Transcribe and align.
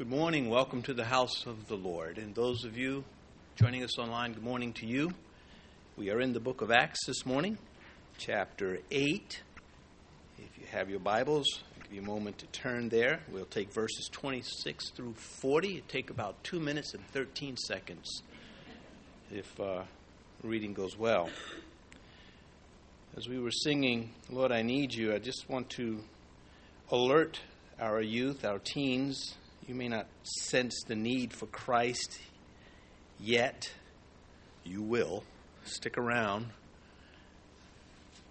Good 0.00 0.08
morning. 0.08 0.48
Welcome 0.48 0.80
to 0.84 0.94
the 0.94 1.04
house 1.04 1.44
of 1.44 1.68
the 1.68 1.74
Lord. 1.74 2.16
And 2.16 2.34
those 2.34 2.64
of 2.64 2.74
you 2.74 3.04
joining 3.56 3.84
us 3.84 3.98
online, 3.98 4.32
good 4.32 4.42
morning 4.42 4.72
to 4.78 4.86
you. 4.86 5.12
We 5.98 6.08
are 6.08 6.22
in 6.22 6.32
the 6.32 6.40
book 6.40 6.62
of 6.62 6.70
Acts 6.70 7.04
this 7.06 7.26
morning, 7.26 7.58
chapter 8.16 8.78
8. 8.90 9.42
If 10.38 10.58
you 10.58 10.64
have 10.70 10.88
your 10.88 11.00
Bibles, 11.00 11.44
I'll 11.76 11.82
give 11.82 11.92
you 11.92 12.00
a 12.00 12.04
moment 12.06 12.38
to 12.38 12.46
turn 12.46 12.88
there. 12.88 13.20
We'll 13.30 13.44
take 13.44 13.74
verses 13.74 14.08
26 14.10 14.92
through 14.92 15.12
40. 15.42 15.76
It 15.76 15.88
take 15.90 16.08
about 16.08 16.42
2 16.44 16.58
minutes 16.60 16.94
and 16.94 17.06
13 17.08 17.58
seconds 17.58 18.22
if 19.30 19.60
uh, 19.60 19.82
reading 20.42 20.72
goes 20.72 20.96
well. 20.96 21.28
As 23.18 23.28
we 23.28 23.38
were 23.38 23.50
singing, 23.50 24.12
Lord, 24.30 24.50
I 24.50 24.62
Need 24.62 24.94
You, 24.94 25.12
I 25.12 25.18
just 25.18 25.46
want 25.50 25.68
to 25.72 26.00
alert 26.90 27.38
our 27.78 28.00
youth, 28.00 28.46
our 28.46 28.60
teens, 28.60 29.34
you 29.66 29.74
may 29.74 29.88
not 29.88 30.06
sense 30.22 30.82
the 30.86 30.96
need 30.96 31.32
for 31.32 31.46
Christ 31.46 32.18
yet. 33.18 33.70
You 34.64 34.82
will. 34.82 35.24
Stick 35.64 35.98
around. 35.98 36.46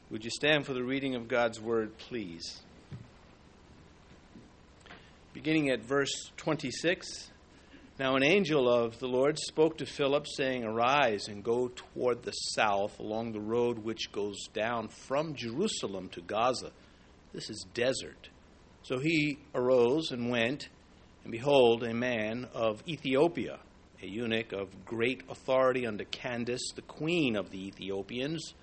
Would 0.09 0.23
you 0.23 0.31
stand 0.31 0.66
for 0.66 0.73
the 0.73 0.84
reading 0.84 1.16
of 1.16 1.27
God's 1.27 1.62
word, 1.62 1.98
please? 1.98 2.62
Beginning 5.34 5.70
at 5.70 5.81
verse 5.81 6.31
26. 6.38 7.30
Now, 7.99 8.16
an 8.16 8.23
angel 8.23 8.68
of 8.68 8.98
the 8.99 9.07
Lord 9.07 9.38
spoke 9.38 9.77
to 9.77 9.85
Philip, 9.85 10.26
saying, 10.26 10.63
Arise 10.63 11.27
and 11.27 11.43
go 11.43 11.68
toward 11.68 12.23
the 12.23 12.32
south 12.32 12.98
along 12.98 13.34
the 13.34 13.41
road 13.41 13.80
which 13.80 14.12
goes 14.12 14.48
down 14.54 14.88
from 14.88 15.35
Jerusalem 15.35 16.09
to 16.13 16.21
Gaza. 16.21 16.71
This 17.34 17.49
is 17.49 17.66
desert. 17.73 18.30
So 18.84 18.99
he 18.99 19.38
arose 19.54 20.12
and 20.12 20.32
went. 20.32 20.70
And 21.30 21.38
behold, 21.38 21.84
a 21.84 21.94
man 21.94 22.48
of 22.56 22.82
Ethiopia, 22.88 23.60
a 24.02 24.08
eunuch 24.08 24.52
of 24.52 24.84
great 24.84 25.22
authority 25.30 25.86
under 25.86 26.04
Candace, 26.05 26.71
the 26.76 26.82
queen 26.82 27.36
of 27.36 27.52
the 27.52 27.68
Ethiopians, 27.68 28.55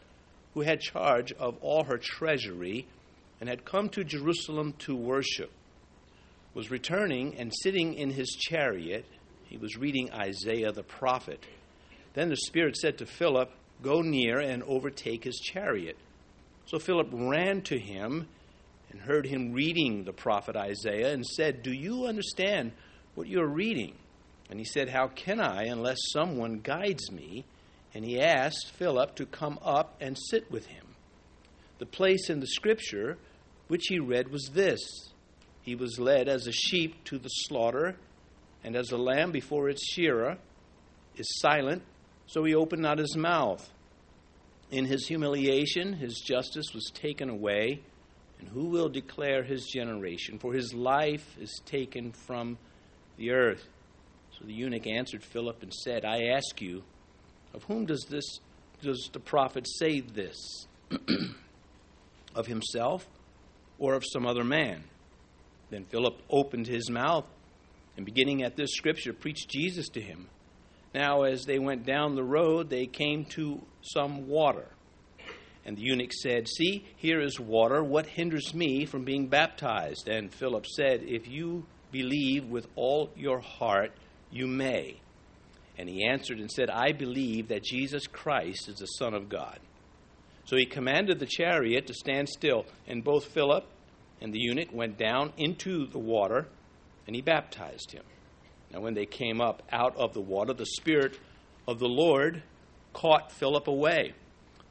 who 0.53 0.63
had 0.63 0.81
charge 0.81 1.31
of 1.35 1.59
all 1.61 1.85
her 1.85 1.97
treasury, 1.97 2.89
and 3.41 3.49
had 3.49 3.65
come 3.65 3.89
to 3.91 4.03
Jerusalem 4.03 4.75
to 4.81 4.97
worship, 4.97 5.53
was 6.55 6.69
returning 6.69 7.37
and 7.39 7.53
sitting 7.63 7.95
in 7.95 8.11
his 8.11 8.31
chariot. 8.31 9.05
He 9.45 9.59
was 9.59 9.77
reading 9.77 10.13
Isaiah 10.13 10.73
the 10.73 10.83
prophet. 10.83 11.47
Then 12.15 12.31
the 12.31 12.37
Spirit 12.37 12.77
said 12.77 12.99
to 12.99 13.07
Philip, 13.07 13.53
Go 13.81 14.01
near 14.01 14.41
and 14.41 14.65
overtake 14.65 15.23
his 15.23 15.39
chariot. 15.39 15.97
So 16.65 16.81
Philip 16.81 17.11
ran 17.13 17.63
to 17.63 17.79
him 17.79 18.27
and 18.97 19.05
heard 19.05 19.27
him 19.27 19.53
reading 19.53 20.05
the 20.05 20.13
prophet 20.13 20.57
Isaiah 20.57 21.13
and 21.13 21.25
said, 21.27 21.63
Do 21.63 21.71
you 21.71 22.07
understand 22.07 22.73
what 23.15 23.29
you're 23.29 23.47
reading? 23.47 23.95
And 24.49 24.59
he 24.59 24.65
said, 24.65 24.89
How 24.89 25.09
can 25.09 25.39
I 25.39 25.65
unless 25.65 25.99
someone 26.13 26.61
guides 26.61 27.13
me? 27.13 27.45
And 27.93 28.07
he 28.07 28.19
asked 28.19 28.73
Philip 28.73 29.15
to 29.17 29.27
come 29.27 29.59
up 29.63 29.97
and 30.01 30.17
sit 30.31 30.51
with 30.51 30.67
him. 30.67 30.85
The 31.79 31.85
place 31.85 32.31
in 32.31 32.41
the 32.41 32.47
scripture 32.47 33.19
which 33.69 33.85
he 33.89 33.99
read 33.99 34.29
was 34.29 34.51
this 34.55 34.81
He 35.61 35.75
was 35.75 35.99
led 35.99 36.27
as 36.27 36.47
a 36.47 36.53
sheep 36.53 37.05
to 37.05 37.19
the 37.19 37.29
slaughter, 37.29 37.97
and 38.65 38.75
as 38.77 38.93
a 38.93 38.97
lamb 38.97 39.31
before 39.31 39.69
its 39.69 39.85
shearer 39.85 40.39
is 41.19 41.39
silent, 41.41 41.83
so 42.27 42.45
he 42.45 42.55
opened 42.55 42.81
not 42.81 42.99
his 42.99 43.15
mouth. 43.15 43.69
In 44.71 44.87
his 44.87 45.07
humiliation, 45.07 45.93
his 45.93 46.19
justice 46.19 46.73
was 46.73 46.91
taken 46.95 47.29
away. 47.29 47.83
And 48.39 48.49
who 48.49 48.67
will 48.67 48.89
declare 48.89 49.43
his 49.43 49.67
generation? 49.67 50.39
For 50.39 50.53
his 50.53 50.75
life 50.75 51.37
is 51.41 51.61
taken 51.65 52.13
from 52.13 52.59
the 53.17 53.31
earth. 53.31 53.67
So 54.39 54.45
the 54.45 54.53
eunuch 54.53 54.87
answered 54.87 55.25
Philip 55.25 55.63
and 55.63 55.73
said, 55.73 56.05
I 56.05 56.35
ask 56.35 56.61
you, 56.61 56.83
of 57.55 57.65
whom 57.65 57.87
does 57.87 58.05
this 58.11 58.41
does 58.83 59.09
the 59.13 59.21
prophet 59.21 59.67
say 59.67 60.01
this? 60.01 60.67
of 62.35 62.47
himself 62.47 63.07
or 63.79 63.95
of 63.95 64.05
some 64.13 64.27
other 64.27 64.45
man? 64.45 64.85
Then 65.71 65.85
Philip 65.85 66.21
opened 66.29 66.67
his 66.67 66.91
mouth 66.91 67.25
and 67.97 68.05
beginning 68.05 68.43
at 68.43 68.57
this 68.57 68.75
scripture 68.75 69.15
preached 69.15 69.49
Jesus 69.49 69.89
to 69.91 70.01
him. 70.01 70.29
Now 70.95 71.23
as 71.23 71.45
they 71.45 71.59
went 71.59 71.87
down 71.87 72.15
the 72.15 72.23
road 72.23 72.69
they 72.69 72.87
came 72.87 73.25
to 73.37 73.63
some 73.81 74.29
water. 74.29 74.69
And 75.67 75.77
the 75.77 75.83
eunuch 75.83 76.13
said, 76.13 76.47
See, 76.47 76.87
here 76.95 77.21
is 77.21 77.41
water. 77.41 77.83
What 77.83 78.07
hinders 78.07 78.55
me 78.55 78.87
from 78.87 79.05
being 79.05 79.27
baptized? 79.27 80.09
And 80.09 80.33
Philip 80.33 80.65
said, 80.65 81.03
If 81.03 81.27
you 81.27 81.67
believe 81.91 82.47
with 82.47 82.69
all 82.77 83.11
your 83.17 83.41
heart, 83.41 83.91
you 84.31 84.47
may. 84.47 85.01
And 85.77 85.89
he 85.89 86.07
answered 86.07 86.39
and 86.39 86.51
said, 86.51 86.71
I 86.71 86.93
believe 86.93 87.49
that 87.49 87.65
Jesus 87.65 88.07
Christ 88.07 88.69
is 88.69 88.77
the 88.77 88.87
Son 88.87 89.13
of 89.13 89.29
God. 89.29 89.59
So 90.45 90.57
he 90.57 90.67
commanded 90.67 91.19
the 91.19 91.27
chariot 91.27 91.89
to 91.89 91.95
stand 91.95 92.29
still, 92.29 92.65
and 92.87 93.03
both 93.03 93.25
Philip 93.27 93.67
and 94.21 94.33
the 94.33 94.39
eunuch 94.39 94.73
went 94.73 94.97
down 94.97 95.33
into 95.37 95.87
the 95.89 95.99
water, 95.99 96.47
and 97.09 97.17
he 97.17 97.23
baptized 97.23 97.91
him. 97.91 98.05
Now, 98.73 98.81
when 98.81 98.95
they 98.95 99.05
came 99.05 99.41
up 99.41 99.65
out 99.73 99.97
of 99.97 100.15
the 100.15 100.21
water, 100.21 100.55
the 100.55 100.65
Spirit 100.65 101.19
of 101.67 101.81
the 101.81 101.89
Lord 101.89 102.45
caught 102.93 103.33
Philip 103.33 103.67
away 103.67 104.15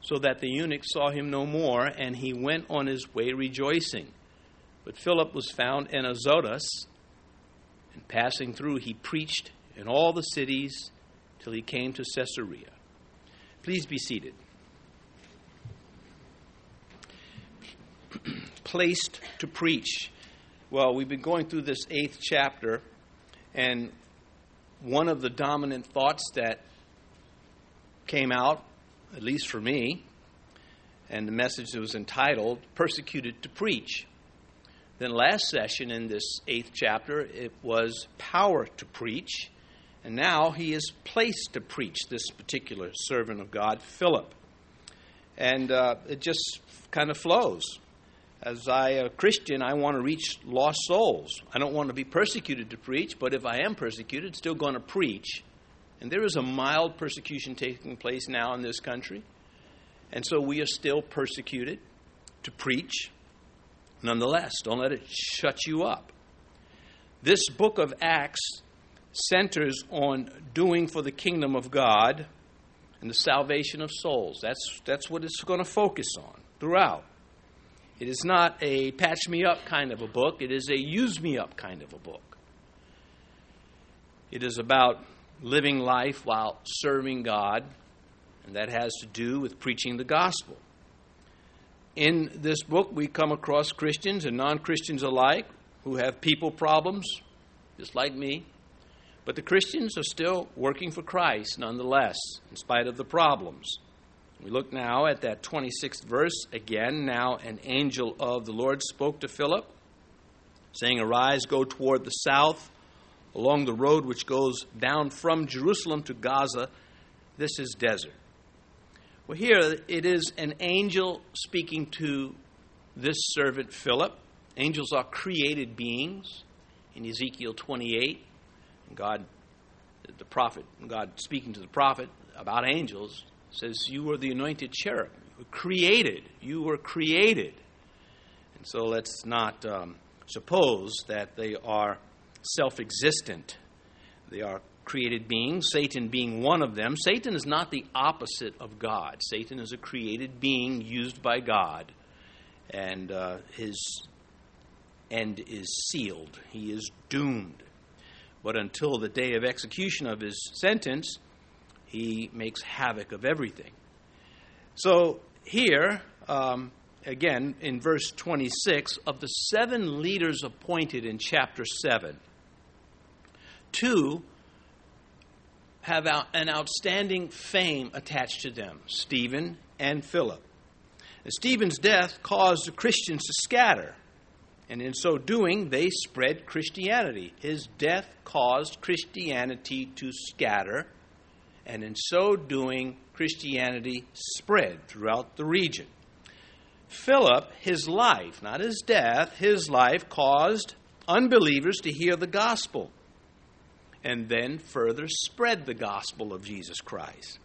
so 0.06 0.18
that 0.18 0.38
the 0.38 0.48
eunuch 0.48 0.84
saw 0.84 1.10
him 1.10 1.30
no 1.30 1.44
more, 1.44 1.84
and 1.84 2.14
he 2.14 2.32
went 2.32 2.64
on 2.70 2.86
his 2.86 3.12
way 3.12 3.32
rejoicing. 3.32 4.06
But 4.84 4.96
Philip 4.96 5.34
was 5.34 5.50
found 5.50 5.88
in 5.90 6.04
Azotus, 6.06 6.62
and 7.92 8.06
passing 8.06 8.54
through, 8.54 8.76
he 8.76 8.94
preached 8.94 9.50
in 9.74 9.88
all 9.88 10.12
the 10.12 10.22
cities 10.22 10.92
till 11.40 11.52
he 11.52 11.60
came 11.60 11.92
to 11.94 12.04
Caesarea. 12.14 12.70
Please 13.64 13.84
be 13.84 13.98
seated. 13.98 14.34
Placed 18.62 19.20
to 19.40 19.48
preach. 19.48 20.12
Well, 20.70 20.94
we've 20.94 21.08
been 21.08 21.20
going 21.20 21.46
through 21.48 21.62
this 21.62 21.80
eighth 21.90 22.20
chapter, 22.22 22.80
and 23.54 23.90
one 24.82 25.08
of 25.08 25.20
the 25.20 25.30
dominant 25.30 25.84
thoughts 25.86 26.22
that 26.34 26.60
came 28.06 28.30
out 28.30 28.62
at 29.14 29.22
least 29.22 29.48
for 29.48 29.60
me, 29.60 30.04
and 31.10 31.28
the 31.28 31.32
message 31.32 31.70
that 31.72 31.80
was 31.80 31.94
entitled 31.94 32.58
Persecuted 32.74 33.42
to 33.42 33.48
Preach. 33.48 34.06
Then, 34.98 35.10
last 35.10 35.48
session 35.48 35.90
in 35.90 36.08
this 36.08 36.40
eighth 36.48 36.70
chapter, 36.72 37.20
it 37.20 37.52
was 37.62 38.08
Power 38.16 38.66
to 38.78 38.84
Preach, 38.86 39.50
and 40.02 40.16
now 40.16 40.52
he 40.52 40.72
is 40.72 40.92
placed 41.04 41.50
to 41.52 41.60
preach, 41.60 41.96
this 42.08 42.30
particular 42.30 42.90
servant 42.94 43.40
of 43.40 43.50
God, 43.50 43.82
Philip. 43.82 44.34
And 45.36 45.70
uh, 45.70 45.96
it 46.08 46.20
just 46.20 46.60
kind 46.90 47.10
of 47.10 47.18
flows. 47.18 47.62
As 48.42 48.68
I, 48.68 48.90
a 48.90 49.10
Christian, 49.10 49.62
I 49.62 49.74
want 49.74 49.96
to 49.96 50.02
reach 50.02 50.38
lost 50.44 50.78
souls. 50.84 51.42
I 51.52 51.58
don't 51.58 51.74
want 51.74 51.88
to 51.88 51.94
be 51.94 52.04
persecuted 52.04 52.70
to 52.70 52.76
preach, 52.76 53.18
but 53.18 53.34
if 53.34 53.44
I 53.44 53.58
am 53.58 53.74
persecuted, 53.74 54.36
still 54.36 54.54
going 54.54 54.74
to 54.74 54.80
preach 54.80 55.42
and 56.00 56.10
there 56.10 56.24
is 56.24 56.36
a 56.36 56.42
mild 56.42 56.98
persecution 56.98 57.54
taking 57.54 57.96
place 57.96 58.28
now 58.28 58.54
in 58.54 58.62
this 58.62 58.80
country. 58.80 59.22
And 60.12 60.24
so 60.24 60.40
we 60.40 60.60
are 60.60 60.66
still 60.66 61.02
persecuted 61.02 61.78
to 62.44 62.50
preach. 62.52 63.10
Nonetheless, 64.02 64.52
don't 64.62 64.78
let 64.78 64.92
it 64.92 65.02
shut 65.08 65.66
you 65.66 65.82
up. 65.82 66.12
This 67.22 67.48
book 67.48 67.78
of 67.78 67.94
Acts 68.00 68.40
centers 69.12 69.82
on 69.90 70.30
doing 70.54 70.86
for 70.86 71.02
the 71.02 71.10
kingdom 71.10 71.56
of 71.56 71.70
God 71.70 72.26
and 73.00 73.10
the 73.10 73.14
salvation 73.14 73.80
of 73.80 73.90
souls. 73.90 74.38
That's, 74.42 74.80
that's 74.84 75.10
what 75.10 75.24
it's 75.24 75.42
going 75.42 75.58
to 75.58 75.64
focus 75.64 76.08
on 76.18 76.40
throughout. 76.60 77.04
It 77.98 78.08
is 78.08 78.22
not 78.24 78.58
a 78.60 78.92
patch 78.92 79.28
me 79.28 79.44
up 79.44 79.64
kind 79.64 79.90
of 79.90 80.02
a 80.02 80.06
book, 80.06 80.42
it 80.42 80.52
is 80.52 80.68
a 80.68 80.78
use 80.78 81.20
me 81.20 81.38
up 81.38 81.56
kind 81.56 81.82
of 81.82 81.92
a 81.94 81.98
book. 81.98 82.36
It 84.30 84.42
is 84.42 84.58
about 84.58 85.02
living 85.42 85.78
life 85.78 86.24
while 86.24 86.58
serving 86.64 87.22
God, 87.22 87.64
and 88.46 88.56
that 88.56 88.68
has 88.68 88.92
to 89.00 89.06
do 89.06 89.40
with 89.40 89.58
preaching 89.58 89.96
the 89.96 90.04
gospel. 90.04 90.56
In 91.94 92.30
this 92.34 92.62
book, 92.62 92.90
we 92.92 93.06
come 93.06 93.32
across 93.32 93.72
Christians 93.72 94.24
and 94.24 94.36
non 94.36 94.58
Christians 94.58 95.02
alike 95.02 95.46
who 95.84 95.96
have 95.96 96.20
people 96.20 96.50
problems, 96.50 97.06
just 97.78 97.94
like 97.94 98.14
me. 98.14 98.44
But 99.24 99.34
the 99.34 99.42
Christians 99.42 99.98
are 99.98 100.04
still 100.04 100.48
working 100.56 100.90
for 100.90 101.02
Christ 101.02 101.58
nonetheless, 101.58 102.16
in 102.50 102.56
spite 102.56 102.86
of 102.86 102.96
the 102.96 103.04
problems. 103.04 103.78
We 104.42 104.50
look 104.50 104.72
now 104.72 105.06
at 105.06 105.22
that 105.22 105.42
26th 105.42 106.04
verse 106.04 106.46
again. 106.52 107.06
Now, 107.06 107.36
an 107.36 107.58
angel 107.64 108.14
of 108.20 108.44
the 108.44 108.52
Lord 108.52 108.82
spoke 108.82 109.20
to 109.20 109.28
Philip, 109.28 109.66
saying, 110.72 111.00
Arise, 111.00 111.46
go 111.46 111.64
toward 111.64 112.04
the 112.04 112.10
south 112.10 112.70
along 113.36 113.66
the 113.66 113.74
road 113.74 114.06
which 114.06 114.26
goes 114.26 114.64
down 114.78 115.10
from 115.10 115.46
Jerusalem 115.46 116.02
to 116.04 116.14
Gaza. 116.14 116.68
This 117.36 117.58
is 117.58 117.76
desert. 117.78 118.14
Well, 119.28 119.36
here 119.36 119.76
it 119.86 120.06
is 120.06 120.32
an 120.38 120.54
angel 120.60 121.20
speaking 121.34 121.86
to 121.98 122.34
this 122.96 123.16
servant 123.18 123.72
Philip. 123.72 124.16
Angels 124.56 124.92
are 124.92 125.04
created 125.04 125.76
beings. 125.76 126.44
in 126.94 127.04
Ezekiel 127.04 127.52
28. 127.52 128.24
God, 128.94 129.26
the 130.16 130.24
prophet, 130.24 130.64
God 130.86 131.10
speaking 131.16 131.52
to 131.52 131.60
the 131.60 131.66
prophet 131.66 132.08
about 132.34 132.66
angels, 132.66 133.24
says, 133.50 133.86
You 133.88 134.04
were 134.04 134.16
the 134.16 134.30
anointed 134.30 134.72
cherub. 134.72 135.10
You 135.28 135.44
were 135.44 135.50
created. 135.50 136.22
You 136.40 136.62
were 136.62 136.78
created. 136.78 137.52
And 138.56 138.66
so 138.66 138.84
let's 138.84 139.26
not 139.26 139.66
um, 139.66 139.96
suppose 140.26 140.92
that 141.08 141.36
they 141.36 141.54
are 141.62 141.98
self 142.54 142.80
existent. 142.80 143.58
They 144.30 144.42
are 144.42 144.60
created 144.84 145.28
beings, 145.28 145.68
Satan 145.70 146.08
being 146.08 146.42
one 146.42 146.62
of 146.62 146.74
them. 146.74 146.96
Satan 146.96 147.34
is 147.34 147.44
not 147.44 147.70
the 147.70 147.84
opposite 147.94 148.54
of 148.60 148.78
God. 148.78 149.16
Satan 149.20 149.58
is 149.58 149.72
a 149.72 149.76
created 149.76 150.40
being 150.40 150.80
used 150.80 151.20
by 151.20 151.40
God, 151.40 151.92
and 152.70 153.10
uh, 153.10 153.38
his 153.52 154.06
end 155.10 155.42
is 155.46 155.66
sealed. 155.90 156.40
He 156.50 156.72
is 156.72 156.90
doomed. 157.08 157.62
But 158.42 158.56
until 158.56 158.98
the 158.98 159.08
day 159.08 159.34
of 159.34 159.44
execution 159.44 160.06
of 160.06 160.20
his 160.20 160.52
sentence, 160.54 161.18
he 161.86 162.30
makes 162.32 162.62
havoc 162.62 163.12
of 163.12 163.24
everything. 163.24 163.72
So 164.76 165.20
here, 165.44 166.02
um, 166.28 166.70
again, 167.04 167.54
in 167.60 167.80
verse 167.80 168.12
26, 168.12 168.98
of 169.06 169.20
the 169.20 169.26
seven 169.26 170.00
leaders 170.00 170.42
appointed 170.44 171.04
in 171.04 171.18
chapter 171.18 171.64
7, 171.64 172.18
two 173.76 174.22
have 175.82 176.06
an 176.34 176.48
outstanding 176.48 177.28
fame 177.28 177.90
attached 177.94 178.40
to 178.40 178.50
them 178.50 178.80
Stephen 178.86 179.56
and 179.78 180.04
Philip. 180.04 180.42
Stephen's 181.28 181.78
death 181.78 182.22
caused 182.22 182.66
the 182.66 182.72
Christians 182.72 183.24
to 183.24 183.32
scatter, 183.42 183.94
and 184.68 184.80
in 184.80 184.94
so 184.94 185.16
doing, 185.16 185.70
they 185.70 185.90
spread 185.90 186.46
Christianity. 186.46 187.32
His 187.40 187.68
death 187.78 188.08
caused 188.24 188.80
Christianity 188.80 189.86
to 189.96 190.10
scatter, 190.12 190.86
and 191.64 191.84
in 191.84 191.94
so 191.94 192.36
doing, 192.36 192.96
Christianity 193.12 194.04
spread 194.12 194.86
throughout 194.88 195.36
the 195.36 195.44
region. 195.44 195.86
Philip, 196.88 197.50
his 197.60 197.88
life, 197.88 198.42
not 198.42 198.60
his 198.60 198.82
death, 198.86 199.36
his 199.38 199.68
life 199.68 200.08
caused 200.08 200.74
unbelievers 201.08 201.78
to 201.82 201.92
hear 201.92 202.16
the 202.16 202.26
gospel 202.26 202.90
and 204.06 204.28
then 204.28 204.58
further 204.58 205.08
spread 205.08 205.66
the 205.66 205.74
gospel 205.74 206.32
of 206.32 206.44
Jesus 206.44 206.80
Christ. 206.80 207.40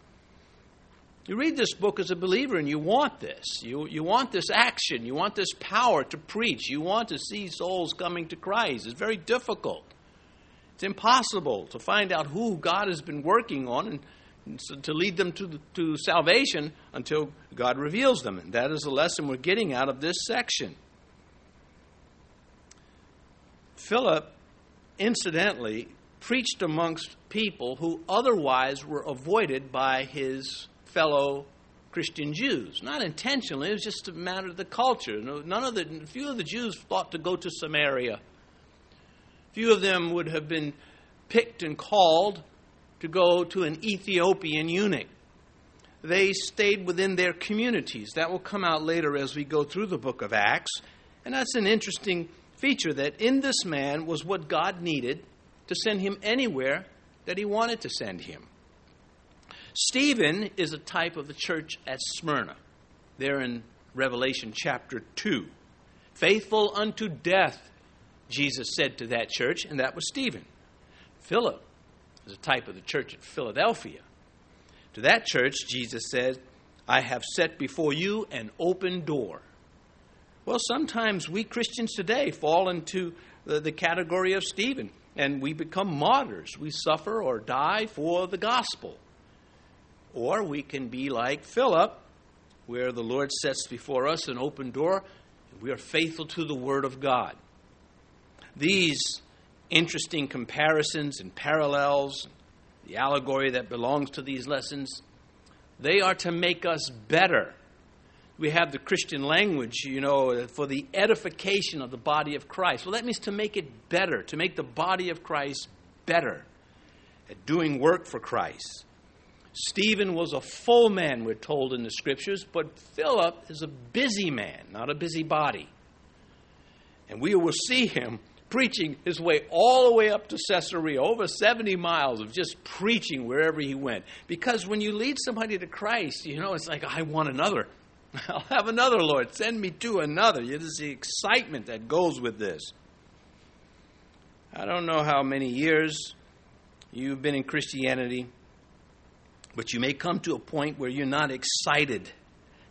You 1.26 1.36
read 1.36 1.56
this 1.56 1.74
book 1.74 1.98
as 1.98 2.12
a 2.12 2.16
believer 2.16 2.56
and 2.56 2.68
you 2.68 2.78
want 2.78 3.18
this. 3.18 3.44
You, 3.62 3.88
you 3.88 4.04
want 4.04 4.30
this 4.30 4.48
action. 4.48 5.04
You 5.04 5.16
want 5.16 5.34
this 5.34 5.52
power 5.58 6.04
to 6.04 6.16
preach. 6.16 6.70
You 6.70 6.80
want 6.80 7.08
to 7.08 7.18
see 7.18 7.48
souls 7.48 7.94
coming 7.94 8.28
to 8.28 8.36
Christ. 8.36 8.86
It's 8.86 8.94
very 8.94 9.16
difficult. 9.16 9.84
It's 10.74 10.84
impossible 10.84 11.66
to 11.66 11.80
find 11.80 12.12
out 12.12 12.28
who 12.28 12.56
God 12.56 12.86
has 12.86 13.02
been 13.02 13.22
working 13.22 13.66
on 13.66 13.88
and, 13.88 14.00
and 14.46 14.84
to 14.84 14.92
lead 14.92 15.16
them 15.16 15.32
to, 15.32 15.58
to 15.74 15.96
salvation 15.96 16.72
until 16.92 17.32
God 17.56 17.76
reveals 17.76 18.22
them. 18.22 18.38
And 18.38 18.52
that 18.52 18.70
is 18.70 18.82
the 18.82 18.90
lesson 18.90 19.26
we're 19.26 19.36
getting 19.36 19.72
out 19.72 19.88
of 19.88 20.00
this 20.00 20.16
section. 20.26 20.76
Philip, 23.74 24.30
incidentally, 25.00 25.88
preached 26.22 26.62
amongst 26.62 27.16
people 27.28 27.74
who 27.76 28.00
otherwise 28.08 28.86
were 28.86 29.04
avoided 29.06 29.72
by 29.72 30.04
his 30.04 30.68
fellow 30.84 31.44
Christian 31.90 32.32
Jews. 32.32 32.80
Not 32.80 33.02
intentionally, 33.02 33.70
it 33.70 33.72
was 33.72 33.82
just 33.82 34.08
a 34.08 34.12
matter 34.12 34.48
of 34.48 34.56
the 34.56 34.64
culture. 34.64 35.20
None 35.20 35.64
of 35.64 35.74
the 35.74 36.06
few 36.06 36.28
of 36.28 36.36
the 36.36 36.44
Jews 36.44 36.78
thought 36.88 37.10
to 37.12 37.18
go 37.18 37.34
to 37.34 37.50
Samaria. 37.50 38.20
Few 39.52 39.72
of 39.72 39.82
them 39.82 40.12
would 40.12 40.28
have 40.28 40.48
been 40.48 40.72
picked 41.28 41.64
and 41.64 41.76
called 41.76 42.40
to 43.00 43.08
go 43.08 43.42
to 43.42 43.64
an 43.64 43.84
Ethiopian 43.84 44.68
eunuch. 44.68 45.08
They 46.02 46.32
stayed 46.32 46.86
within 46.86 47.16
their 47.16 47.32
communities. 47.32 48.12
That 48.14 48.30
will 48.30 48.38
come 48.38 48.64
out 48.64 48.82
later 48.82 49.16
as 49.16 49.34
we 49.34 49.44
go 49.44 49.64
through 49.64 49.86
the 49.86 49.98
book 49.98 50.22
of 50.22 50.32
Acts. 50.32 50.70
And 51.24 51.34
that's 51.34 51.56
an 51.56 51.66
interesting 51.66 52.28
feature 52.56 52.92
that 52.94 53.20
in 53.20 53.40
this 53.40 53.64
man 53.64 54.06
was 54.06 54.24
what 54.24 54.48
God 54.48 54.80
needed 54.80 55.24
to 55.72 55.80
send 55.82 56.00
him 56.00 56.18
anywhere 56.22 56.84
that 57.24 57.38
he 57.38 57.44
wanted 57.44 57.80
to 57.80 57.90
send 57.90 58.20
him. 58.20 58.46
Stephen 59.74 60.50
is 60.56 60.72
a 60.72 60.78
type 60.78 61.16
of 61.16 61.28
the 61.28 61.34
church 61.34 61.78
at 61.86 61.98
Smyrna, 62.00 62.56
there 63.18 63.40
in 63.40 63.62
Revelation 63.94 64.52
chapter 64.54 65.02
2. 65.16 65.46
Faithful 66.14 66.72
unto 66.74 67.08
death, 67.08 67.58
Jesus 68.28 68.74
said 68.76 68.98
to 68.98 69.06
that 69.08 69.30
church, 69.30 69.64
and 69.64 69.80
that 69.80 69.94
was 69.94 70.06
Stephen. 70.08 70.44
Philip 71.20 71.62
is 72.26 72.34
a 72.34 72.38
type 72.38 72.68
of 72.68 72.74
the 72.74 72.80
church 72.82 73.14
at 73.14 73.22
Philadelphia. 73.22 74.00
To 74.94 75.02
that 75.02 75.24
church, 75.24 75.54
Jesus 75.68 76.02
said, 76.10 76.38
I 76.86 77.00
have 77.00 77.22
set 77.24 77.58
before 77.58 77.94
you 77.94 78.26
an 78.30 78.50
open 78.58 79.04
door. 79.04 79.40
Well, 80.44 80.58
sometimes 80.58 81.30
we 81.30 81.44
Christians 81.44 81.94
today 81.94 82.30
fall 82.30 82.68
into 82.68 83.14
the, 83.46 83.60
the 83.60 83.72
category 83.72 84.34
of 84.34 84.42
Stephen 84.42 84.90
and 85.16 85.42
we 85.42 85.52
become 85.52 85.96
martyrs. 85.98 86.56
We 86.58 86.70
suffer 86.70 87.22
or 87.22 87.38
die 87.38 87.86
for 87.86 88.26
the 88.26 88.38
gospel. 88.38 88.96
Or 90.14 90.42
we 90.42 90.62
can 90.62 90.88
be 90.88 91.08
like 91.10 91.44
Philip, 91.44 91.98
where 92.66 92.92
the 92.92 93.02
Lord 93.02 93.30
sets 93.32 93.66
before 93.66 94.08
us 94.08 94.28
an 94.28 94.38
open 94.38 94.70
door, 94.70 95.04
and 95.52 95.62
we 95.62 95.70
are 95.70 95.78
faithful 95.78 96.26
to 96.26 96.44
the 96.44 96.54
Word 96.54 96.84
of 96.84 97.00
God. 97.00 97.36
These 98.56 99.00
interesting 99.70 100.28
comparisons 100.28 101.20
and 101.20 101.34
parallels, 101.34 102.26
the 102.86 102.96
allegory 102.96 103.52
that 103.52 103.68
belongs 103.68 104.10
to 104.10 104.22
these 104.22 104.46
lessons, 104.46 105.02
they 105.80 106.00
are 106.00 106.14
to 106.16 106.30
make 106.30 106.66
us 106.66 106.90
better 107.08 107.54
we 108.42 108.50
have 108.50 108.72
the 108.72 108.78
Christian 108.78 109.22
language, 109.22 109.84
you 109.84 110.00
know, 110.00 110.48
for 110.48 110.66
the 110.66 110.84
edification 110.92 111.80
of 111.80 111.92
the 111.92 111.96
body 111.96 112.34
of 112.34 112.48
Christ. 112.48 112.84
Well, 112.84 112.94
that 112.94 113.04
means 113.04 113.20
to 113.20 113.30
make 113.30 113.56
it 113.56 113.88
better, 113.88 114.24
to 114.24 114.36
make 114.36 114.56
the 114.56 114.64
body 114.64 115.10
of 115.10 115.22
Christ 115.22 115.68
better 116.06 116.44
at 117.30 117.46
doing 117.46 117.78
work 117.78 118.04
for 118.04 118.18
Christ. 118.18 118.84
Stephen 119.52 120.14
was 120.14 120.32
a 120.32 120.40
full 120.40 120.90
man, 120.90 121.24
we're 121.24 121.34
told 121.34 121.72
in 121.72 121.84
the 121.84 121.90
scriptures, 121.90 122.44
but 122.52 122.76
Philip 122.96 123.44
is 123.48 123.62
a 123.62 123.68
busy 123.68 124.32
man, 124.32 124.64
not 124.72 124.90
a 124.90 124.94
busy 124.94 125.22
body. 125.22 125.68
And 127.08 127.20
we 127.20 127.36
will 127.36 127.52
see 127.52 127.86
him 127.86 128.18
preaching 128.50 128.96
his 129.04 129.20
way 129.20 129.42
all 129.50 129.88
the 129.88 129.94
way 129.94 130.10
up 130.10 130.26
to 130.28 130.38
Caesarea, 130.48 131.00
over 131.00 131.28
70 131.28 131.76
miles 131.76 132.20
of 132.20 132.32
just 132.32 132.64
preaching 132.64 133.24
wherever 133.24 133.60
he 133.60 133.76
went. 133.76 134.04
Because 134.26 134.66
when 134.66 134.80
you 134.80 134.96
lead 134.96 135.18
somebody 135.24 135.58
to 135.58 135.66
Christ, 135.68 136.26
you 136.26 136.40
know, 136.40 136.54
it's 136.54 136.66
like, 136.66 136.82
I 136.82 137.02
want 137.02 137.28
another. 137.28 137.68
I'll 138.28 138.40
have 138.40 138.68
another, 138.68 138.98
Lord. 138.98 139.34
Send 139.34 139.60
me 139.60 139.70
to 139.70 140.00
another. 140.00 140.44
There's 140.44 140.76
the 140.78 140.90
excitement 140.90 141.66
that 141.66 141.88
goes 141.88 142.20
with 142.20 142.38
this. 142.38 142.72
I 144.54 144.66
don't 144.66 144.84
know 144.84 145.02
how 145.02 145.22
many 145.22 145.48
years 145.48 146.14
you've 146.92 147.22
been 147.22 147.34
in 147.34 147.44
Christianity, 147.44 148.28
but 149.56 149.72
you 149.72 149.80
may 149.80 149.94
come 149.94 150.20
to 150.20 150.34
a 150.34 150.38
point 150.38 150.78
where 150.78 150.90
you're 150.90 151.06
not 151.06 151.30
excited, 151.30 152.10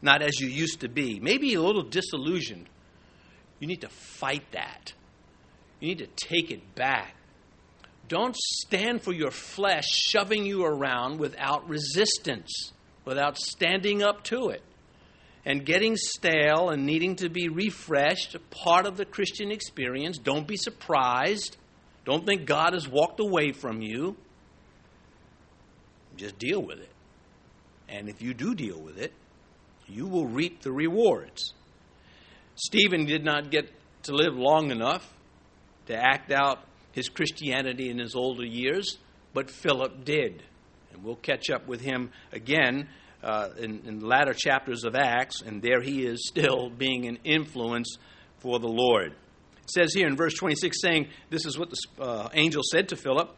not 0.02 0.22
as 0.22 0.40
you 0.40 0.48
used 0.48 0.82
to 0.82 0.90
be, 0.90 1.20
maybe 1.20 1.56
a 1.56 1.62
little 1.62 1.84
disillusioned. 1.84 2.68
You 3.60 3.68
need 3.68 3.82
to 3.82 3.90
fight 3.90 4.44
that. 4.52 4.94
You 5.80 5.88
need 5.90 6.00
to 6.00 6.28
take 6.28 6.52
it 6.52 6.76
back. 6.76 7.16
Don't 8.08 8.36
stand 8.36 9.02
for 9.02 9.14
your 9.14 9.32
flesh 9.32 9.86
shoving 9.88 10.46
you 10.46 10.66
around 10.66 11.20
without 11.20 11.68
resistance, 11.68 12.74
without 13.06 13.38
standing 13.38 14.04
up 14.04 14.24
to 14.26 14.50
it 14.50 14.62
and 15.46 15.66
getting 15.66 15.96
stale 15.96 16.70
and 16.70 16.86
needing 16.86 17.16
to 17.18 17.30
be 17.30 17.50
refreshed, 17.50 18.38
part 18.52 18.86
of 18.86 18.98
the 18.98 19.06
Christian 19.06 19.52
experience. 19.52 20.18
Don't 20.18 20.48
be 20.48 20.58
surprised. 20.58 21.58
Don't 22.06 22.26
think 22.26 22.46
God 22.46 22.74
has 22.74 22.88
walked 22.88 23.20
away 23.20 23.52
from 23.52 23.82
you. 23.82 24.16
Just 26.16 26.38
deal 26.38 26.62
with 26.62 26.80
it. 26.80 26.90
And 27.90 28.08
if 28.08 28.22
you 28.22 28.34
do 28.34 28.54
deal 28.54 28.80
with 28.80 28.98
it, 28.98 29.14
you 29.88 30.08
will 30.08 30.28
reap 30.28 30.62
the 30.62 30.72
rewards. 30.72 31.54
Stephen 32.56 33.06
did 33.06 33.24
not 33.24 33.50
get 33.50 33.70
to 34.04 34.14
live 34.14 34.36
long 34.36 34.72
enough 34.72 35.12
to 35.88 35.96
act 35.96 36.32
out 36.32 36.60
his 36.92 37.10
Christianity 37.10 37.90
in 37.90 37.98
his 37.98 38.16
older 38.16 38.46
years, 38.46 38.98
but 39.34 39.50
Philip 39.50 40.06
did. 40.06 40.44
And 40.94 41.04
we'll 41.04 41.16
catch 41.16 41.50
up 41.50 41.68
with 41.68 41.82
him 41.82 42.12
again 42.32 42.88
uh, 43.24 43.50
in, 43.58 43.82
in 43.86 44.00
the 44.00 44.06
latter 44.06 44.34
chapters 44.34 44.84
of 44.84 44.96
Acts, 44.96 45.42
and 45.42 45.62
there 45.62 45.82
he 45.82 46.06
is 46.06 46.28
still 46.28 46.70
being 46.70 47.08
an 47.08 47.20
influence 47.24 47.98
for 48.40 48.60
the 48.60 48.68
Lord. 48.68 49.14
It 49.64 49.72
says 49.72 49.94
here 49.94 50.08
in 50.08 50.16
verse 50.16 50.34
26, 50.36 50.82
saying, 50.82 51.08
This 51.30 51.46
is 51.46 51.58
what 51.58 51.70
the 51.70 52.04
uh, 52.04 52.30
angel 52.34 52.62
said 52.64 52.90
to 52.90 52.96
Philip 52.96 53.36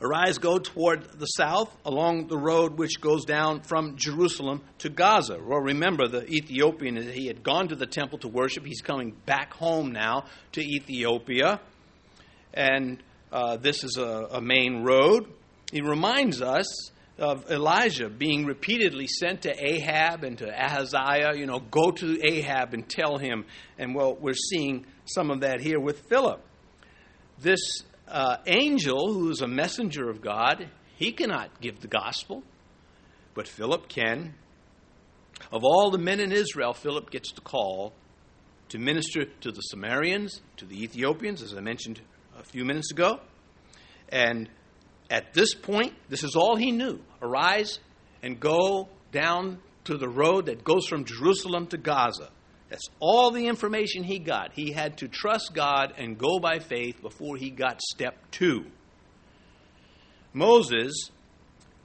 Arise, 0.00 0.38
go 0.38 0.58
toward 0.58 1.18
the 1.18 1.26
south 1.26 1.74
along 1.84 2.26
the 2.26 2.36
road 2.36 2.76
which 2.76 3.00
goes 3.00 3.24
down 3.24 3.62
from 3.62 3.96
Jerusalem 3.96 4.62
to 4.78 4.90
Gaza. 4.90 5.38
Well, 5.38 5.60
remember, 5.60 6.08
the 6.08 6.26
Ethiopian, 6.26 6.96
he 7.10 7.26
had 7.26 7.42
gone 7.42 7.68
to 7.68 7.76
the 7.76 7.86
temple 7.86 8.18
to 8.18 8.28
worship. 8.28 8.66
He's 8.66 8.82
coming 8.82 9.16
back 9.24 9.54
home 9.54 9.92
now 9.92 10.24
to 10.52 10.60
Ethiopia. 10.60 11.60
and 12.52 13.02
uh, 13.32 13.56
this 13.56 13.82
is 13.82 13.96
a, 13.96 14.28
a 14.32 14.40
main 14.40 14.82
road. 14.82 15.32
He 15.72 15.80
reminds 15.80 16.42
us 16.42 16.66
of 17.18 17.50
Elijah 17.50 18.08
being 18.08 18.44
repeatedly 18.44 19.06
sent 19.06 19.42
to 19.42 19.54
Ahab 19.64 20.24
and 20.24 20.38
to 20.38 20.48
Ahaziah, 20.48 21.34
you 21.36 21.46
know, 21.46 21.60
go 21.60 21.90
to 21.92 22.18
Ahab 22.26 22.74
and 22.74 22.88
tell 22.88 23.18
him. 23.18 23.44
And 23.78 23.94
well, 23.94 24.14
we're 24.14 24.34
seeing 24.34 24.86
some 25.04 25.30
of 25.30 25.40
that 25.40 25.60
here 25.60 25.78
with 25.78 26.00
Philip. 26.08 26.40
This 27.38 27.82
uh, 28.08 28.38
angel, 28.46 29.12
who's 29.12 29.40
a 29.42 29.48
messenger 29.48 30.10
of 30.10 30.20
God, 30.20 30.68
he 30.96 31.12
cannot 31.12 31.60
give 31.60 31.80
the 31.80 31.88
gospel, 31.88 32.42
but 33.34 33.46
Philip 33.48 33.88
can. 33.88 34.34
Of 35.52 35.64
all 35.64 35.90
the 35.90 35.98
men 35.98 36.20
in 36.20 36.32
Israel, 36.32 36.72
Philip 36.72 37.10
gets 37.10 37.32
the 37.32 37.40
call 37.40 37.92
to 38.68 38.78
minister 38.78 39.24
to 39.40 39.52
the 39.52 39.60
Samaritans, 39.60 40.40
to 40.56 40.64
the 40.64 40.82
Ethiopians, 40.82 41.42
as 41.42 41.54
I 41.54 41.60
mentioned 41.60 42.00
a 42.38 42.42
few 42.42 42.64
minutes 42.64 42.90
ago. 42.90 43.20
And 44.08 44.48
at 45.10 45.34
this 45.34 45.54
point, 45.54 45.94
this 46.08 46.24
is 46.24 46.34
all 46.34 46.56
he 46.56 46.72
knew 46.72 47.00
arise 47.20 47.78
and 48.22 48.40
go 48.40 48.88
down 49.12 49.58
to 49.84 49.96
the 49.96 50.08
road 50.08 50.46
that 50.46 50.64
goes 50.64 50.86
from 50.86 51.04
Jerusalem 51.04 51.66
to 51.68 51.76
Gaza. 51.76 52.30
That's 52.70 52.88
all 52.98 53.30
the 53.30 53.46
information 53.46 54.02
he 54.02 54.18
got. 54.18 54.52
He 54.54 54.72
had 54.72 54.98
to 54.98 55.08
trust 55.08 55.52
God 55.54 55.94
and 55.98 56.18
go 56.18 56.38
by 56.38 56.58
faith 56.58 57.00
before 57.02 57.36
he 57.36 57.50
got 57.50 57.80
step 57.82 58.16
two. 58.30 58.64
Moses, 60.32 61.10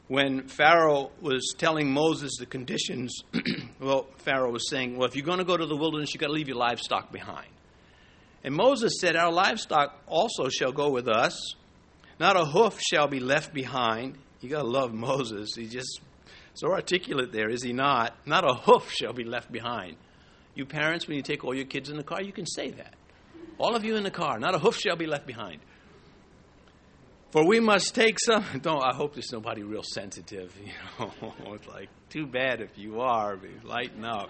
when 0.08 0.48
Pharaoh 0.48 1.12
was 1.22 1.54
telling 1.58 1.92
Moses 1.92 2.38
the 2.40 2.48
conditions, 2.48 3.24
well, 3.80 4.08
Pharaoh 4.18 4.52
was 4.52 4.70
saying, 4.70 4.98
Well, 4.98 5.08
if 5.08 5.16
you're 5.16 5.26
going 5.26 5.38
to 5.38 5.44
go 5.44 5.58
to 5.58 5.68
the 5.68 5.76
wilderness, 5.76 6.14
you've 6.14 6.22
got 6.22 6.28
to 6.28 6.34
leave 6.34 6.48
your 6.48 6.58
livestock 6.58 7.12
behind. 7.12 7.50
And 8.44 8.56
Moses 8.56 9.00
said, 9.00 9.16
Our 9.16 9.32
livestock 9.32 10.02
also 10.08 10.50
shall 10.50 10.72
go 10.72 10.90
with 10.90 11.08
us. 11.08 11.54
Not 12.20 12.36
a 12.36 12.46
hoof 12.46 12.80
shall 12.82 13.08
be 13.08 13.20
left 13.20 13.54
behind. 13.54 14.18
You 14.42 14.50
got 14.50 14.62
to 14.62 14.68
love 14.68 14.94
Moses. 14.94 15.56
He 15.56 15.68
just 15.68 16.02
so 16.54 16.72
articulate 16.72 17.32
there, 17.32 17.50
is 17.50 17.64
he 17.64 17.74
not? 17.74 18.16
Not 18.26 18.44
a 18.44 18.54
hoof 18.54 18.92
shall 18.92 19.14
be 19.14 19.24
left 19.24 19.52
behind. 19.52 19.96
You 20.56 20.66
parents, 20.66 21.08
when 21.08 21.16
you 21.16 21.24
take 21.24 21.46
all 21.46 21.56
your 21.56 21.66
kids 21.66 21.90
in 21.90 21.96
the 21.96 22.04
car, 22.04 22.22
you 22.22 22.34
can 22.34 22.46
say 22.46 22.72
that. 22.72 22.96
All 23.58 23.76
of 23.76 23.84
you 23.86 23.96
in 23.96 24.04
the 24.04 24.12
car, 24.12 24.40
not 24.40 24.56
a 24.56 24.60
hoof 24.60 24.78
shall 24.78 24.98
be 24.98 25.06
left 25.06 25.26
behind. 25.26 25.60
For 27.32 27.46
we 27.46 27.60
must 27.60 27.94
take 27.94 28.18
some. 28.20 28.44
Don't. 28.62 28.84
I 28.84 28.96
hope 28.96 29.14
there's 29.14 29.32
nobody 29.32 29.64
real 29.64 29.84
sensitive. 29.84 30.54
You 31.00 31.06
know, 31.46 31.54
it's 31.54 31.68
like 31.68 31.90
too 32.10 32.26
bad 32.26 32.60
if 32.60 32.78
you 32.78 33.00
are. 33.02 33.38
Be 33.38 33.50
lighten 33.64 34.04
up. 34.04 34.30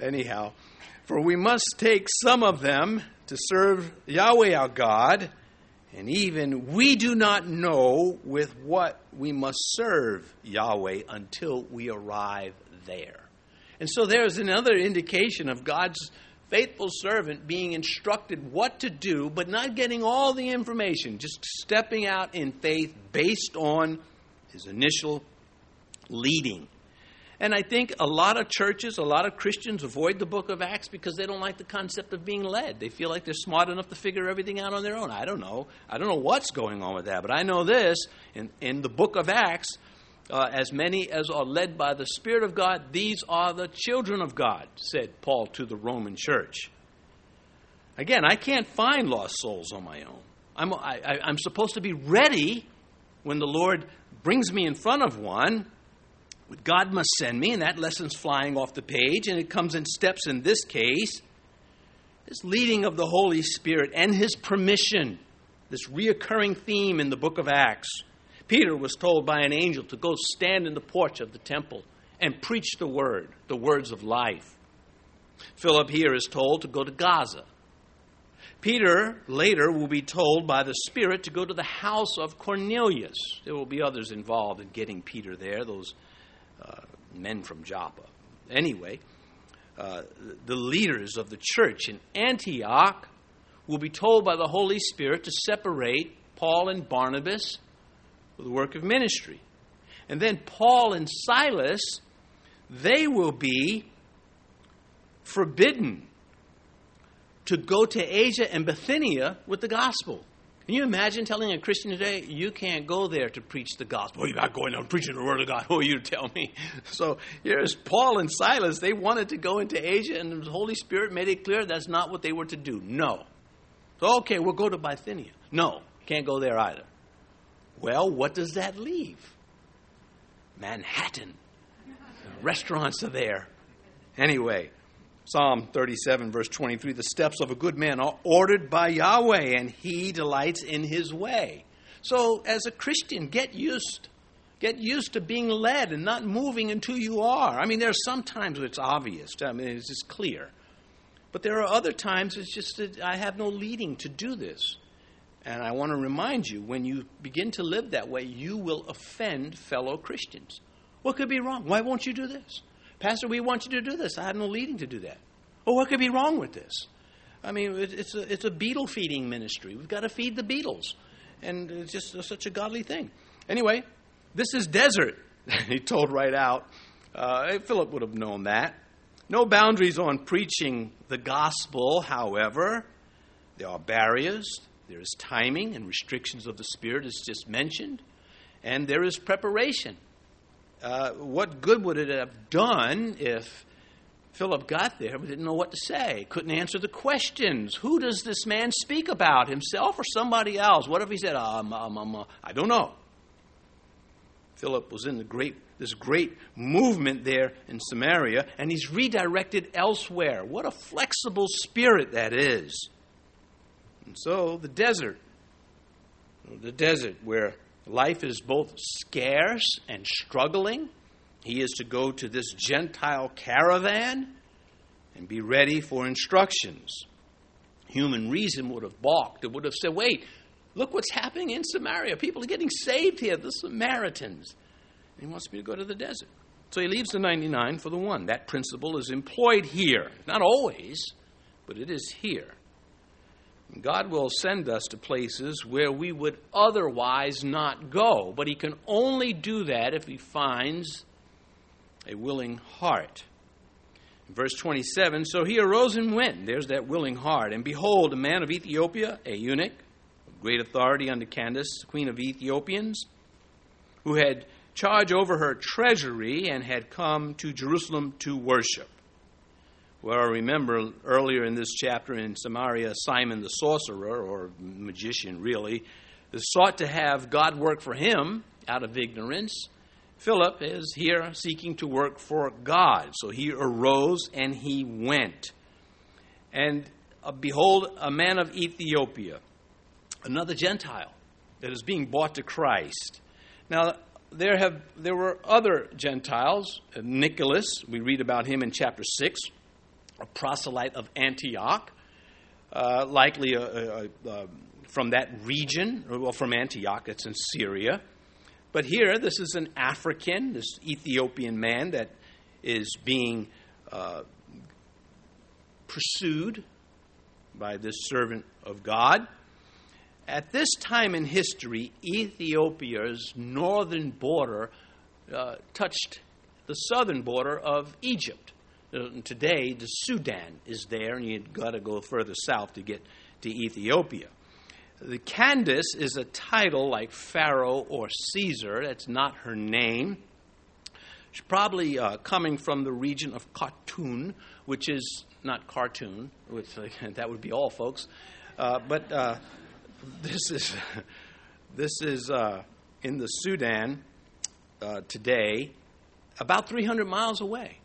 Anyhow, 0.00 0.52
for 1.06 1.20
we 1.20 1.36
must 1.36 1.74
take 1.78 2.06
some 2.22 2.42
of 2.42 2.60
them 2.60 3.02
to 3.26 3.36
serve 3.38 3.90
Yahweh 4.06 4.54
our 4.54 4.68
God, 4.68 5.30
and 5.94 6.08
even 6.08 6.72
we 6.72 6.96
do 6.96 7.14
not 7.14 7.46
know 7.46 8.18
with 8.24 8.56
what 8.60 9.00
we 9.16 9.32
must 9.32 9.58
serve 9.74 10.32
Yahweh 10.42 11.02
until 11.08 11.64
we 11.64 11.90
arrive 11.90 12.54
there. 12.86 13.20
And 13.78 13.90
so 13.90 14.06
there's 14.06 14.38
another 14.38 14.72
indication 14.72 15.48
of 15.48 15.64
God's 15.64 16.10
faithful 16.48 16.88
servant 16.90 17.46
being 17.46 17.72
instructed 17.72 18.52
what 18.52 18.80
to 18.80 18.90
do, 18.90 19.30
but 19.30 19.48
not 19.48 19.74
getting 19.74 20.02
all 20.02 20.34
the 20.34 20.48
information, 20.48 21.18
just 21.18 21.44
stepping 21.44 22.06
out 22.06 22.34
in 22.34 22.52
faith 22.52 22.94
based 23.10 23.56
on 23.56 23.98
his 24.52 24.66
initial 24.66 25.22
leading. 26.08 26.68
And 27.42 27.52
I 27.52 27.62
think 27.62 27.94
a 27.98 28.06
lot 28.06 28.40
of 28.40 28.48
churches, 28.48 28.98
a 28.98 29.02
lot 29.02 29.26
of 29.26 29.36
Christians 29.36 29.82
avoid 29.82 30.20
the 30.20 30.26
book 30.26 30.48
of 30.48 30.62
Acts 30.62 30.86
because 30.86 31.16
they 31.16 31.26
don't 31.26 31.40
like 31.40 31.58
the 31.58 31.64
concept 31.64 32.12
of 32.12 32.24
being 32.24 32.44
led. 32.44 32.78
They 32.78 32.88
feel 32.88 33.10
like 33.10 33.24
they're 33.24 33.34
smart 33.34 33.68
enough 33.68 33.88
to 33.88 33.96
figure 33.96 34.28
everything 34.28 34.60
out 34.60 34.72
on 34.72 34.84
their 34.84 34.96
own. 34.96 35.10
I 35.10 35.24
don't 35.24 35.40
know. 35.40 35.66
I 35.90 35.98
don't 35.98 36.06
know 36.06 36.14
what's 36.14 36.52
going 36.52 36.84
on 36.84 36.94
with 36.94 37.06
that, 37.06 37.20
but 37.20 37.32
I 37.32 37.42
know 37.42 37.64
this 37.64 37.98
in, 38.36 38.48
in 38.60 38.80
the 38.80 38.88
book 38.88 39.16
of 39.16 39.28
Acts, 39.28 39.70
uh, 40.30 40.50
as 40.52 40.72
many 40.72 41.10
as 41.10 41.30
are 41.30 41.44
led 41.44 41.76
by 41.76 41.94
the 41.94 42.06
Spirit 42.06 42.44
of 42.44 42.54
God, 42.54 42.92
these 42.92 43.24
are 43.28 43.52
the 43.52 43.66
children 43.66 44.22
of 44.22 44.36
God, 44.36 44.68
said 44.76 45.20
Paul 45.20 45.48
to 45.48 45.66
the 45.66 45.76
Roman 45.76 46.14
church. 46.16 46.70
Again, 47.98 48.24
I 48.24 48.36
can't 48.36 48.68
find 48.68 49.10
lost 49.10 49.34
souls 49.40 49.72
on 49.72 49.82
my 49.82 50.02
own. 50.02 50.20
I'm, 50.54 50.72
I, 50.72 51.18
I'm 51.24 51.38
supposed 51.38 51.74
to 51.74 51.80
be 51.80 51.92
ready 51.92 52.66
when 53.24 53.40
the 53.40 53.48
Lord 53.48 53.84
brings 54.22 54.52
me 54.52 54.64
in 54.64 54.74
front 54.74 55.02
of 55.02 55.18
one. 55.18 55.66
God 56.64 56.92
must 56.92 57.10
send 57.18 57.38
me, 57.38 57.52
and 57.52 57.62
that 57.62 57.78
lesson's 57.78 58.14
flying 58.14 58.56
off 58.56 58.74
the 58.74 58.82
page, 58.82 59.28
and 59.28 59.38
it 59.38 59.50
comes 59.50 59.74
in 59.74 59.84
steps 59.84 60.26
in 60.26 60.42
this 60.42 60.64
case. 60.64 61.20
This 62.26 62.44
leading 62.44 62.84
of 62.84 62.96
the 62.96 63.06
Holy 63.06 63.42
Spirit 63.42 63.90
and 63.94 64.14
His 64.14 64.34
permission, 64.36 65.18
this 65.70 65.88
reoccurring 65.88 66.56
theme 66.56 67.00
in 67.00 67.10
the 67.10 67.16
book 67.16 67.38
of 67.38 67.48
Acts. 67.48 67.88
Peter 68.48 68.76
was 68.76 68.94
told 68.94 69.24
by 69.26 69.40
an 69.40 69.52
angel 69.52 69.84
to 69.84 69.96
go 69.96 70.14
stand 70.16 70.66
in 70.66 70.74
the 70.74 70.80
porch 70.80 71.20
of 71.20 71.32
the 71.32 71.38
temple 71.38 71.82
and 72.20 72.40
preach 72.40 72.76
the 72.78 72.86
word, 72.86 73.28
the 73.48 73.56
words 73.56 73.90
of 73.90 74.02
life. 74.02 74.56
Philip 75.56 75.90
here 75.90 76.14
is 76.14 76.28
told 76.30 76.62
to 76.62 76.68
go 76.68 76.84
to 76.84 76.92
Gaza. 76.92 77.44
Peter 78.60 79.20
later 79.26 79.72
will 79.72 79.88
be 79.88 80.02
told 80.02 80.46
by 80.46 80.62
the 80.62 80.74
Spirit 80.86 81.24
to 81.24 81.30
go 81.30 81.44
to 81.44 81.54
the 81.54 81.62
house 81.62 82.16
of 82.18 82.38
Cornelius. 82.38 83.16
There 83.44 83.54
will 83.54 83.66
be 83.66 83.82
others 83.82 84.12
involved 84.12 84.60
in 84.60 84.68
getting 84.68 85.02
Peter 85.02 85.36
there, 85.36 85.64
those 85.64 85.94
men 87.14 87.42
from 87.42 87.62
Joppa. 87.64 88.02
Anyway, 88.50 89.00
uh, 89.78 90.02
the 90.46 90.56
leaders 90.56 91.16
of 91.16 91.30
the 91.30 91.38
church 91.40 91.88
in 91.88 92.00
Antioch 92.14 93.08
will 93.66 93.78
be 93.78 93.88
told 93.88 94.24
by 94.24 94.36
the 94.36 94.46
Holy 94.46 94.78
Spirit 94.78 95.24
to 95.24 95.30
separate 95.30 96.16
Paul 96.36 96.68
and 96.68 96.88
Barnabas 96.88 97.58
for 98.36 98.42
the 98.42 98.50
work 98.50 98.74
of 98.74 98.82
ministry. 98.82 99.40
And 100.08 100.20
then 100.20 100.40
Paul 100.44 100.92
and 100.92 101.08
Silas, 101.08 101.80
they 102.68 103.06
will 103.06 103.32
be 103.32 103.84
forbidden 105.22 106.06
to 107.46 107.56
go 107.56 107.84
to 107.84 108.00
Asia 108.02 108.52
and 108.52 108.66
Bithynia 108.66 109.38
with 109.46 109.60
the 109.60 109.68
gospel. 109.68 110.24
Can 110.66 110.76
you 110.76 110.84
imagine 110.84 111.24
telling 111.24 111.52
a 111.52 111.58
Christian 111.58 111.90
today, 111.90 112.22
you 112.22 112.52
can't 112.52 112.86
go 112.86 113.08
there 113.08 113.28
to 113.30 113.40
preach 113.40 113.76
the 113.78 113.84
gospel? 113.84 114.26
You're 114.26 114.36
not 114.36 114.52
going 114.52 114.72
there 114.72 114.84
preaching 114.84 115.16
the 115.16 115.24
word 115.24 115.40
of 115.40 115.48
God. 115.48 115.64
Who 115.68 115.80
are 115.80 115.82
you 115.82 116.00
tell 116.00 116.30
me? 116.34 116.54
So 116.84 117.18
here's 117.42 117.74
Paul 117.74 118.18
and 118.18 118.30
Silas. 118.30 118.78
They 118.78 118.92
wanted 118.92 119.30
to 119.30 119.36
go 119.36 119.58
into 119.58 119.76
Asia, 119.76 120.18
and 120.20 120.44
the 120.44 120.50
Holy 120.50 120.74
Spirit 120.76 121.12
made 121.12 121.28
it 121.28 121.44
clear 121.44 121.64
that's 121.64 121.88
not 121.88 122.10
what 122.10 122.22
they 122.22 122.32
were 122.32 122.46
to 122.46 122.56
do. 122.56 122.80
No. 122.84 123.24
So, 124.00 124.18
okay, 124.18 124.38
we'll 124.38 124.54
go 124.54 124.68
to 124.68 124.78
Bithynia. 124.78 125.32
No, 125.50 125.82
can't 126.06 126.26
go 126.26 126.38
there 126.38 126.58
either. 126.58 126.84
Well, 127.80 128.10
what 128.10 128.34
does 128.34 128.52
that 128.52 128.76
leave? 128.76 129.18
Manhattan. 130.60 131.34
Restaurants 132.40 133.02
are 133.02 133.10
there. 133.10 133.48
Anyway, 134.16 134.70
Psalm 135.24 135.68
37, 135.72 136.32
verse 136.32 136.48
23 136.48 136.92
The 136.92 137.02
steps 137.02 137.40
of 137.40 137.50
a 137.50 137.54
good 137.54 137.78
man 137.78 138.00
are 138.00 138.16
ordered 138.24 138.68
by 138.68 138.88
Yahweh, 138.88 139.56
and 139.56 139.70
he 139.70 140.12
delights 140.12 140.62
in 140.62 140.82
his 140.84 141.12
way. 141.12 141.64
So, 142.02 142.42
as 142.44 142.66
a 142.66 142.72
Christian, 142.72 143.28
get 143.28 143.54
used. 143.54 144.08
Get 144.58 144.78
used 144.78 145.14
to 145.14 145.20
being 145.20 145.48
led 145.48 145.92
and 145.92 146.04
not 146.04 146.24
moving 146.24 146.70
until 146.70 146.96
you 146.96 147.20
are. 147.20 147.58
I 147.58 147.66
mean, 147.66 147.78
there 147.78 147.90
are 147.90 148.04
some 148.04 148.22
times 148.22 148.58
it's 148.58 148.78
obvious. 148.78 149.30
I 149.44 149.52
mean, 149.52 149.68
it's 149.68 149.88
just 149.88 150.08
clear. 150.08 150.50
But 151.32 151.42
there 151.42 151.58
are 151.60 151.66
other 151.66 151.92
times 151.92 152.36
it's 152.36 152.52
just 152.52 152.76
that 152.76 153.00
I 153.00 153.16
have 153.16 153.38
no 153.38 153.48
leading 153.48 153.96
to 153.96 154.08
do 154.08 154.36
this. 154.36 154.76
And 155.44 155.62
I 155.62 155.72
want 155.72 155.90
to 155.90 155.96
remind 155.96 156.46
you 156.46 156.60
when 156.60 156.84
you 156.84 157.06
begin 157.20 157.50
to 157.52 157.64
live 157.64 157.90
that 157.90 158.08
way, 158.08 158.22
you 158.22 158.56
will 158.56 158.84
offend 158.88 159.58
fellow 159.58 159.96
Christians. 159.96 160.60
What 161.02 161.16
could 161.16 161.28
be 161.28 161.40
wrong? 161.40 161.64
Why 161.64 161.80
won't 161.80 162.06
you 162.06 162.12
do 162.12 162.28
this? 162.28 162.62
Pastor, 163.02 163.26
we 163.26 163.40
want 163.40 163.64
you 163.64 163.72
to 163.72 163.80
do 163.80 163.96
this. 163.96 164.16
I 164.16 164.22
have 164.22 164.36
no 164.36 164.46
leading 164.46 164.78
to 164.78 164.86
do 164.86 165.00
that. 165.00 165.18
Well, 165.64 165.74
what 165.74 165.88
could 165.88 165.98
be 165.98 166.08
wrong 166.08 166.38
with 166.38 166.52
this? 166.52 166.86
I 167.42 167.50
mean, 167.50 167.74
it's 167.76 168.14
a, 168.14 168.32
it's 168.32 168.44
a 168.44 168.50
beetle 168.50 168.86
feeding 168.86 169.28
ministry. 169.28 169.74
We've 169.74 169.88
got 169.88 170.02
to 170.02 170.08
feed 170.08 170.36
the 170.36 170.44
beetles. 170.44 170.94
And 171.42 171.68
it's 171.68 171.90
just 171.90 172.22
such 172.22 172.46
a 172.46 172.50
godly 172.50 172.84
thing. 172.84 173.10
Anyway, 173.48 173.82
this 174.36 174.54
is 174.54 174.68
desert. 174.68 175.18
he 175.68 175.80
told 175.80 176.12
right 176.12 176.32
out. 176.32 176.68
Uh, 177.12 177.58
Philip 177.64 177.90
would 177.90 178.02
have 178.02 178.14
known 178.14 178.44
that. 178.44 178.76
No 179.28 179.46
boundaries 179.46 179.98
on 179.98 180.18
preaching 180.18 180.92
the 181.08 181.18
gospel, 181.18 182.02
however. 182.02 182.86
There 183.58 183.66
are 183.66 183.80
barriers, 183.80 184.60
there 184.88 185.00
is 185.00 185.12
timing 185.18 185.74
and 185.74 185.88
restrictions 185.88 186.46
of 186.46 186.56
the 186.56 186.64
Spirit, 186.64 187.04
as 187.04 187.20
just 187.26 187.48
mentioned, 187.48 188.00
and 188.62 188.86
there 188.86 189.02
is 189.02 189.18
preparation. 189.18 189.96
Uh, 190.82 191.10
what 191.12 191.60
good 191.60 191.84
would 191.84 191.96
it 191.96 192.08
have 192.08 192.50
done 192.50 193.16
if 193.20 193.64
Philip 194.32 194.66
got 194.66 194.98
there 194.98 195.18
but 195.18 195.28
didn't 195.28 195.44
know 195.44 195.54
what 195.54 195.70
to 195.70 195.76
say, 195.76 196.26
couldn't 196.28 196.50
answer 196.50 196.78
the 196.78 196.88
questions? 196.88 197.76
Who 197.76 198.00
does 198.00 198.22
this 198.22 198.46
man 198.46 198.72
speak 198.72 199.08
about, 199.08 199.48
himself 199.48 199.98
or 199.98 200.04
somebody 200.04 200.58
else? 200.58 200.88
What 200.88 201.02
if 201.02 201.08
he 201.08 201.16
said, 201.16 201.36
um, 201.36 201.72
um, 201.72 201.98
um, 201.98 202.16
uh, 202.16 202.24
I 202.42 202.52
don't 202.52 202.68
know? 202.68 202.92
Philip 204.56 204.90
was 204.90 205.06
in 205.06 205.18
the 205.18 205.24
great, 205.24 205.56
this 205.78 205.94
great 205.94 206.36
movement 206.56 207.24
there 207.24 207.52
in 207.68 207.78
Samaria, 207.78 208.46
and 208.58 208.70
he's 208.70 208.90
redirected 208.90 209.70
elsewhere. 209.74 210.44
What 210.44 210.66
a 210.66 210.70
flexible 210.70 211.46
spirit 211.48 212.12
that 212.12 212.32
is. 212.32 212.88
And 214.06 214.16
so 214.18 214.56
the 214.56 214.68
desert 214.68 215.18
the 216.60 216.72
desert 216.72 217.16
where 217.24 217.54
life 217.86 218.24
is 218.24 218.40
both 218.40 218.74
scarce 218.76 219.78
and 219.88 220.06
struggling. 220.06 220.88
He 221.44 221.60
is 221.60 221.70
to 221.78 221.84
go 221.84 222.12
to 222.12 222.28
this 222.28 222.52
Gentile 222.52 223.30
caravan 223.34 224.34
and 225.14 225.28
be 225.28 225.40
ready 225.40 225.80
for 225.80 226.06
instructions. 226.06 227.04
Human 227.88 228.30
reason 228.30 228.70
would 228.70 228.84
have 228.84 229.00
balked. 229.02 229.44
It 229.44 229.52
would 229.52 229.64
have 229.64 229.74
said, 229.74 229.94
wait, 229.94 230.24
look 230.74 230.94
what's 230.94 231.10
happening 231.10 231.50
in 231.50 231.64
Samaria. 231.64 232.16
People 232.16 232.42
are 232.42 232.46
getting 232.46 232.70
saved 232.70 233.20
here, 233.20 233.36
the 233.36 233.50
Samaritans. 233.50 234.54
And 235.16 235.26
he 235.26 235.30
wants 235.30 235.52
me 235.52 235.58
to 235.58 235.64
go 235.64 235.74
to 235.74 235.84
the 235.84 235.94
desert. 235.94 236.28
So 236.70 236.80
he 236.80 236.88
leaves 236.88 237.10
the 237.10 237.18
99 237.18 237.78
for 237.78 237.90
the 237.90 237.98
one. 237.98 238.26
That 238.26 238.46
principle 238.46 238.96
is 238.96 239.10
employed 239.10 239.66
here. 239.66 240.10
Not 240.26 240.40
always, 240.40 241.12
but 241.66 241.76
it 241.76 241.90
is 241.90 242.14
here. 242.20 242.54
God 243.80 244.10
will 244.10 244.28
send 244.28 244.68
us 244.68 244.82
to 244.90 244.96
places 244.96 245.64
where 245.64 245.90
we 245.90 246.12
would 246.12 246.38
otherwise 246.52 247.42
not 247.42 247.90
go, 247.90 248.32
but 248.36 248.46
He 248.46 248.54
can 248.54 248.74
only 248.86 249.32
do 249.32 249.64
that 249.64 249.94
if 249.94 250.06
He 250.06 250.18
finds 250.18 251.04
a 252.06 252.14
willing 252.14 252.58
heart. 252.58 253.24
Verse 254.28 254.54
27 254.54 255.24
So 255.24 255.44
he 255.44 255.58
arose 255.58 255.96
and 255.96 256.14
went. 256.14 256.46
There's 256.46 256.68
that 256.68 256.86
willing 256.88 257.16
heart. 257.16 257.52
And 257.52 257.62
behold, 257.62 258.12
a 258.12 258.16
man 258.16 258.42
of 258.42 258.50
Ethiopia, 258.50 259.18
a 259.26 259.36
eunuch, 259.36 259.72
of 260.26 260.40
great 260.40 260.60
authority 260.60 261.10
under 261.10 261.26
Candace, 261.26 261.84
queen 261.86 262.08
of 262.08 262.18
Ethiopians, 262.18 263.06
who 264.04 264.14
had 264.14 264.46
charge 264.74 265.12
over 265.12 265.38
her 265.38 265.54
treasury 265.54 266.48
and 266.48 266.64
had 266.64 266.90
come 266.90 267.34
to 267.34 267.52
Jerusalem 267.52 268.14
to 268.20 268.36
worship. 268.36 268.88
Well, 270.04 270.18
I 270.18 270.24
remember 270.24 270.90
earlier 271.04 271.44
in 271.44 271.54
this 271.54 271.74
chapter 271.74 272.14
in 272.14 272.34
Samaria, 272.34 272.92
Simon 272.96 273.40
the 273.40 273.46
sorcerer, 273.46 274.20
or 274.20 274.50
magician 274.58 275.40
really, 275.40 275.84
sought 276.34 276.78
to 276.78 276.88
have 276.88 277.30
God 277.30 277.56
work 277.56 277.80
for 277.80 277.94
him 277.94 278.42
out 278.66 278.82
of 278.82 278.98
ignorance. 278.98 279.68
Philip 280.18 280.56
is 280.60 280.92
here 280.96 281.32
seeking 281.34 281.76
to 281.76 281.86
work 281.86 282.18
for 282.18 282.50
God. 282.64 283.10
So 283.14 283.30
he 283.30 283.52
arose 283.52 284.28
and 284.34 284.56
he 284.56 284.82
went. 284.84 285.52
And 286.52 286.90
uh, 287.22 287.30
behold, 287.30 287.96
a 287.96 288.10
man 288.10 288.40
of 288.40 288.56
Ethiopia, 288.56 289.38
another 290.24 290.54
Gentile 290.54 291.12
that 291.60 291.70
is 291.70 291.84
being 291.84 292.06
brought 292.06 292.34
to 292.34 292.42
Christ. 292.42 293.20
Now, 293.70 293.94
there, 294.32 294.56
have, 294.56 294.82
there 294.96 295.14
were 295.14 295.38
other 295.44 295.88
Gentiles, 295.94 296.80
Nicholas, 297.00 297.84
we 297.86 298.00
read 298.00 298.20
about 298.20 298.46
him 298.46 298.64
in 298.64 298.72
chapter 298.72 299.04
6 299.04 299.38
a 300.22 300.26
proselyte 300.26 300.94
of 300.94 301.10
Antioch, 301.16 301.90
uh, 302.72 303.04
likely 303.06 303.54
a, 303.54 303.60
a, 303.62 304.08
a, 304.26 304.46
from 304.88 305.10
that 305.10 305.30
region, 305.44 306.04
well, 306.08 306.32
from 306.32 306.52
Antioch, 306.52 307.08
it's 307.08 307.26
in 307.26 307.34
Syria. 307.34 308.00
But 308.70 308.84
here, 308.84 309.18
this 309.18 309.40
is 309.40 309.54
an 309.56 309.68
African, 309.76 310.52
this 310.52 310.78
Ethiopian 310.86 311.58
man 311.58 311.90
that 311.90 312.10
is 312.62 312.96
being 313.04 313.48
uh, 313.90 314.22
pursued 315.88 316.62
by 317.54 317.76
this 317.76 317.94
servant 318.04 318.44
of 318.64 318.82
God. 318.82 319.26
At 320.28 320.52
this 320.52 320.68
time 320.80 321.14
in 321.14 321.24
history, 321.24 321.92
Ethiopia's 322.04 323.32
northern 323.34 324.10
border 324.10 324.70
uh, 325.34 325.56
touched 325.74 326.20
the 326.66 326.74
southern 326.74 327.22
border 327.22 327.58
of 327.58 327.94
Egypt. 328.00 328.51
Uh, 328.94 329.08
today, 329.24 329.72
the 329.72 329.86
Sudan 329.86 330.60
is 330.66 330.84
there, 330.90 331.14
and 331.14 331.24
you've 331.24 331.50
got 331.50 331.70
to 331.70 331.80
go 331.80 332.02
further 332.02 332.34
south 332.34 332.74
to 332.74 332.82
get 332.82 333.00
to 333.40 333.48
Ethiopia. 333.48 334.28
The 335.00 335.16
Candace 335.16 335.94
is 335.96 336.18
a 336.18 336.24
title 336.24 336.90
like 336.90 337.10
Pharaoh 337.10 337.86
or 337.88 338.10
Caesar. 338.10 338.82
That's 338.84 339.08
not 339.08 339.34
her 339.44 339.56
name. 339.56 340.18
She's 341.30 341.44
probably 341.44 341.98
uh, 341.98 342.18
coming 342.18 342.58
from 342.58 342.84
the 342.84 342.92
region 342.92 343.32
of 343.32 343.50
Khartoum, 343.54 344.34
which 344.66 344.90
is 344.90 345.24
not 345.42 345.66
cartoon, 345.66 346.30
which, 346.50 346.76
uh, 346.76 346.88
that 347.14 347.30
would 347.30 347.40
be 347.40 347.50
all, 347.50 347.70
folks. 347.70 348.08
Uh, 348.58 348.78
but 348.86 349.10
uh, 349.10 349.36
this 350.22 350.50
is 350.50 350.76
this 351.76 352.02
is 352.02 352.30
uh, 352.30 352.62
in 353.02 353.16
the 353.16 353.26
Sudan 353.26 354.04
today, 355.08 355.70
about 356.38 356.68
300 356.68 357.06
miles 357.06 357.40
away 357.40 357.78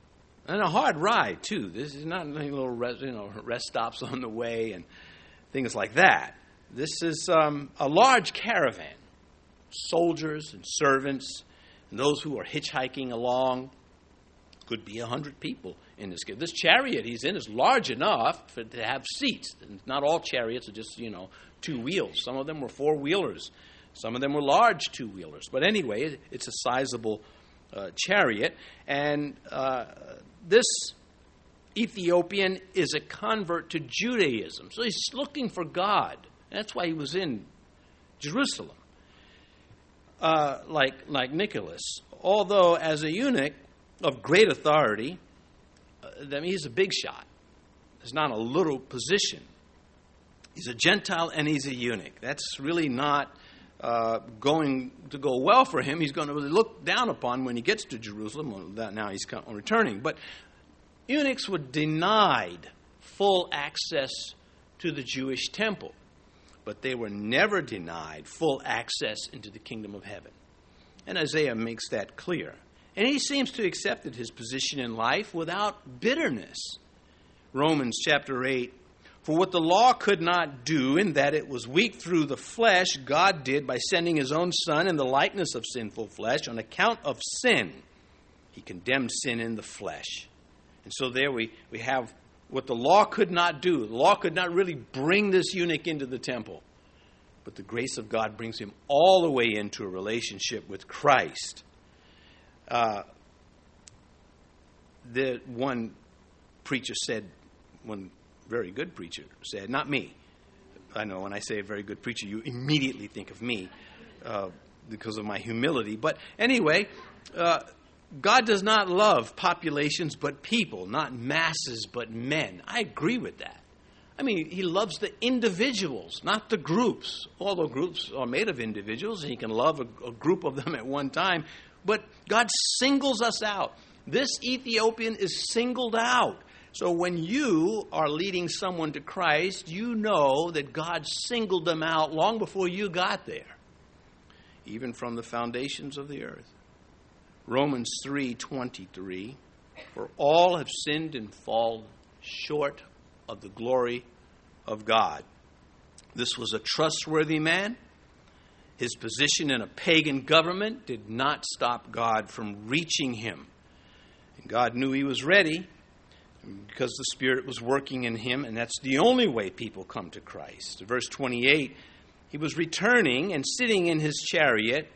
and 0.48 0.62
a 0.62 0.68
hard 0.68 0.98
ride 0.98 1.44
too. 1.44 1.70
This 1.70 1.94
is 1.94 2.06
not 2.06 2.22
any 2.22 2.50
little 2.50 2.70
rest, 2.70 3.02
you 3.02 3.12
know 3.12 3.32
rest 3.44 3.66
stops 3.66 4.02
on 4.02 4.22
the 4.22 4.30
way 4.30 4.72
and 4.72 4.86
things 5.52 5.76
like 5.76 5.96
that. 5.96 6.36
This 6.72 7.02
is 7.02 7.30
um, 7.32 7.70
a 7.80 7.88
large 7.88 8.34
caravan, 8.34 8.96
soldiers 9.72 10.54
and 10.54 10.64
servants, 10.66 11.44
and 11.92 12.00
those 12.00 12.22
who 12.22 12.40
are 12.40 12.46
hitchhiking 12.46 13.12
along. 13.12 13.72
Could 14.68 14.84
be 14.84 15.00
a 15.00 15.06
hundred 15.06 15.40
people 15.40 15.78
in 15.98 16.10
this. 16.10 16.20
This 16.38 16.52
chariot 16.52 17.06
he's 17.06 17.24
in 17.24 17.38
is 17.38 17.48
large 17.48 17.90
enough 17.90 18.52
for, 18.52 18.66
to 18.66 18.84
have 18.84 19.06
seats. 19.16 19.56
Not 19.86 20.04
all 20.04 20.20
chariots 20.20 20.68
are 20.68 20.74
just 20.74 21.00
you 21.00 21.10
know 21.10 21.30
two 21.62 21.80
wheels. 21.80 22.22
Some 22.22 22.36
of 22.36 22.48
them 22.48 22.60
were 22.60 22.68
four 22.68 22.98
wheelers. 22.98 23.50
Some 23.94 24.14
of 24.14 24.20
them 24.20 24.34
were 24.34 24.42
large 24.42 24.92
two 24.92 25.08
wheelers. 25.08 25.48
But 25.50 25.66
anyway, 25.66 26.18
it's 26.32 26.50
a 26.50 26.52
sizable 26.52 27.22
uh, 27.74 27.90
chariot, 27.96 28.56
and 28.88 29.36
uh, 29.52 29.86
this 30.48 30.66
Ethiopian 31.78 32.60
is 32.74 32.94
a 32.96 33.00
convert 33.00 33.72
to 33.72 33.80
Judaism. 33.80 34.70
So 34.72 34.84
he's 34.84 35.00
looking 35.14 35.50
for 35.50 35.64
God. 35.64 36.18
That's 36.52 36.74
why 36.74 36.88
he 36.88 36.94
was 36.94 37.14
in 37.14 37.46
Jerusalem, 38.20 38.78
uh, 40.22 40.60
like, 40.68 40.96
like 41.08 41.32
Nicholas. 41.32 41.82
Although, 42.22 42.76
as 42.76 43.04
a 43.04 43.12
eunuch 43.12 43.54
of 44.04 44.22
great 44.22 44.50
authority, 44.50 45.20
uh, 46.04 46.08
I 46.22 46.40
mean, 46.40 46.46
he's 46.46 46.66
a 46.66 46.70
big 46.70 46.94
shot. 46.94 47.26
It's 48.02 48.14
not 48.14 48.32
a 48.32 48.38
little 48.38 48.80
position. 48.80 49.44
He's 50.56 50.68
a 50.68 50.74
Gentile 50.74 51.30
and 51.30 51.48
he's 51.48 51.68
a 51.68 51.74
eunuch. 51.74 52.20
That's 52.22 52.60
really 52.60 52.90
not 52.90 53.32
uh, 53.80 54.20
going 54.40 54.92
to 55.12 55.18
go 55.18 55.38
well 55.38 55.66
for 55.66 55.82
him. 55.82 56.00
He's 56.00 56.12
going 56.12 56.30
to 56.30 56.34
look 56.34 56.84
down 56.84 57.10
upon 57.10 57.46
when 57.46 57.56
he 57.56 57.62
gets 57.62 57.86
to 57.86 58.00
Jerusalem. 58.00 58.52
Well, 58.52 58.68
that 58.76 58.94
now 58.94 59.10
he's 59.10 59.26
returning. 59.48 60.00
But 60.00 60.18
eunuchs 61.08 61.48
were 61.48 61.60
denied 61.60 62.70
full 63.00 63.50
access 63.52 64.12
to 64.80 64.92
the 64.92 65.04
Jewish 65.04 65.50
temple, 65.50 65.94
but 66.66 66.82
they 66.82 66.96
were 66.96 67.10
never 67.10 67.62
denied 67.62 68.28
full 68.28 68.62
access 68.66 69.28
into 69.32 69.50
the 69.50 69.60
kingdom 69.60 69.96
of 69.96 70.04
heaven. 70.04 70.32
And 71.06 71.18
Isaiah 71.18 71.56
makes 71.56 71.90
that 71.90 72.18
clear. 72.18 72.56
And 72.96 73.08
he 73.08 73.20
seems 73.20 73.52
to 73.52 73.58
have 73.58 73.68
accepted 73.68 74.16
his 74.16 74.32
position 74.32 74.80
in 74.80 74.96
life 74.96 75.34
without 75.34 76.00
bitterness. 76.00 76.58
Romans 77.54 78.00
chapter 78.04 78.44
8 78.44 78.74
for 79.28 79.36
what 79.36 79.52
the 79.52 79.60
law 79.60 79.92
could 79.92 80.22
not 80.22 80.64
do, 80.64 80.96
in 80.96 81.12
that 81.14 81.34
it 81.34 81.50
was 81.50 81.68
weak 81.68 81.96
through 81.96 82.28
the 82.28 82.38
flesh, 82.38 82.96
God 83.04 83.44
did 83.44 83.68
by 83.68 83.78
sending 83.78 84.16
his 84.16 84.32
own 84.32 84.54
Son 84.54 84.88
in 84.88 84.96
the 84.96 85.04
likeness 85.04 85.54
of 85.54 85.66
sinful 85.70 86.08
flesh 86.08 86.48
on 86.48 86.58
account 86.58 87.00
of 87.04 87.20
sin. 87.42 87.74
He 88.52 88.62
condemned 88.62 89.12
sin 89.12 89.42
in 89.42 89.56
the 89.56 89.62
flesh. 89.62 90.30
And 90.86 90.94
so 90.96 91.10
there 91.10 91.30
we, 91.30 91.52
we 91.72 91.80
have 91.80 92.14
what 92.48 92.68
the 92.68 92.74
law 92.74 93.04
could 93.04 93.30
not 93.30 93.62
do. 93.62 93.86
The 93.86 93.94
law 93.94 94.16
could 94.16 94.34
not 94.34 94.54
really 94.54 94.76
bring 94.76 95.30
this 95.30 95.54
eunuch 95.54 95.88
into 95.88 96.06
the 96.06 96.20
temple. 96.20 96.64
But 97.44 97.56
the 97.56 97.64
grace 97.64 97.98
of 97.98 98.08
God 98.08 98.38
brings 98.38 98.58
him 98.58 98.72
all 98.88 99.24
the 99.24 99.32
way 99.32 99.48
into 99.54 99.84
a 99.84 99.90
relationship 99.90 100.70
with 100.70 100.88
Christ. 100.88 101.66
Uh, 102.70 103.02
the 105.12 105.42
one 105.48 105.96
preacher 106.64 106.96
said, 106.96 107.26
when 107.84 108.10
very 108.48 108.72
good 108.72 108.96
preacher 108.96 109.24
said, 109.44 109.70
not 109.70 109.90
me. 109.90 110.14
I 110.96 111.04
know 111.04 111.22
when 111.22 111.34
I 111.34 111.40
say 111.40 111.60
a 111.60 111.64
very 111.64 111.84
good 111.84 112.02
preacher, 112.02 112.28
you 112.28 112.42
immediately 112.44 113.08
think 113.08 113.30
of 113.30 113.42
me 113.42 113.70
uh, 114.26 114.50
because 114.90 115.18
of 115.18 115.26
my 115.26 115.38
humility. 115.38 115.96
But 115.96 116.18
anyway, 116.40 116.88
uh, 117.36 117.60
God 118.22 118.46
does 118.46 118.64
not 118.64 118.90
love 118.90 119.36
populations 119.36 120.16
but 120.16 120.42
people, 120.42 120.88
not 120.88 121.14
masses 121.14 121.88
but 121.92 122.10
men. 122.10 122.62
I 122.66 122.80
agree 122.80 123.18
with 123.18 123.40
that. 123.40 123.62
I 124.18 124.24
mean, 124.24 124.50
He 124.50 124.64
loves 124.64 124.98
the 124.98 125.12
individuals, 125.22 126.22
not 126.24 126.50
the 126.50 126.58
groups. 126.58 127.28
Although 127.40 127.68
groups 127.68 128.12
are 128.16 128.26
made 128.26 128.50
of 128.50 128.60
individuals, 128.60 129.24
and 129.24 129.30
He 129.30 129.38
can 129.38 129.52
love 129.52 129.80
a, 129.80 130.08
a 130.08 130.12
group 130.12 130.44
of 130.44 130.56
them 130.56 130.74
at 130.76 130.86
one 130.86 131.10
time. 131.10 131.46
But 131.86 132.04
God 132.28 132.48
singles 132.80 133.22
us 133.22 133.44
out. 133.44 133.78
This 134.08 134.30
Ethiopian 134.44 135.16
is 135.16 135.52
singled 135.52 135.96
out. 135.96 136.42
So 136.78 136.92
when 136.92 137.18
you 137.18 137.88
are 137.92 138.08
leading 138.08 138.48
someone 138.48 138.92
to 138.92 139.00
Christ, 139.00 139.68
you 139.68 139.96
know 139.96 140.52
that 140.52 140.74
God 140.74 141.08
singled 141.08 141.66
them 141.66 141.82
out 141.82 142.14
long 142.14 142.38
before 142.38 142.68
you 142.68 142.88
got 142.88 143.26
there, 143.26 143.58
even 144.68 144.94
from 144.94 145.16
the 145.16 145.24
foundations 145.24 145.98
of 145.98 146.08
the 146.08 146.24
earth. 146.24 146.54
Romans 147.48 147.90
3:23 148.06 149.38
For 149.96 150.12
all 150.18 150.58
have 150.58 150.70
sinned 150.70 151.16
and 151.16 151.34
fall 151.34 151.84
short 152.22 152.84
of 153.28 153.42
the 153.42 153.50
glory 153.50 154.06
of 154.68 154.86
God. 154.86 155.24
This 156.14 156.38
was 156.38 156.54
a 156.54 156.60
trustworthy 156.60 157.40
man. 157.40 157.76
His 158.78 158.96
position 158.96 159.50
in 159.50 159.62
a 159.62 159.68
pagan 159.68 160.26
government 160.26 160.86
did 160.86 161.10
not 161.10 161.44
stop 161.44 161.92
God 161.92 162.30
from 162.30 162.68
reaching 162.68 163.16
him. 163.16 163.48
And 164.38 164.48
God 164.48 164.76
knew 164.76 164.92
he 164.92 165.04
was 165.04 165.24
ready 165.24 165.68
because 166.68 166.92
the 166.92 167.06
Spirit 167.12 167.46
was 167.46 167.62
working 167.62 168.06
in 168.06 168.16
him, 168.16 168.46
and 168.46 168.56
that's 168.56 168.80
the 168.82 169.00
only 169.00 169.28
way 169.28 169.50
people 169.50 169.84
come 169.84 170.10
to 170.12 170.22
Christ. 170.22 170.84
Verse 170.86 171.08
28 171.08 171.76
He 172.30 172.38
was 172.38 172.58
returning 172.58 173.34
and 173.34 173.46
sitting 173.46 173.88
in 173.88 174.00
his 174.00 174.26
chariot. 174.28 174.88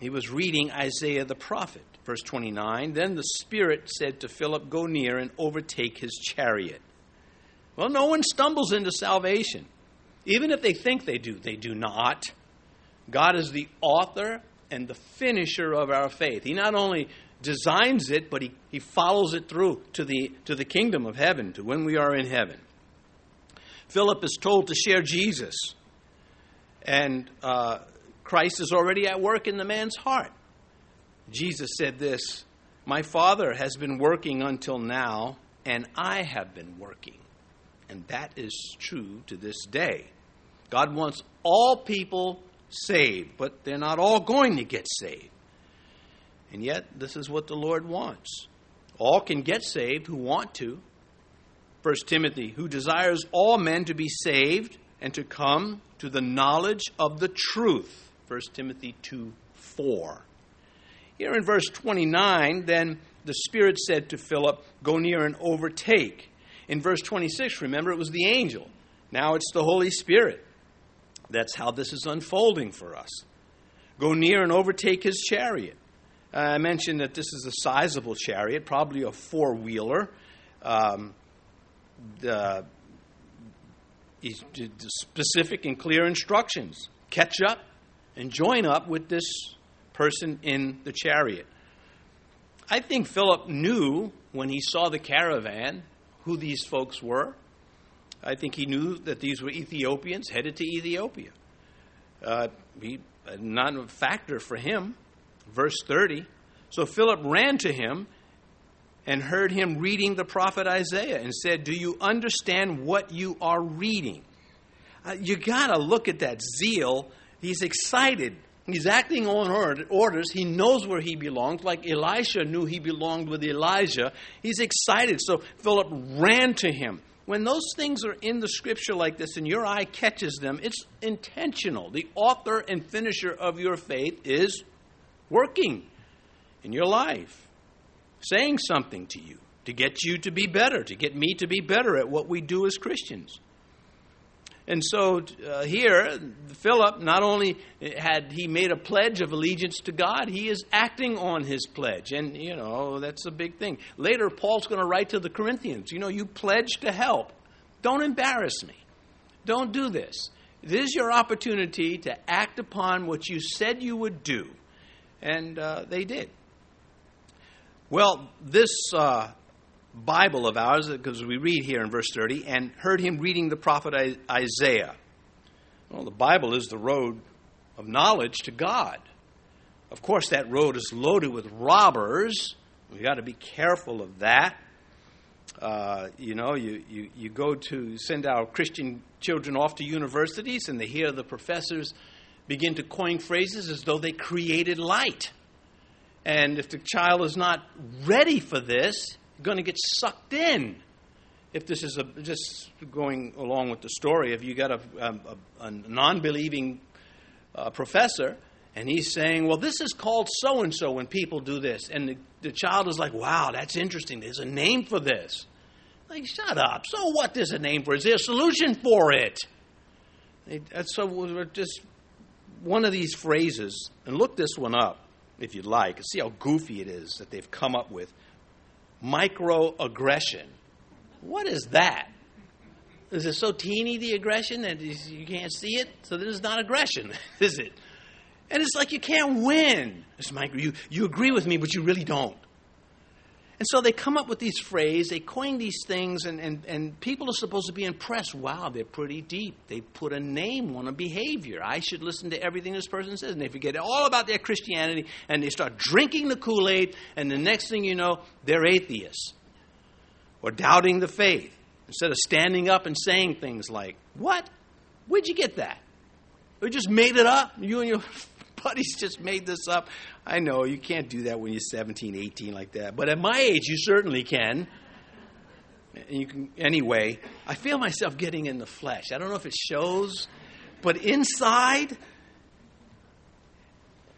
He 0.00 0.10
was 0.10 0.30
reading 0.30 0.70
Isaiah 0.70 1.24
the 1.24 1.34
prophet. 1.34 1.84
Verse 2.04 2.22
29 2.22 2.92
Then 2.92 3.14
the 3.14 3.24
Spirit 3.40 3.88
said 3.90 4.20
to 4.20 4.28
Philip, 4.28 4.68
Go 4.70 4.86
near 4.86 5.18
and 5.18 5.30
overtake 5.38 5.98
his 5.98 6.18
chariot. 6.22 6.80
Well, 7.76 7.88
no 7.88 8.06
one 8.06 8.22
stumbles 8.22 8.72
into 8.72 8.90
salvation. 8.90 9.66
Even 10.26 10.50
if 10.50 10.60
they 10.60 10.74
think 10.74 11.04
they 11.04 11.18
do, 11.18 11.38
they 11.38 11.56
do 11.56 11.74
not. 11.74 12.24
God 13.10 13.36
is 13.36 13.52
the 13.52 13.68
author 13.80 14.42
and 14.70 14.86
the 14.86 14.94
finisher 14.94 15.72
of 15.72 15.90
our 15.90 16.10
faith. 16.10 16.44
He 16.44 16.52
not 16.52 16.74
only 16.74 17.08
designs 17.42 18.10
it, 18.10 18.30
but 18.30 18.42
he, 18.42 18.52
he 18.70 18.78
follows 18.78 19.34
it 19.34 19.48
through 19.48 19.82
to 19.94 20.04
the, 20.04 20.32
to 20.46 20.54
the 20.54 20.64
kingdom 20.64 21.06
of 21.06 21.16
heaven, 21.16 21.52
to 21.54 21.62
when 21.62 21.84
we 21.84 21.96
are 21.96 22.14
in 22.14 22.26
heaven. 22.26 22.60
Philip 23.88 24.22
is 24.24 24.36
told 24.40 24.66
to 24.68 24.74
share 24.74 25.02
Jesus, 25.02 25.54
and 26.82 27.30
uh, 27.42 27.78
Christ 28.24 28.60
is 28.60 28.72
already 28.72 29.06
at 29.06 29.20
work 29.20 29.46
in 29.46 29.56
the 29.56 29.64
man's 29.64 29.96
heart. 29.96 30.30
Jesus 31.30 31.70
said 31.76 31.98
this 31.98 32.44
My 32.84 33.02
Father 33.02 33.54
has 33.54 33.76
been 33.76 33.98
working 33.98 34.42
until 34.42 34.78
now, 34.78 35.38
and 35.64 35.86
I 35.96 36.22
have 36.22 36.54
been 36.54 36.78
working. 36.78 37.18
And 37.88 38.06
that 38.08 38.32
is 38.36 38.76
true 38.78 39.22
to 39.28 39.36
this 39.36 39.64
day. 39.64 40.08
God 40.68 40.94
wants 40.94 41.22
all 41.42 41.78
people 41.78 42.42
saved, 42.68 43.30
but 43.38 43.64
they're 43.64 43.78
not 43.78 43.98
all 43.98 44.20
going 44.20 44.56
to 44.56 44.64
get 44.64 44.86
saved. 44.86 45.30
And 46.52 46.64
yet, 46.64 46.86
this 46.98 47.16
is 47.16 47.28
what 47.28 47.46
the 47.46 47.56
Lord 47.56 47.86
wants. 47.86 48.46
All 48.98 49.20
can 49.20 49.42
get 49.42 49.62
saved 49.62 50.06
who 50.06 50.16
want 50.16 50.54
to. 50.54 50.80
1 51.82 51.94
Timothy, 52.06 52.50
who 52.50 52.68
desires 52.68 53.24
all 53.32 53.58
men 53.58 53.84
to 53.84 53.94
be 53.94 54.08
saved 54.08 54.78
and 55.00 55.14
to 55.14 55.22
come 55.22 55.80
to 55.98 56.08
the 56.08 56.20
knowledge 56.20 56.84
of 56.98 57.20
the 57.20 57.28
truth. 57.28 58.10
1 58.28 58.40
Timothy 58.52 58.94
2 59.02 59.32
4. 59.54 60.22
Here 61.18 61.34
in 61.34 61.44
verse 61.44 61.66
29, 61.66 62.64
then 62.66 62.98
the 63.24 63.34
Spirit 63.34 63.78
said 63.78 64.08
to 64.10 64.18
Philip, 64.18 64.64
Go 64.82 64.98
near 64.98 65.24
and 65.24 65.36
overtake. 65.40 66.30
In 66.68 66.80
verse 66.80 67.00
26, 67.00 67.62
remember 67.62 67.90
it 67.90 67.98
was 67.98 68.10
the 68.10 68.26
angel. 68.26 68.68
Now 69.10 69.34
it's 69.34 69.50
the 69.52 69.64
Holy 69.64 69.90
Spirit. 69.90 70.44
That's 71.30 71.54
how 71.54 71.70
this 71.70 71.92
is 71.92 72.06
unfolding 72.06 72.72
for 72.72 72.96
us. 72.96 73.10
Go 73.98 74.14
near 74.14 74.42
and 74.42 74.52
overtake 74.52 75.02
his 75.02 75.24
chariot. 75.28 75.76
Uh, 76.32 76.38
I 76.38 76.58
mentioned 76.58 77.00
that 77.00 77.14
this 77.14 77.26
is 77.26 77.46
a 77.46 77.52
sizable 77.62 78.14
chariot, 78.14 78.66
probably 78.66 79.02
a 79.02 79.12
four 79.12 79.54
wheeler. 79.54 80.10
Um, 80.62 81.14
the, 82.20 82.64
specific 84.22 85.64
and 85.64 85.78
clear 85.78 86.04
instructions 86.04 86.88
catch 87.10 87.40
up 87.40 87.58
and 88.16 88.30
join 88.30 88.66
up 88.66 88.88
with 88.88 89.08
this 89.08 89.24
person 89.92 90.38
in 90.42 90.80
the 90.84 90.92
chariot. 90.92 91.46
I 92.68 92.80
think 92.80 93.06
Philip 93.06 93.48
knew 93.48 94.12
when 94.32 94.48
he 94.48 94.60
saw 94.60 94.88
the 94.88 94.98
caravan 94.98 95.82
who 96.24 96.36
these 96.36 96.64
folks 96.64 97.02
were. 97.02 97.34
I 98.22 98.34
think 98.34 98.54
he 98.54 98.66
knew 98.66 98.98
that 98.98 99.20
these 99.20 99.40
were 99.40 99.50
Ethiopians 99.50 100.28
headed 100.28 100.56
to 100.56 100.64
Ethiopia. 100.64 101.30
Uh, 102.22 102.48
he, 102.80 102.98
not 103.38 103.76
a 103.76 103.86
factor 103.86 104.40
for 104.40 104.56
him. 104.56 104.96
Verse 105.54 105.76
30. 105.86 106.26
So 106.70 106.86
Philip 106.86 107.20
ran 107.24 107.58
to 107.58 107.72
him 107.72 108.06
and 109.06 109.22
heard 109.22 109.50
him 109.50 109.78
reading 109.78 110.14
the 110.14 110.24
prophet 110.24 110.66
Isaiah 110.66 111.20
and 111.20 111.34
said, 111.34 111.64
Do 111.64 111.72
you 111.72 111.96
understand 112.00 112.84
what 112.84 113.12
you 113.12 113.36
are 113.40 113.60
reading? 113.60 114.22
Uh, 115.04 115.16
you 115.20 115.36
got 115.36 115.68
to 115.68 115.78
look 115.78 116.08
at 116.08 116.18
that 116.18 116.40
zeal. 116.42 117.10
He's 117.40 117.62
excited. 117.62 118.36
He's 118.66 118.86
acting 118.86 119.26
on 119.26 119.50
orders. 119.88 120.30
He 120.30 120.44
knows 120.44 120.86
where 120.86 121.00
he 121.00 121.16
belongs, 121.16 121.64
like 121.64 121.88
Elisha 121.88 122.44
knew 122.44 122.66
he 122.66 122.80
belonged 122.80 123.30
with 123.30 123.42
Elijah. 123.42 124.12
He's 124.42 124.58
excited. 124.58 125.20
So 125.22 125.40
Philip 125.62 125.86
ran 126.18 126.52
to 126.54 126.70
him 126.70 127.00
when 127.28 127.44
those 127.44 127.74
things 127.76 128.06
are 128.06 128.16
in 128.22 128.40
the 128.40 128.48
scripture 128.48 128.94
like 128.94 129.18
this 129.18 129.36
and 129.36 129.46
your 129.46 129.66
eye 129.66 129.84
catches 129.84 130.38
them, 130.40 130.60
it's 130.62 130.86
intentional. 131.02 131.90
The 131.90 132.08
author 132.14 132.64
and 132.66 132.82
finisher 132.82 133.30
of 133.30 133.60
your 133.60 133.76
faith 133.76 134.20
is 134.24 134.64
working 135.30 135.86
in 136.62 136.72
your 136.72 136.86
life, 136.86 137.48
saying 138.20 138.58
something 138.58 139.06
to 139.08 139.20
you 139.20 139.38
to 139.64 139.72
get 139.72 140.02
you 140.02 140.18
to 140.18 140.30
be 140.30 140.46
better, 140.46 140.82
to 140.82 140.94
get 140.94 141.14
me 141.14 141.34
to 141.34 141.46
be 141.46 141.60
better 141.60 141.96
at 141.96 142.08
what 142.08 142.26
we 142.28 142.40
do 142.40 142.66
as 142.66 142.76
Christians. 142.76 143.38
And 144.66 144.82
so 144.84 145.22
uh, 145.46 145.62
here, 145.62 146.18
Philip 146.48 147.00
not 147.00 147.22
only 147.22 147.56
had 147.96 148.32
he 148.32 148.46
made 148.46 148.70
a 148.70 148.76
pledge 148.76 149.22
of 149.22 149.32
allegiance 149.32 149.78
to 149.80 149.92
God, 149.92 150.28
he 150.28 150.50
is 150.50 150.62
acting 150.72 151.16
on 151.16 151.42
his 151.42 151.66
pledge. 151.66 152.12
And, 152.12 152.36
you 152.36 152.54
know, 152.54 153.00
that's 153.00 153.24
a 153.24 153.30
big 153.30 153.58
thing. 153.58 153.78
Later, 153.96 154.28
Paul's 154.28 154.66
going 154.66 154.80
to 154.80 154.86
write 154.86 155.10
to 155.10 155.20
the 155.20 155.30
Corinthians, 155.30 155.90
you 155.90 155.98
know, 155.98 156.08
you 156.08 156.26
pledge 156.26 156.80
to 156.80 156.92
help. 156.92 157.32
Don't 157.80 158.02
embarrass 158.02 158.62
me. 158.66 158.74
Don't 159.46 159.72
do 159.72 159.88
this. 159.88 160.30
This 160.62 160.88
is 160.88 160.94
your 160.94 161.12
opportunity 161.12 161.96
to 161.98 162.30
act 162.30 162.58
upon 162.58 163.06
what 163.06 163.28
you 163.28 163.40
said 163.40 163.82
you 163.82 163.96
would 163.96 164.22
do. 164.22 164.50
And 165.20 165.58
uh, 165.58 165.84
they 165.88 166.04
did. 166.04 166.30
Well, 167.90 168.28
this 168.42 168.70
uh, 168.94 169.30
Bible 169.94 170.46
of 170.46 170.56
ours, 170.56 170.88
because 170.88 171.24
we 171.24 171.38
read 171.38 171.64
here 171.64 171.80
in 171.82 171.90
verse 171.90 172.08
30, 172.14 172.46
and 172.46 172.70
heard 172.78 173.00
him 173.00 173.18
reading 173.18 173.48
the 173.48 173.56
prophet 173.56 173.94
Isaiah. 174.30 174.94
Well, 175.90 176.04
the 176.04 176.10
Bible 176.10 176.54
is 176.54 176.66
the 176.66 176.78
road 176.78 177.20
of 177.78 177.88
knowledge 177.88 178.38
to 178.44 178.50
God. 178.50 178.98
Of 179.90 180.02
course, 180.02 180.28
that 180.28 180.50
road 180.50 180.76
is 180.76 180.92
loaded 180.92 181.32
with 181.32 181.46
robbers. 181.52 182.56
We've 182.92 183.02
got 183.02 183.14
to 183.14 183.22
be 183.22 183.32
careful 183.32 184.02
of 184.02 184.18
that. 184.18 184.56
Uh, 185.60 186.08
you 186.18 186.34
know, 186.34 186.54
you, 186.54 186.84
you, 186.88 187.10
you 187.16 187.30
go 187.30 187.54
to 187.54 187.96
send 187.96 188.26
our 188.26 188.44
Christian 188.46 189.02
children 189.20 189.56
off 189.56 189.76
to 189.76 189.84
universities 189.84 190.68
and 190.68 190.78
they 190.78 190.86
hear 190.86 191.10
the 191.10 191.24
professors 191.24 191.94
begin 192.48 192.74
to 192.74 192.82
coin 192.82 193.18
phrases 193.18 193.68
as 193.68 193.82
though 193.82 193.98
they 193.98 194.12
created 194.12 194.78
light. 194.78 195.30
And 196.24 196.58
if 196.58 196.70
the 196.70 196.78
child 196.78 197.22
is 197.22 197.36
not 197.36 197.64
ready 198.04 198.40
for 198.40 198.58
this, 198.58 199.16
going 199.42 199.58
to 199.58 199.62
get 199.62 199.76
sucked 199.78 200.32
in. 200.32 200.76
If 201.52 201.66
this 201.66 201.82
is 201.82 201.96
a, 201.96 202.04
just 202.20 202.70
going 202.90 203.34
along 203.38 203.70
with 203.70 203.80
the 203.80 203.88
story, 203.88 204.34
if 204.34 204.42
you 204.42 204.54
got 204.54 204.70
a, 204.70 204.80
a, 204.98 205.36
a 205.60 205.70
non 205.70 206.20
believing 206.20 206.80
uh, 207.54 207.70
professor 207.70 208.36
and 208.76 208.88
he's 208.88 209.12
saying, 209.12 209.46
Well, 209.46 209.56
this 209.56 209.80
is 209.80 209.92
called 209.92 210.28
so 210.30 210.62
and 210.62 210.74
so 210.74 210.92
when 210.92 211.06
people 211.06 211.40
do 211.40 211.60
this. 211.60 211.88
And 211.88 212.08
the, 212.08 212.16
the 212.42 212.52
child 212.52 212.88
is 212.88 212.98
like, 212.98 213.14
Wow, 213.14 213.52
that's 213.54 213.76
interesting. 213.76 214.20
There's 214.20 214.40
a 214.40 214.44
name 214.44 214.84
for 214.84 215.00
this. 215.00 215.46
Like, 216.10 216.26
shut 216.26 216.58
up. 216.58 216.84
So 216.86 217.10
what? 217.10 217.34
There's 217.34 217.52
a 217.52 217.58
name 217.58 217.82
for 217.82 217.94
it. 217.94 217.98
Is 217.98 218.04
there 218.04 218.14
a 218.14 218.18
solution 218.18 218.74
for 218.74 219.12
it? 219.12 219.38
So 220.84 221.04
we're 221.04 221.44
just 221.44 221.82
one 222.62 222.84
of 222.84 222.92
these 222.92 223.14
phrases, 223.14 223.90
and 224.06 224.16
look 224.16 224.36
this 224.36 224.56
one 224.56 224.74
up 224.74 224.98
if 225.38 225.54
you'd 225.54 225.66
like, 225.66 225.96
and 225.96 226.06
see 226.06 226.18
how 226.18 226.30
goofy 226.38 226.80
it 226.80 226.88
is 226.88 227.14
that 227.18 227.30
they've 227.30 227.50
come 227.50 227.76
up 227.76 227.90
with 227.90 228.12
microaggression. 229.02 230.46
What 231.20 231.46
is 231.46 231.68
that? 231.70 232.08
Is 233.10 233.24
it 233.24 233.34
so 233.34 233.52
teeny, 233.52 233.96
the 233.96 234.12
aggression, 234.12 234.62
that 234.62 234.80
you 234.80 235.26
can't 235.26 235.52
see 235.52 235.76
it? 235.76 235.88
So 236.02 236.16
this 236.16 236.34
is 236.34 236.42
not 236.42 236.58
aggression, 236.58 237.12
is 237.40 237.58
it? 237.58 237.72
And 238.50 238.62
it's 238.62 238.74
like 238.74 238.92
you 238.92 239.00
can't 239.00 239.42
win. 239.42 240.04
It's 240.18 240.32
micro, 240.32 240.58
you, 240.58 240.72
you 240.90 241.04
agree 241.04 241.30
with 241.30 241.46
me, 241.46 241.56
but 241.56 241.74
you 241.74 241.82
really 241.82 242.04
don't. 242.04 242.36
And 243.58 243.66
so 243.68 243.80
they 243.80 243.90
come 243.90 244.16
up 244.16 244.28
with 244.28 244.38
these 244.38 244.60
phrases, 244.60 245.08
they 245.08 245.18
coin 245.18 245.58
these 245.58 245.84
things, 245.84 246.26
and, 246.26 246.38
and, 246.38 246.64
and 246.66 247.00
people 247.00 247.28
are 247.28 247.34
supposed 247.34 247.66
to 247.66 247.72
be 247.72 247.84
impressed. 247.84 248.32
Wow, 248.32 248.68
they're 248.68 248.84
pretty 248.84 249.20
deep. 249.20 249.56
They 249.66 249.80
put 249.80 250.12
a 250.12 250.20
name 250.20 250.76
on 250.76 250.86
a 250.86 250.92
behavior. 250.92 251.60
I 251.64 251.80
should 251.80 252.04
listen 252.04 252.30
to 252.30 252.40
everything 252.40 252.72
this 252.72 252.86
person 252.86 253.16
says. 253.16 253.32
And 253.32 253.40
they 253.40 253.48
forget 253.48 253.76
all 253.76 254.06
about 254.06 254.28
their 254.28 254.38
Christianity, 254.38 255.06
and 255.28 255.42
they 255.42 255.50
start 255.50 255.76
drinking 255.76 256.28
the 256.28 256.36
Kool 256.36 256.68
Aid, 256.68 256.94
and 257.16 257.28
the 257.28 257.36
next 257.36 257.68
thing 257.68 257.82
you 257.82 257.96
know, 257.96 258.20
they're 258.44 258.64
atheists 258.64 259.34
or 260.40 260.52
doubting 260.52 261.00
the 261.00 261.08
faith. 261.08 261.52
Instead 261.88 262.10
of 262.10 262.18
standing 262.18 262.68
up 262.68 262.84
and 262.86 262.96
saying 262.96 263.36
things 263.40 263.70
like, 263.70 263.96
What? 264.14 264.48
Where'd 265.08 265.26
you 265.26 265.34
get 265.34 265.56
that? 265.56 265.78
We 266.60 266.70
just 266.70 266.90
made 266.90 267.16
it 267.16 267.26
up. 267.26 267.52
You 267.58 267.80
and 267.80 267.88
your 267.88 268.02
buddies 268.62 268.96
just 268.98 269.20
made 269.20 269.46
this 269.46 269.68
up. 269.68 269.88
I 270.26 270.38
know 270.38 270.64
you 270.64 270.78
can't 270.78 271.08
do 271.08 271.24
that 271.24 271.40
when 271.40 271.52
you're 271.52 271.60
17, 271.60 272.16
18 272.16 272.54
like 272.54 272.72
that. 272.72 272.96
But 272.96 273.08
at 273.08 273.18
my 273.18 273.38
age, 273.38 273.66
you 273.66 273.76
certainly 273.78 274.22
can. 274.22 274.66
And 275.94 276.04
You 276.10 276.26
can 276.26 276.50
anyway, 276.56 277.18
I 277.46 277.54
feel 277.54 277.78
myself 277.78 278.16
getting 278.16 278.46
in 278.46 278.58
the 278.58 278.66
flesh. 278.66 279.06
I 279.12 279.18
don't 279.18 279.30
know 279.30 279.36
if 279.36 279.46
it 279.46 279.54
shows, 279.54 280.28
but 280.82 280.98
inside, 280.98 281.96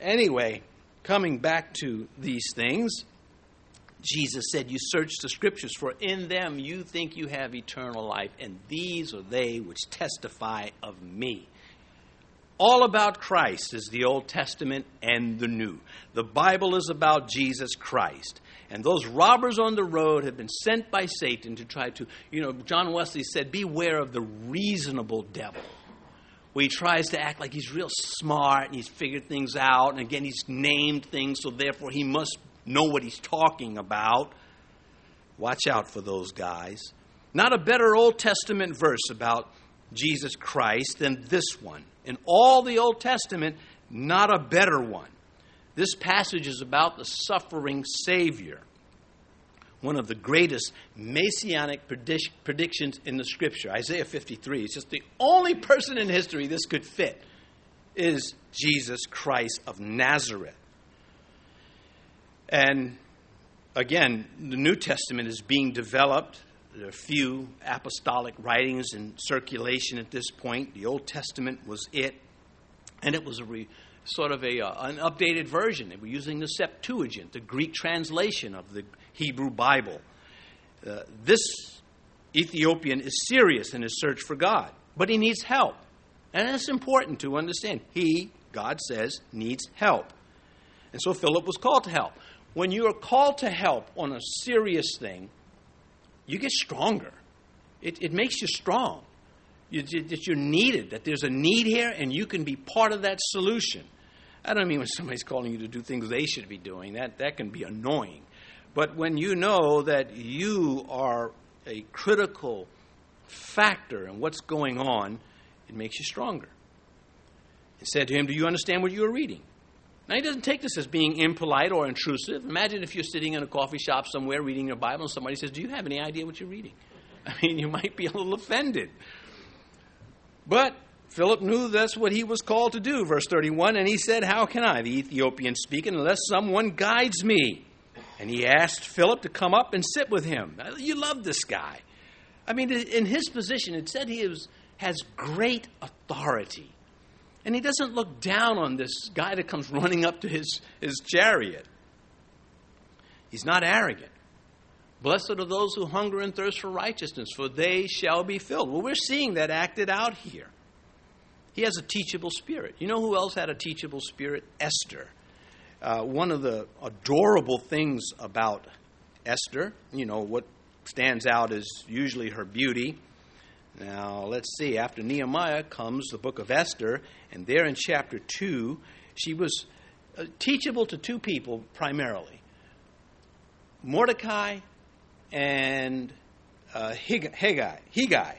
anyway, 0.01 0.63
coming 1.03 1.39
back 1.39 1.73
to 1.75 2.09
these 2.19 2.45
things, 2.55 3.05
Jesus 4.03 4.45
said, 4.51 4.71
You 4.71 4.79
search 4.81 5.11
the 5.23 5.29
scriptures, 5.29 5.73
for 5.77 5.95
in 6.01 6.29
them 6.29 6.59
you 6.59 6.83
think 6.83 7.17
you 7.17 7.27
have 7.29 7.55
eternal 7.55 8.07
life, 8.07 8.31
and 8.39 8.59
these 8.69 9.15
are 9.15 9.23
they 9.23 9.61
which 9.61 9.81
testify 9.91 10.71
of 10.83 11.01
me. 11.03 11.49
All 12.61 12.85
about 12.85 13.21
Christ 13.23 13.73
is 13.73 13.89
the 13.91 14.05
Old 14.05 14.29
Testament 14.29 14.85
and 15.03 15.39
the 15.39 15.49
New. 15.49 15.79
The 16.13 16.23
Bible 16.23 16.77
is 16.77 16.91
about 16.91 17.27
Jesus 17.27 17.75
Christ. 17.75 18.43
And 18.69 18.85
those 18.85 19.07
robbers 19.07 19.59
on 19.59 19.77
the 19.77 19.83
road 19.83 20.25
have 20.25 20.37
been 20.37 20.51
sent 20.51 20.91
by 20.91 21.07
Satan 21.07 21.57
to 21.57 21.65
try 21.65 21.89
to, 21.89 22.07
you 22.31 22.43
know, 22.43 22.53
John 22.53 22.93
Wesley 22.93 23.23
said, 23.25 23.51
Beware 23.51 23.99
of 23.99 24.13
the 24.13 24.21
reasonable 24.21 25.23
devil. 25.23 25.63
Where 26.53 26.65
he 26.65 26.69
tries 26.69 27.09
to 27.09 27.19
act 27.19 27.41
like 27.41 27.55
he's 27.55 27.73
real 27.73 27.89
smart 27.89 28.67
and 28.67 28.75
he's 28.75 28.89
figured 28.89 29.27
things 29.27 29.57
out, 29.57 29.93
and 29.93 30.01
again, 30.01 30.23
he's 30.23 30.45
named 30.47 31.07
things, 31.07 31.39
so 31.41 31.49
therefore 31.49 31.89
he 31.91 32.05
must 32.05 32.37
know 32.67 32.85
what 32.85 33.03
he's 33.03 33.21
talking 33.21 33.79
about. 33.79 34.35
Watch 35.39 35.67
out 35.67 35.89
for 35.89 36.03
those 36.03 36.33
guys. 36.33 36.83
Not 37.33 37.55
a 37.55 37.59
better 37.59 37.97
Old 37.97 38.19
Testament 38.19 38.77
verse 38.77 39.09
about 39.11 39.51
Jesus 39.93 40.37
Christ 40.37 40.99
than 40.99 41.25
this 41.29 41.61
one. 41.61 41.85
In 42.05 42.19
all 42.25 42.63
the 42.63 42.79
Old 42.79 43.01
Testament, 43.01 43.57
not 43.91 44.33
a 44.33 44.39
better 44.39 44.81
one. 44.81 45.09
This 45.75 45.95
passage 45.95 46.47
is 46.47 46.61
about 46.61 46.97
the 46.97 47.05
suffering 47.05 47.85
Savior, 47.85 48.61
one 49.81 49.97
of 49.97 50.09
the 50.09 50.15
greatest 50.15 50.73
messianic 50.97 51.89
predict- 51.89 52.31
predictions 52.45 53.01
in 53.05 53.17
the 53.17 53.25
Scripture. 53.25 53.71
Isaiah 53.71 54.05
53 54.05 54.65
is 54.65 54.73
just 54.75 54.91
the 54.91 55.03
only 55.19 55.55
person 55.55 55.97
in 55.97 56.09
history 56.09 56.47
this 56.47 56.67
could 56.67 56.85
fit, 56.85 57.23
is 57.97 58.35
Jesus 58.53 59.07
Christ 59.07 59.61
of 59.67 59.81
Nazareth. 59.81 60.55
And 62.49 62.99
again, 63.75 64.27
the 64.39 64.57
New 64.57 64.77
Testament 64.77 65.29
is 65.29 65.41
being 65.41 65.73
developed. 65.73 66.41
There 66.75 66.89
are 66.89 66.93
few 66.93 67.49
apostolic 67.67 68.35
writings 68.39 68.95
in 68.95 69.15
circulation 69.17 69.99
at 69.99 70.11
this 70.11 70.31
point. 70.31 70.75
The 70.75 70.87
Old 70.87 71.07
Testament 71.07 71.67
was 71.67 71.89
it, 71.93 72.15
and 73.03 73.15
it 73.15 73.25
was 73.25 73.41
a 73.41 73.45
re, 73.45 73.69
sort 74.05 74.31
of 74.31 74.45
a, 74.45 74.61
uh, 74.61 74.87
an 74.87 74.97
updated 74.97 75.49
version. 75.49 75.89
They 75.89 75.97
were 75.97 76.07
using 76.07 76.39
the 76.39 76.47
Septuagint, 76.47 77.33
the 77.33 77.41
Greek 77.41 77.75
translation 77.75 78.55
of 78.55 78.73
the 78.73 78.85
Hebrew 79.13 79.51
Bible. 79.51 80.01
Uh, 80.87 81.01
this 81.25 81.41
Ethiopian 82.37 83.01
is 83.01 83.27
serious 83.27 83.75
in 83.75 83.83
his 83.83 84.01
search 84.01 84.21
for 84.23 84.37
God, 84.37 84.71
but 84.97 85.09
he 85.09 85.19
needs 85.19 85.43
help. 85.43 85.77
And 86.33 86.49
it's 86.49 86.69
important 86.69 87.21
to 87.21 87.37
understand. 87.37 87.81
He, 87.93 88.31
God 88.53 88.81
says, 88.81 89.21
needs 89.33 89.65
help. 89.75 90.13
And 90.93 91.03
so 91.03 91.13
Philip 91.13 91.47
was 91.47 91.57
called 91.57 91.85
to 91.85 91.91
help 91.91 92.13
when 92.55 92.73
you 92.73 92.87
are 92.87 92.93
called 92.93 93.39
to 93.39 93.51
help 93.51 93.89
on 93.97 94.13
a 94.13 94.21
serious 94.43 94.97
thing, 94.99 95.31
you 96.31 96.39
get 96.39 96.53
stronger. 96.53 97.13
It, 97.83 98.03
it 98.03 98.13
makes 98.13 98.41
you 98.41 98.47
strong. 98.47 99.03
You, 99.69 99.83
that 99.83 100.27
you're 100.27 100.37
needed, 100.37 100.91
that 100.91 101.05
there's 101.05 101.23
a 101.23 101.31
need 101.31 101.67
here, 101.67 101.91
and 101.91 102.13
you 102.13 102.27
can 102.27 102.45
be 102.45 102.57
part 102.57 102.93
of 102.93 103.03
that 103.03 103.19
solution. 103.21 103.85
I 104.45 104.55
don't 104.55 104.69
mean 104.69 104.79
when 104.79 104.87
somebody's 104.87 105.23
calling 105.23 105.53
you 105.53 105.59
to 105.59 105.69
do 105.69 105.83
things 105.83 106.09
they 106.09 106.27
should 106.27 106.49
be 106.49 106.59
doing. 106.59 106.95
That, 106.95 107.19
that 107.19 107.37
can 107.37 107.51
be 107.51 107.65
annoying. 107.65 108.23
But 108.75 108.97
when 108.97 109.17
you 109.17 109.35
know 109.35 109.83
that 109.83 110.17
you 110.17 110.87
are 110.89 111.33
a 111.67 111.83
critical 111.93 112.67
factor 113.27 114.07
in 114.07 114.21
what's 114.21 114.41
going 114.41 114.79
on, 114.79 115.19
it 115.69 115.75
makes 115.75 115.99
you 115.99 116.05
stronger. 116.05 116.49
He 117.79 117.87
said 117.87 118.09
to 118.09 118.15
him, 118.15 118.27
Do 118.27 118.35
you 118.35 118.47
understand 118.47 118.83
what 118.83 118.93
you 118.93 119.05
are 119.05 119.13
reading? 119.13 119.43
Now, 120.11 120.17
he 120.17 120.23
doesn't 120.23 120.43
take 120.43 120.61
this 120.61 120.77
as 120.77 120.89
being 120.89 121.19
impolite 121.19 121.71
or 121.71 121.87
intrusive. 121.87 122.45
Imagine 122.45 122.83
if 122.83 122.97
you're 122.97 123.05
sitting 123.05 123.35
in 123.35 123.45
a 123.45 123.47
coffee 123.47 123.79
shop 123.79 124.09
somewhere 124.09 124.43
reading 124.43 124.67
your 124.67 124.75
Bible 124.75 125.03
and 125.03 125.11
somebody 125.11 125.37
says, 125.37 125.53
Do 125.53 125.63
you 125.63 125.69
have 125.69 125.87
any 125.87 126.01
idea 126.01 126.27
what 126.27 126.41
you're 126.41 126.49
reading? 126.49 126.73
I 127.27 127.35
mean, 127.41 127.61
you 127.61 127.69
might 127.69 127.97
be 127.97 128.07
a 128.07 128.11
little 128.11 128.35
offended. 128.35 128.91
But 130.49 130.75
Philip 131.11 131.43
knew 131.43 131.69
that's 131.69 131.97
what 131.97 132.11
he 132.11 132.25
was 132.25 132.41
called 132.41 132.73
to 132.73 132.81
do. 132.81 133.05
Verse 133.05 133.29
31 133.29 133.77
And 133.77 133.87
he 133.87 133.99
said, 133.99 134.25
How 134.25 134.47
can 134.47 134.65
I, 134.65 134.83
the 134.83 134.99
Ethiopian, 134.99 135.55
speak 135.55 135.87
unless 135.87 136.19
someone 136.29 136.71
guides 136.71 137.23
me? 137.23 137.65
And 138.19 138.29
he 138.29 138.45
asked 138.45 138.85
Philip 138.85 139.23
to 139.23 139.29
come 139.29 139.55
up 139.55 139.75
and 139.75 139.85
sit 139.95 140.11
with 140.11 140.25
him. 140.25 140.61
You 140.77 140.97
love 140.97 141.23
this 141.23 141.45
guy. 141.45 141.79
I 142.49 142.53
mean, 142.53 142.73
in 142.73 143.07
his 143.07 143.29
position, 143.29 143.77
it 143.77 143.89
said 143.89 144.09
he 144.09 144.27
was, 144.27 144.49
has 144.79 144.97
great 145.17 145.69
authority. 145.81 146.73
And 147.45 147.55
he 147.55 147.61
doesn't 147.61 147.95
look 147.95 148.21
down 148.21 148.59
on 148.59 148.77
this 148.77 149.09
guy 149.15 149.35
that 149.35 149.49
comes 149.49 149.71
running 149.71 150.05
up 150.05 150.21
to 150.23 150.29
his, 150.29 150.61
his 150.81 151.01
chariot. 151.07 151.67
He's 153.31 153.45
not 153.45 153.65
arrogant. 153.65 154.11
Blessed 155.03 155.31
are 155.39 155.47
those 155.47 155.75
who 155.75 155.87
hunger 155.87 156.21
and 156.21 156.35
thirst 156.35 156.61
for 156.61 156.71
righteousness, 156.71 157.31
for 157.35 157.49
they 157.49 157.87
shall 157.87 158.23
be 158.23 158.39
filled. 158.39 158.71
Well, 158.71 158.83
we're 158.83 158.95
seeing 158.95 159.35
that 159.35 159.51
acted 159.51 159.89
out 159.89 160.15
here. 160.15 160.49
He 161.55 161.63
has 161.63 161.77
a 161.79 161.83
teachable 161.83 162.31
spirit. 162.31 162.77
You 162.79 162.87
know 162.87 163.01
who 163.01 163.17
else 163.17 163.35
had 163.35 163.49
a 163.49 163.55
teachable 163.55 164.01
spirit? 164.01 164.45
Esther. 164.61 165.09
Uh, 165.81 166.03
one 166.03 166.31
of 166.31 166.43
the 166.43 166.67
adorable 166.83 167.59
things 167.59 168.11
about 168.19 168.67
Esther, 169.25 169.73
you 169.93 170.05
know, 170.05 170.21
what 170.21 170.45
stands 170.85 171.27
out 171.27 171.53
is 171.53 171.85
usually 171.89 172.31
her 172.31 172.45
beauty. 172.45 172.99
Now, 173.81 174.27
let's 174.27 174.59
see. 174.59 174.77
After 174.77 175.03
Nehemiah 175.03 175.63
comes 175.63 176.09
the 176.09 176.19
book 176.19 176.39
of 176.39 176.51
Esther, 176.51 177.01
and 177.33 177.47
there 177.47 177.65
in 177.65 177.75
chapter 177.75 178.19
2, 178.19 178.79
she 179.15 179.33
was 179.33 179.65
uh, 180.19 180.25
teachable 180.39 180.85
to 180.85 180.99
two 180.99 181.19
people 181.19 181.65
primarily 181.73 182.43
Mordecai 183.83 184.59
and 185.33 186.13
uh, 186.75 186.93
Haggai, 186.93 187.79
Haggai 187.95 188.35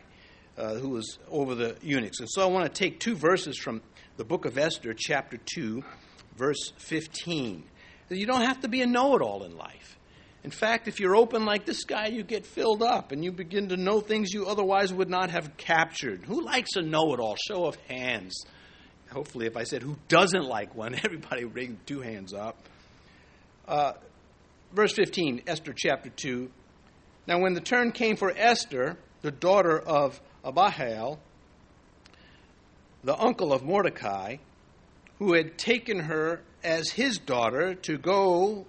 uh, 0.57 0.75
who 0.75 0.89
was 0.89 1.17
over 1.27 1.55
the 1.55 1.75
eunuchs. 1.81 2.19
And 2.19 2.29
so 2.29 2.43
I 2.43 2.45
want 2.45 2.71
to 2.71 2.79
take 2.79 2.99
two 2.99 3.15
verses 3.15 3.57
from 3.57 3.81
the 4.17 4.23
book 4.23 4.45
of 4.45 4.59
Esther, 4.59 4.93
chapter 4.95 5.37
2, 5.55 5.83
verse 6.37 6.71
15. 6.77 7.63
You 8.09 8.27
don't 8.27 8.41
have 8.41 8.61
to 8.61 8.67
be 8.67 8.81
a 8.81 8.85
know 8.85 9.15
it 9.15 9.23
all 9.23 9.43
in 9.43 9.57
life. 9.57 9.97
In 10.43 10.51
fact, 10.51 10.87
if 10.87 10.99
you're 10.99 11.15
open 11.15 11.45
like 11.45 11.65
this 11.65 11.83
guy, 11.83 12.07
you 12.07 12.23
get 12.23 12.47
filled 12.47 12.81
up 12.81 13.11
and 13.11 13.23
you 13.23 13.31
begin 13.31 13.69
to 13.69 13.77
know 13.77 13.99
things 13.99 14.33
you 14.33 14.47
otherwise 14.47 14.91
would 14.91 15.09
not 15.09 15.29
have 15.29 15.55
captured. 15.57 16.23
Who 16.25 16.43
likes 16.43 16.75
a 16.75 16.81
know 16.81 17.13
it 17.13 17.19
all? 17.19 17.35
Show 17.35 17.65
of 17.65 17.75
hands. 17.87 18.45
Hopefully, 19.11 19.45
if 19.45 19.55
I 19.55 19.65
said 19.65 19.83
who 19.83 19.97
doesn't 20.07 20.45
like 20.45 20.73
one, 20.73 20.95
everybody 21.03 21.43
bring 21.43 21.79
two 21.85 22.01
hands 22.01 22.33
up. 22.33 22.57
Uh, 23.67 23.93
verse 24.73 24.93
15, 24.93 25.43
Esther 25.45 25.73
chapter 25.75 26.09
2. 26.09 26.49
Now, 27.27 27.39
when 27.39 27.53
the 27.53 27.61
turn 27.61 27.91
came 27.91 28.15
for 28.15 28.33
Esther, 28.35 28.97
the 29.21 29.31
daughter 29.31 29.77
of 29.77 30.19
Abihail, 30.43 31.19
the 33.03 33.15
uncle 33.15 33.53
of 33.53 33.63
Mordecai, 33.63 34.37
who 35.19 35.33
had 35.33 35.57
taken 35.57 35.99
her 35.99 36.41
as 36.63 36.89
his 36.89 37.17
daughter 37.17 37.75
to 37.75 37.97
go 37.97 38.65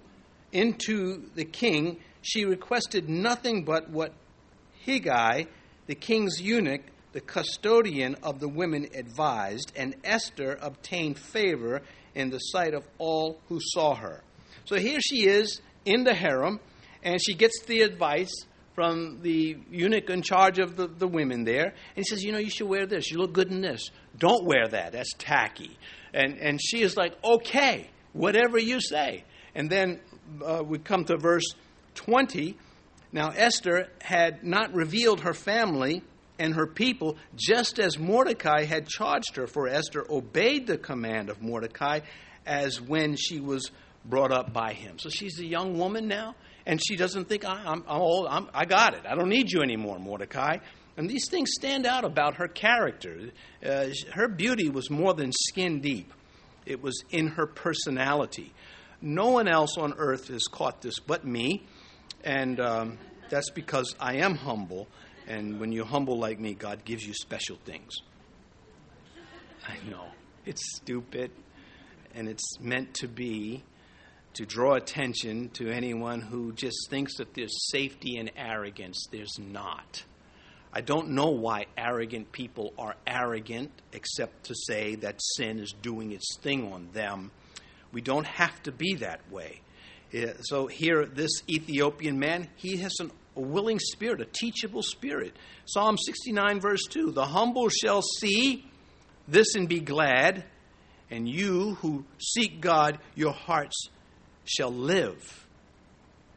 into 0.53 1.29
the 1.35 1.45
king, 1.45 1.99
she 2.21 2.45
requested 2.45 3.09
nothing 3.09 3.65
but 3.65 3.89
what 3.89 4.13
Haggai, 4.85 5.45
the 5.87 5.95
king's 5.95 6.41
eunuch, 6.41 6.81
the 7.11 7.21
custodian 7.21 8.15
of 8.23 8.39
the 8.39 8.47
women, 8.47 8.87
advised, 8.95 9.71
and 9.75 9.95
Esther 10.03 10.57
obtained 10.61 11.17
favor 11.17 11.81
in 12.15 12.29
the 12.29 12.39
sight 12.39 12.73
of 12.73 12.83
all 12.97 13.39
who 13.49 13.59
saw 13.61 13.95
her. 13.95 14.23
So 14.65 14.77
here 14.77 14.99
she 15.01 15.27
is 15.27 15.61
in 15.85 16.03
the 16.03 16.13
harem, 16.13 16.59
and 17.03 17.19
she 17.23 17.33
gets 17.33 17.61
the 17.65 17.81
advice 17.81 18.33
from 18.73 19.19
the 19.21 19.57
eunuch 19.69 20.09
in 20.09 20.21
charge 20.21 20.59
of 20.59 20.75
the, 20.75 20.87
the 20.87 21.07
women 21.07 21.43
there. 21.43 21.65
And 21.65 21.97
he 21.97 22.03
says, 22.03 22.23
You 22.23 22.31
know, 22.31 22.39
you 22.39 22.49
should 22.49 22.67
wear 22.67 22.85
this. 22.85 23.11
You 23.11 23.17
look 23.17 23.33
good 23.33 23.51
in 23.51 23.61
this. 23.61 23.91
Don't 24.17 24.45
wear 24.45 24.67
that. 24.67 24.93
That's 24.93 25.13
tacky. 25.17 25.77
And, 26.13 26.37
and 26.39 26.59
she 26.61 26.81
is 26.81 26.97
like, 26.97 27.13
Okay, 27.23 27.89
whatever 28.13 28.57
you 28.57 28.79
say. 28.81 29.23
And 29.53 29.69
then 29.69 29.99
uh, 30.45 30.63
we 30.63 30.79
come 30.79 31.05
to 31.05 31.17
verse 31.17 31.45
20. 31.95 32.57
Now, 33.11 33.29
Esther 33.29 33.89
had 34.01 34.43
not 34.43 34.73
revealed 34.73 35.21
her 35.21 35.33
family 35.33 36.03
and 36.39 36.55
her 36.55 36.65
people, 36.65 37.17
just 37.35 37.79
as 37.79 37.99
Mordecai 37.99 38.63
had 38.65 38.87
charged 38.87 39.35
her, 39.35 39.47
for 39.47 39.67
Esther 39.67 40.05
obeyed 40.09 40.67
the 40.67 40.77
command 40.77 41.29
of 41.29 41.41
Mordecai 41.41 41.99
as 42.45 42.81
when 42.81 43.15
she 43.15 43.39
was 43.39 43.71
brought 44.05 44.31
up 44.31 44.51
by 44.51 44.73
him. 44.73 44.99
So 44.99 45.09
she's 45.09 45.39
a 45.39 45.45
young 45.45 45.77
woman 45.77 46.07
now, 46.07 46.35
and 46.65 46.81
she 46.83 46.95
doesn't 46.95 47.29
think, 47.29 47.45
I'm, 47.45 47.83
I'm 47.87 48.01
old, 48.01 48.27
I'm, 48.29 48.49
I 48.53 48.65
got 48.65 48.95
it. 48.95 49.05
I 49.07 49.15
don't 49.15 49.29
need 49.29 49.51
you 49.51 49.61
anymore, 49.61 49.99
Mordecai. 49.99 50.57
And 50.97 51.09
these 51.09 51.29
things 51.29 51.51
stand 51.53 51.85
out 51.85 52.03
about 52.03 52.35
her 52.35 52.47
character. 52.47 53.31
Uh, 53.65 53.87
her 54.13 54.27
beauty 54.27 54.69
was 54.69 54.89
more 54.89 55.13
than 55.13 55.31
skin 55.31 55.81
deep, 55.81 56.11
it 56.65 56.81
was 56.81 57.03
in 57.11 57.27
her 57.27 57.45
personality. 57.45 58.53
No 59.05 59.31
one 59.31 59.49
else 59.49 59.77
on 59.77 59.93
earth 59.97 60.29
has 60.29 60.43
caught 60.47 60.81
this 60.81 60.97
but 60.99 61.25
me, 61.25 61.65
and 62.23 62.57
um, 62.59 62.97
that's 63.29 63.49
because 63.49 63.93
I 63.99 64.15
am 64.15 64.35
humble. 64.35 64.87
And 65.27 65.59
when 65.59 65.71
you're 65.73 65.85
humble 65.85 66.17
like 66.17 66.39
me, 66.39 66.53
God 66.53 66.85
gives 66.85 67.05
you 67.05 67.13
special 67.13 67.57
things. 67.65 67.91
I 69.67 69.75
know. 69.89 70.05
It's 70.45 70.61
stupid. 70.77 71.31
and 72.15 72.27
it's 72.27 72.59
meant 72.59 72.93
to 72.95 73.07
be 73.07 73.63
to 74.35 74.45
draw 74.45 74.75
attention 74.75 75.49
to 75.49 75.69
anyone 75.69 76.21
who 76.21 76.53
just 76.53 76.89
thinks 76.89 77.17
that 77.17 77.33
there's 77.33 77.69
safety 77.71 78.17
in 78.17 78.31
arrogance. 78.35 79.05
There's 79.11 79.37
not. 79.39 80.03
I 80.73 80.81
don't 80.81 81.09
know 81.09 81.29
why 81.29 81.67
arrogant 81.77 82.31
people 82.31 82.73
are 82.79 82.95
arrogant, 83.05 83.71
except 83.91 84.45
to 84.45 84.55
say 84.55 84.95
that 84.95 85.21
sin 85.21 85.59
is 85.59 85.71
doing 85.81 86.11
its 86.11 86.37
thing 86.41 86.73
on 86.73 86.89
them. 86.93 87.31
We 87.93 88.01
don't 88.01 88.25
have 88.25 88.61
to 88.63 88.71
be 88.71 88.95
that 88.95 89.21
way. 89.31 89.61
Uh, 90.13 90.33
so, 90.41 90.67
here, 90.67 91.05
this 91.05 91.31
Ethiopian 91.47 92.19
man, 92.19 92.49
he 92.55 92.77
has 92.77 92.93
an, 92.99 93.11
a 93.35 93.41
willing 93.41 93.79
spirit, 93.79 94.19
a 94.19 94.25
teachable 94.25 94.83
spirit. 94.83 95.35
Psalm 95.65 95.97
69, 95.97 96.59
verse 96.59 96.83
2 96.89 97.11
The 97.11 97.25
humble 97.25 97.69
shall 97.69 98.01
see 98.01 98.65
this 99.27 99.55
and 99.55 99.69
be 99.69 99.79
glad, 99.79 100.43
and 101.09 101.29
you 101.29 101.75
who 101.75 102.03
seek 102.19 102.61
God, 102.61 102.99
your 103.15 103.31
hearts 103.31 103.87
shall 104.45 104.71
live. 104.71 105.47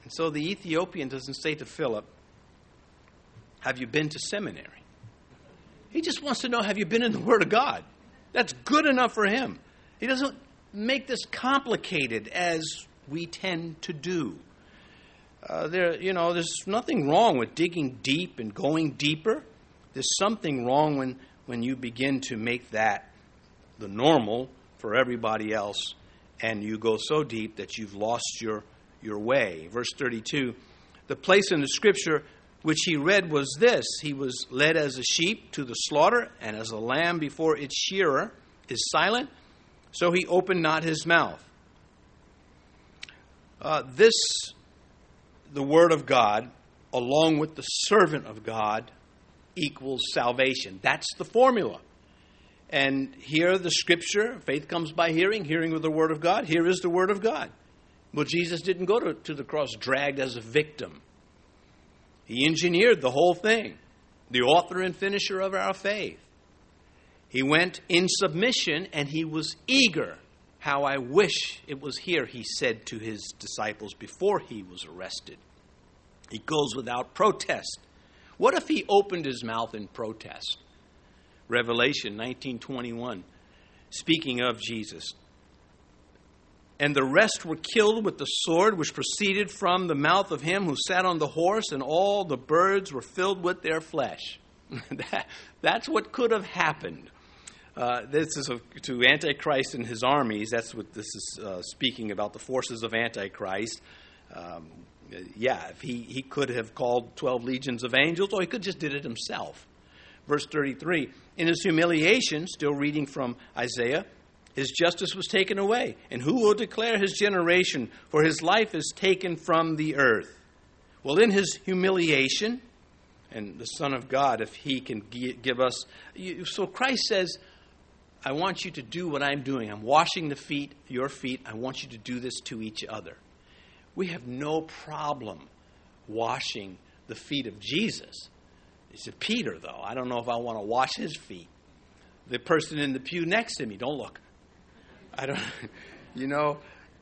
And 0.04 0.12
so 0.12 0.30
the 0.30 0.50
Ethiopian 0.50 1.08
doesn't 1.08 1.34
say 1.34 1.54
to 1.56 1.64
Philip, 1.66 2.04
Have 3.60 3.78
you 3.78 3.86
been 3.86 4.08
to 4.10 4.18
seminary? 4.18 4.68
He 5.90 6.00
just 6.00 6.22
wants 6.22 6.40
to 6.42 6.48
know, 6.48 6.62
Have 6.62 6.78
you 6.78 6.86
been 6.86 7.02
in 7.02 7.12
the 7.12 7.18
Word 7.18 7.42
of 7.42 7.48
God? 7.48 7.82
That's 8.32 8.52
good 8.52 8.86
enough 8.86 9.14
for 9.14 9.26
him. 9.26 9.58
He 9.98 10.06
doesn't 10.06 10.36
make 10.72 11.06
this 11.06 11.24
complicated 11.26 12.28
as 12.28 12.62
we 13.08 13.26
tend 13.26 13.80
to 13.82 13.92
do. 13.92 14.38
Uh, 15.42 15.68
there, 15.68 16.00
you 16.00 16.12
know, 16.12 16.32
there's 16.32 16.54
nothing 16.66 17.08
wrong 17.08 17.38
with 17.38 17.54
digging 17.54 17.98
deep 18.02 18.38
and 18.40 18.52
going 18.52 18.92
deeper. 18.92 19.42
There's 19.92 20.16
something 20.18 20.66
wrong 20.66 20.98
when, 20.98 21.18
when 21.46 21.62
you 21.62 21.76
begin 21.76 22.20
to 22.22 22.36
make 22.36 22.70
that 22.72 23.10
the 23.78 23.88
normal 23.88 24.48
for 24.78 24.96
everybody 24.96 25.52
else 25.52 25.94
and 26.40 26.62
you 26.62 26.78
go 26.78 26.98
so 26.98 27.22
deep 27.22 27.56
that 27.56 27.78
you've 27.78 27.94
lost 27.94 28.40
your, 28.40 28.64
your 29.02 29.18
way. 29.18 29.68
Verse 29.70 29.88
32 29.96 30.54
The 31.06 31.16
place 31.16 31.52
in 31.52 31.60
the 31.60 31.68
scripture 31.68 32.24
which 32.62 32.80
he 32.84 32.96
read 32.96 33.30
was 33.30 33.56
this 33.60 33.86
He 34.02 34.12
was 34.12 34.46
led 34.50 34.76
as 34.76 34.98
a 34.98 35.02
sheep 35.02 35.52
to 35.52 35.64
the 35.64 35.74
slaughter, 35.74 36.30
and 36.40 36.56
as 36.56 36.70
a 36.70 36.78
lamb 36.78 37.18
before 37.18 37.56
its 37.56 37.76
shearer 37.76 38.32
is 38.68 38.90
silent, 38.90 39.30
so 39.96 40.12
he 40.12 40.26
opened 40.26 40.62
not 40.62 40.82
his 40.82 41.06
mouth. 41.06 41.42
Uh, 43.60 43.82
this, 43.94 44.12
the 45.52 45.62
Word 45.62 45.90
of 45.90 46.04
God, 46.04 46.50
along 46.92 47.38
with 47.38 47.54
the 47.54 47.62
servant 47.62 48.26
of 48.26 48.44
God, 48.44 48.90
equals 49.56 50.02
salvation. 50.12 50.78
That's 50.82 51.06
the 51.16 51.24
formula 51.24 51.80
and 52.70 53.14
hear 53.16 53.58
the 53.58 53.70
scripture. 53.70 54.38
Faith 54.40 54.68
comes 54.68 54.92
by 54.92 55.12
hearing, 55.12 55.44
hearing 55.44 55.72
with 55.72 55.82
the 55.82 55.90
word 55.90 56.10
of 56.10 56.20
God. 56.20 56.44
Here 56.44 56.66
is 56.66 56.80
the 56.80 56.90
word 56.90 57.10
of 57.10 57.20
God. 57.20 57.50
Well, 58.12 58.24
Jesus 58.24 58.60
didn't 58.60 58.86
go 58.86 58.98
to, 58.98 59.14
to 59.14 59.34
the 59.34 59.44
cross 59.44 59.70
dragged 59.78 60.18
as 60.18 60.36
a 60.36 60.40
victim, 60.40 61.00
he 62.24 62.44
engineered 62.44 63.00
the 63.00 63.10
whole 63.10 63.34
thing, 63.34 63.78
the 64.30 64.42
author 64.42 64.82
and 64.82 64.94
finisher 64.94 65.40
of 65.40 65.54
our 65.54 65.74
faith. 65.74 66.18
He 67.28 67.42
went 67.42 67.80
in 67.88 68.06
submission 68.08 68.88
and 68.92 69.08
he 69.08 69.24
was 69.24 69.56
eager. 69.66 70.18
How 70.58 70.82
I 70.82 70.96
wish 70.98 71.62
it 71.66 71.80
was 71.80 71.98
here, 71.98 72.26
he 72.26 72.42
said 72.42 72.86
to 72.86 72.98
his 72.98 73.32
disciples 73.38 73.94
before 73.94 74.40
he 74.40 74.62
was 74.62 74.84
arrested. 74.84 75.38
He 76.30 76.38
goes 76.38 76.74
without 76.74 77.14
protest. 77.14 77.78
What 78.36 78.54
if 78.54 78.66
he 78.66 78.84
opened 78.88 79.26
his 79.26 79.44
mouth 79.44 79.74
in 79.74 79.86
protest? 79.88 80.58
Revelation 81.48 82.16
19:21 82.16 83.22
speaking 83.90 84.40
of 84.40 84.60
Jesus. 84.60 85.04
And 86.78 86.94
the 86.94 87.04
rest 87.04 87.44
were 87.44 87.56
killed 87.56 88.04
with 88.04 88.18
the 88.18 88.26
sword 88.26 88.76
which 88.76 88.92
proceeded 88.92 89.50
from 89.50 89.86
the 89.86 89.94
mouth 89.94 90.30
of 90.30 90.42
him 90.42 90.64
who 90.64 90.76
sat 90.86 91.06
on 91.06 91.18
the 91.18 91.26
horse, 91.26 91.72
and 91.72 91.82
all 91.82 92.24
the 92.24 92.36
birds 92.36 92.92
were 92.92 93.00
filled 93.00 93.42
with 93.42 93.62
their 93.62 93.80
flesh. 93.80 94.38
that, 94.90 95.26
that's 95.62 95.88
what 95.88 96.12
could 96.12 96.32
have 96.32 96.44
happened. 96.44 97.10
Uh, 97.76 98.06
this 98.10 98.38
is 98.38 98.48
a, 98.48 98.58
to 98.80 99.04
Antichrist 99.04 99.74
and 99.74 99.86
his 99.86 100.02
armies. 100.02 100.48
That's 100.50 100.74
what 100.74 100.94
this 100.94 101.04
is 101.04 101.38
uh, 101.44 101.60
speaking 101.60 102.10
about 102.10 102.32
the 102.32 102.38
forces 102.38 102.82
of 102.82 102.94
Antichrist. 102.94 103.82
Um, 104.34 104.70
yeah, 105.36 105.68
if 105.68 105.82
he, 105.82 106.02
he 106.08 106.22
could 106.22 106.48
have 106.48 106.74
called 106.74 107.14
12 107.16 107.44
legions 107.44 107.84
of 107.84 107.94
angels, 107.94 108.32
or 108.32 108.40
he 108.40 108.46
could 108.46 108.62
just 108.62 108.78
did 108.78 108.94
it 108.94 109.04
himself. 109.04 109.66
Verse 110.26 110.46
33 110.46 111.10
in 111.36 111.48
his 111.48 111.62
humiliation, 111.62 112.46
still 112.46 112.72
reading 112.72 113.06
from 113.06 113.36
Isaiah, 113.56 114.06
his 114.54 114.70
justice 114.70 115.14
was 115.14 115.26
taken 115.26 115.58
away. 115.58 115.96
And 116.10 116.22
who 116.22 116.34
will 116.40 116.54
declare 116.54 116.98
his 116.98 117.12
generation? 117.12 117.90
For 118.08 118.22
his 118.22 118.40
life 118.40 118.74
is 118.74 118.92
taken 118.96 119.36
from 119.36 119.76
the 119.76 119.96
earth. 119.96 120.34
Well, 121.02 121.18
in 121.18 121.30
his 121.30 121.60
humiliation, 121.64 122.62
and 123.30 123.58
the 123.58 123.66
Son 123.66 123.92
of 123.92 124.08
God, 124.08 124.40
if 124.40 124.54
he 124.54 124.80
can 124.80 125.00
give 125.10 125.60
us. 125.60 125.84
So 126.46 126.66
Christ 126.66 127.02
says, 127.02 127.36
I 128.24 128.32
want 128.32 128.64
you 128.64 128.70
to 128.72 128.82
do 128.82 129.08
what 129.08 129.22
I'm 129.22 129.42
doing. 129.42 129.70
I'm 129.70 129.82
washing 129.82 130.28
the 130.28 130.36
feet, 130.36 130.72
your 130.88 131.08
feet. 131.08 131.42
I 131.46 131.54
want 131.54 131.82
you 131.82 131.90
to 131.90 131.98
do 131.98 132.18
this 132.18 132.40
to 132.44 132.60
each 132.62 132.84
other. 132.88 133.16
We 133.94 134.08
have 134.08 134.26
no 134.26 134.62
problem 134.62 135.48
washing 136.08 136.78
the 137.06 137.14
feet 137.14 137.46
of 137.46 137.58
Jesus. 137.60 138.28
He 138.90 138.98
said, 138.98 139.18
Peter, 139.20 139.58
though, 139.58 139.80
I 139.82 139.94
don't 139.94 140.08
know 140.08 140.18
if 140.18 140.28
I 140.28 140.36
want 140.36 140.58
to 140.58 140.64
wash 140.64 140.96
his 140.96 141.16
feet. 141.16 141.48
The 142.28 142.38
person 142.38 142.78
in 142.78 142.92
the 142.92 143.00
pew 143.00 143.24
next 143.24 143.56
to 143.56 143.66
me, 143.66 143.76
don't 143.76 143.96
look. 143.96 144.20
I 145.14 145.26
don't, 145.26 145.40
you 146.14 146.26
know, 146.26 146.58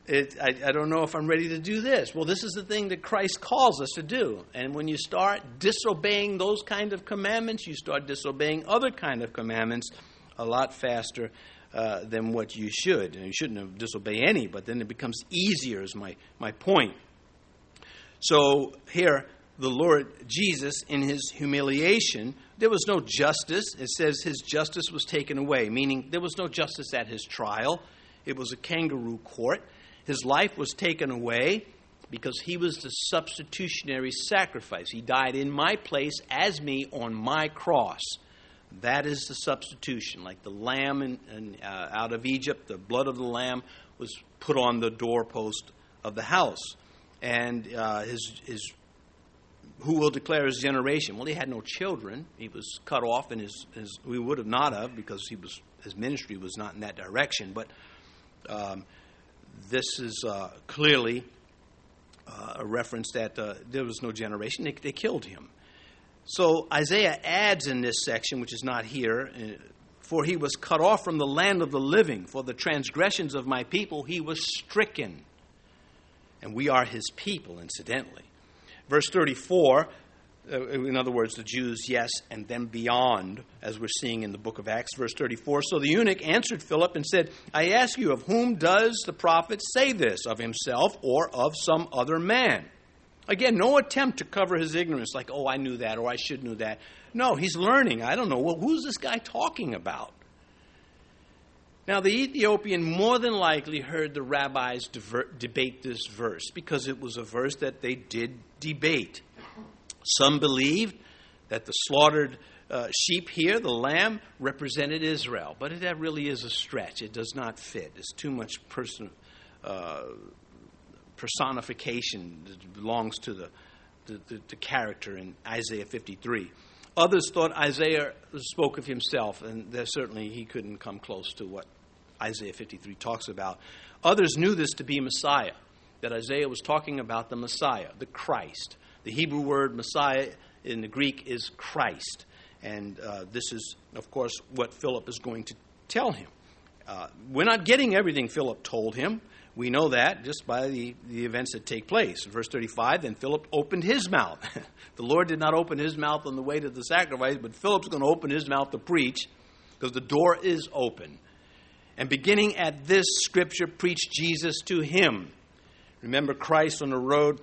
it, 0.07 0.35
I, 0.39 0.55
I 0.67 0.71
don't 0.71 0.89
know 0.89 1.03
if 1.03 1.15
I'm 1.15 1.27
ready 1.27 1.49
to 1.49 1.57
do 1.57 1.81
this. 1.81 2.13
Well, 2.13 2.25
this 2.25 2.43
is 2.43 2.51
the 2.51 2.63
thing 2.63 2.89
that 2.89 3.01
Christ 3.01 3.41
calls 3.41 3.81
us 3.81 3.89
to 3.95 4.03
do. 4.03 4.45
And 4.53 4.75
when 4.75 4.87
you 4.87 4.97
start 4.97 5.41
disobeying 5.57 6.37
those 6.37 6.61
kind 6.61 6.93
of 6.93 7.05
commandments, 7.05 7.65
you 7.65 7.75
start 7.75 8.05
disobeying 8.05 8.65
other 8.67 8.91
kind 8.91 9.23
of 9.23 9.33
commandments 9.33 9.89
a 10.37 10.45
lot 10.45 10.73
faster 10.73 11.31
uh, 11.73 12.05
than 12.05 12.31
what 12.31 12.55
you 12.55 12.69
should. 12.71 13.15
And 13.15 13.25
you 13.25 13.33
shouldn't 13.33 13.77
disobey 13.77 14.21
any, 14.21 14.47
but 14.47 14.65
then 14.65 14.81
it 14.81 14.87
becomes 14.87 15.23
easier, 15.29 15.81
is 15.81 15.95
my, 15.95 16.15
my 16.39 16.51
point. 16.51 16.93
So 18.19 18.73
here, 18.91 19.25
the 19.59 19.69
Lord 19.69 20.07
Jesus 20.27 20.83
in 20.87 21.01
his 21.01 21.31
humiliation, 21.33 22.35
there 22.57 22.69
was 22.69 22.85
no 22.87 22.99
justice. 22.99 23.75
It 23.77 23.89
says 23.89 24.21
his 24.21 24.41
justice 24.45 24.91
was 24.91 25.03
taken 25.03 25.37
away, 25.37 25.69
meaning 25.69 26.07
there 26.11 26.21
was 26.21 26.37
no 26.37 26.47
justice 26.47 26.93
at 26.93 27.07
his 27.07 27.23
trial. 27.23 27.81
It 28.25 28.37
was 28.37 28.51
a 28.51 28.57
kangaroo 28.57 29.19
court. 29.23 29.61
His 30.05 30.25
life 30.25 30.57
was 30.57 30.71
taken 30.71 31.11
away 31.11 31.65
because 32.09 32.39
he 32.39 32.57
was 32.57 32.77
the 32.77 32.89
substitutionary 32.89 34.11
sacrifice. 34.11 34.89
He 34.89 35.01
died 35.01 35.35
in 35.35 35.49
my 35.49 35.75
place 35.75 36.19
as 36.29 36.61
me 36.61 36.87
on 36.91 37.13
my 37.13 37.47
cross. 37.47 38.01
That 38.81 39.05
is 39.05 39.25
the 39.27 39.33
substitution. 39.33 40.23
Like 40.23 40.43
the 40.43 40.49
lamb 40.49 41.01
in, 41.01 41.19
in, 41.31 41.57
uh, 41.63 41.89
out 41.91 42.13
of 42.13 42.25
Egypt, 42.25 42.67
the 42.67 42.77
blood 42.77 43.07
of 43.07 43.15
the 43.15 43.23
lamb 43.23 43.63
was 43.97 44.13
put 44.39 44.57
on 44.57 44.79
the 44.79 44.89
doorpost 44.89 45.71
of 46.03 46.15
the 46.15 46.23
house. 46.23 46.75
And 47.21 47.73
uh, 47.73 48.01
his, 48.01 48.41
his 48.45 48.73
who 49.79 49.99
will 49.99 50.09
declare 50.09 50.45
his 50.45 50.57
generation? 50.57 51.17
Well, 51.17 51.25
he 51.25 51.33
had 51.33 51.49
no 51.49 51.61
children. 51.61 52.25
He 52.37 52.47
was 52.47 52.79
cut 52.85 53.03
off, 53.03 53.31
and 53.31 53.41
his, 53.41 53.65
his 53.73 53.99
we 54.05 54.19
would 54.19 54.37
have 54.37 54.47
not 54.47 54.73
have 54.73 54.95
because 54.95 55.25
he 55.27 55.35
was 55.35 55.59
his 55.83 55.95
ministry 55.95 56.37
was 56.37 56.57
not 56.57 56.73
in 56.73 56.81
that 56.81 56.95
direction. 56.95 57.51
But 57.53 57.67
um, 58.49 58.85
this 59.69 59.99
is 59.99 60.23
uh, 60.27 60.49
clearly 60.67 61.23
uh, 62.27 62.55
a 62.57 62.65
reference 62.65 63.11
that 63.13 63.37
uh, 63.37 63.55
there 63.69 63.83
was 63.83 64.01
no 64.01 64.11
generation. 64.11 64.65
They, 64.65 64.71
they, 64.71 64.91
killed 64.91 65.25
him. 65.25 65.49
So 66.25 66.67
Isaiah 66.73 67.19
adds 67.23 67.67
in 67.67 67.81
this 67.81 68.03
section, 68.03 68.41
which 68.41 68.53
is 68.53 68.63
not 68.63 68.85
here, 68.85 69.29
uh, 69.33 69.63
for 70.01 70.23
he 70.23 70.37
was 70.37 70.55
cut 70.55 70.81
off 70.81 71.03
from 71.03 71.17
the 71.17 71.25
land 71.25 71.61
of 71.61 71.71
the 71.71 71.79
living. 71.79 72.25
For 72.25 72.43
the 72.43 72.53
transgressions 72.53 73.35
of 73.35 73.45
my 73.45 73.63
people 73.63 74.03
he 74.03 74.21
was 74.21 74.39
stricken. 74.43 75.23
And 76.41 76.53
we 76.53 76.69
are 76.69 76.85
his 76.85 77.09
people, 77.15 77.59
incidentally. 77.59 78.23
Verse 78.89 79.09
34, 79.09 79.87
uh, 80.51 80.67
in 80.67 80.95
other 80.95 81.11
words, 81.11 81.35
the 81.35 81.43
Jews, 81.43 81.85
yes, 81.89 82.09
and 82.29 82.47
then 82.47 82.65
beyond, 82.65 83.43
as 83.61 83.79
we're 83.79 83.87
seeing 83.87 84.23
in 84.23 84.31
the 84.31 84.37
book 84.37 84.59
of 84.59 84.67
Acts, 84.67 84.95
verse 84.95 85.13
34. 85.15 85.63
So 85.63 85.79
the 85.79 85.89
eunuch 85.89 86.27
answered 86.27 86.61
Philip 86.61 86.95
and 86.95 87.05
said, 87.05 87.31
I 87.53 87.69
ask 87.69 87.97
you, 87.97 88.11
of 88.11 88.23
whom 88.23 88.55
does 88.55 89.03
the 89.05 89.13
prophet 89.13 89.61
say 89.73 89.91
this, 89.91 90.25
of 90.27 90.37
himself 90.37 90.97
or 91.01 91.29
of 91.33 91.55
some 91.55 91.87
other 91.91 92.19
man? 92.19 92.65
Again, 93.27 93.55
no 93.57 93.77
attempt 93.77 94.19
to 94.19 94.25
cover 94.25 94.55
his 94.55 94.75
ignorance, 94.75 95.13
like, 95.15 95.29
oh, 95.31 95.47
I 95.47 95.57
knew 95.57 95.77
that 95.77 95.97
or 95.97 96.09
I 96.09 96.15
should 96.15 96.43
know 96.43 96.55
that. 96.55 96.79
No, 97.13 97.35
he's 97.35 97.55
learning. 97.55 98.03
I 98.03 98.15
don't 98.15 98.29
know. 98.29 98.39
Well, 98.39 98.57
who's 98.57 98.83
this 98.83 98.97
guy 98.97 99.17
talking 99.17 99.73
about? 99.73 100.11
Now, 101.87 101.99
the 102.01 102.09
Ethiopian 102.09 102.83
more 102.83 103.19
than 103.19 103.33
likely 103.33 103.79
heard 103.79 104.13
the 104.13 104.23
rabbis 104.23 104.89
debate 105.37 105.83
this 105.83 106.07
verse 106.07 106.49
because 106.51 106.87
it 106.87 106.99
was 106.99 107.17
a 107.17 107.23
verse 107.23 107.57
that 107.57 107.81
they 107.81 107.93
did 107.93 108.39
debate. 108.59 109.21
Some 110.03 110.39
believed 110.39 110.95
that 111.49 111.65
the 111.65 111.71
slaughtered 111.71 112.39
uh, 112.71 112.87
sheep 112.99 113.29
here, 113.29 113.59
the 113.59 113.69
lamb, 113.69 114.19
represented 114.39 115.03
Israel. 115.03 115.55
But 115.59 115.79
that 115.81 115.99
really 115.99 116.27
is 116.27 116.43
a 116.43 116.49
stretch. 116.49 117.03
It 117.03 117.13
does 117.13 117.33
not 117.35 117.59
fit. 117.59 117.93
It's 117.95 118.13
too 118.13 118.31
much 118.31 118.67
person, 118.67 119.11
uh, 119.63 120.03
personification 121.17 122.41
that 122.45 122.73
belongs 122.73 123.17
to 123.19 123.33
the, 123.33 123.49
the, 124.05 124.19
the, 124.27 124.41
the 124.49 124.55
character 124.55 125.17
in 125.17 125.35
Isaiah 125.47 125.85
53. 125.85 126.51
Others 126.97 127.31
thought 127.33 127.51
Isaiah 127.51 128.13
spoke 128.37 128.77
of 128.77 128.85
himself, 128.85 129.41
and 129.41 129.67
certainly 129.85 130.29
he 130.29 130.45
couldn't 130.45 130.77
come 130.77 130.99
close 130.99 131.33
to 131.33 131.45
what 131.45 131.65
Isaiah 132.21 132.53
53 132.53 132.95
talks 132.95 133.27
about. 133.27 133.59
Others 134.03 134.37
knew 134.37 134.55
this 134.55 134.71
to 134.75 134.83
be 134.83 134.99
Messiah, 134.99 135.53
that 136.01 136.13
Isaiah 136.13 136.47
was 136.47 136.61
talking 136.61 136.99
about 136.99 137.29
the 137.29 137.35
Messiah, 137.35 137.89
the 137.99 138.05
Christ. 138.05 138.77
The 139.03 139.11
Hebrew 139.11 139.41
word 139.41 139.75
Messiah 139.75 140.29
in 140.63 140.81
the 140.81 140.87
Greek 140.87 141.27
is 141.27 141.51
Christ. 141.57 142.25
And 142.63 142.99
uh, 142.99 143.25
this 143.31 143.51
is, 143.51 143.75
of 143.95 144.09
course, 144.09 144.33
what 144.53 144.73
Philip 144.73 145.07
is 145.09 145.19
going 145.19 145.43
to 145.45 145.55
tell 145.87 146.11
him. 146.11 146.27
Uh, 146.87 147.07
we're 147.31 147.45
not 147.45 147.65
getting 147.65 147.95
everything 147.95 148.27
Philip 148.27 148.63
told 148.63 148.95
him. 148.95 149.21
We 149.55 149.69
know 149.69 149.89
that 149.89 150.25
just 150.25 150.45
by 150.45 150.67
the, 150.67 150.95
the 151.07 151.25
events 151.25 151.53
that 151.53 151.65
take 151.65 151.87
place. 151.87 152.25
In 152.25 152.31
Verse 152.31 152.47
35 152.49 153.03
Then 153.03 153.15
Philip 153.15 153.47
opened 153.53 153.83
his 153.83 154.09
mouth. 154.09 154.39
the 154.95 155.03
Lord 155.03 155.29
did 155.29 155.39
not 155.39 155.53
open 155.53 155.77
his 155.77 155.97
mouth 155.97 156.25
on 156.25 156.35
the 156.35 156.41
way 156.41 156.59
to 156.59 156.69
the 156.69 156.81
sacrifice, 156.81 157.37
but 157.41 157.55
Philip's 157.55 157.87
going 157.87 158.03
to 158.03 158.09
open 158.09 158.29
his 158.29 158.49
mouth 158.49 158.71
to 158.71 158.77
preach 158.77 159.29
because 159.79 159.93
the 159.93 160.01
door 160.01 160.37
is 160.41 160.67
open. 160.73 161.17
And 161.97 162.09
beginning 162.09 162.57
at 162.57 162.85
this 162.85 163.05
scripture, 163.23 163.67
preach 163.67 164.09
Jesus 164.11 164.59
to 164.65 164.81
him. 164.81 165.31
Remember 166.01 166.33
Christ 166.33 166.81
on 166.81 166.89
the 166.89 166.99
road 166.99 167.39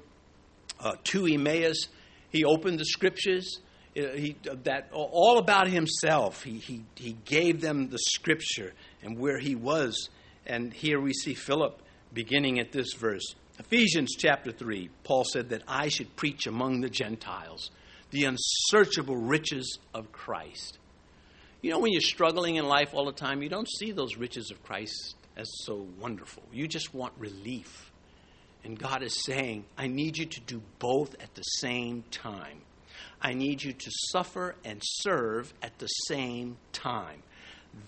uh, 0.78 0.92
to 1.04 1.26
Emmaus? 1.26 1.88
He 2.28 2.44
opened 2.44 2.78
the 2.78 2.84
scriptures. 2.84 3.60
Uh, 3.96 4.08
he, 4.14 4.36
that 4.64 4.88
all 4.92 5.38
about 5.38 5.68
himself. 5.68 6.42
He, 6.42 6.58
he, 6.58 6.84
he 6.94 7.16
gave 7.24 7.60
them 7.62 7.88
the 7.88 7.98
scripture 7.98 8.72
and 9.02 9.18
where 9.18 9.38
he 9.38 9.54
was. 9.54 10.10
And 10.46 10.72
here 10.72 11.00
we 11.00 11.12
see 11.12 11.34
Philip 11.34 11.82
beginning 12.12 12.58
at 12.58 12.72
this 12.72 12.94
verse. 12.94 13.34
Ephesians 13.58 14.14
chapter 14.18 14.52
3, 14.52 14.90
Paul 15.04 15.24
said 15.24 15.50
that 15.50 15.62
I 15.68 15.88
should 15.88 16.14
preach 16.16 16.46
among 16.46 16.80
the 16.80 16.90
Gentiles 16.90 17.70
the 18.10 18.24
unsearchable 18.24 19.16
riches 19.16 19.78
of 19.94 20.12
Christ. 20.12 20.78
You 21.62 21.70
know, 21.70 21.78
when 21.78 21.92
you're 21.92 22.00
struggling 22.00 22.56
in 22.56 22.66
life 22.66 22.90
all 22.92 23.06
the 23.06 23.12
time, 23.12 23.42
you 23.42 23.48
don't 23.48 23.68
see 23.68 23.92
those 23.92 24.16
riches 24.16 24.50
of 24.50 24.62
Christ 24.62 25.14
as 25.36 25.48
so 25.64 25.86
wonderful. 26.00 26.42
You 26.52 26.66
just 26.68 26.94
want 26.94 27.14
relief. 27.18 27.90
And 28.64 28.78
God 28.78 29.02
is 29.02 29.22
saying, 29.24 29.64
I 29.76 29.86
need 29.86 30.18
you 30.18 30.26
to 30.26 30.40
do 30.40 30.62
both 30.78 31.14
at 31.20 31.34
the 31.34 31.42
same 31.42 32.04
time. 32.10 32.62
I 33.20 33.34
need 33.34 33.62
you 33.62 33.72
to 33.72 33.90
suffer 34.10 34.54
and 34.64 34.80
serve 34.82 35.52
at 35.62 35.78
the 35.78 35.86
same 35.86 36.56
time. 36.72 37.22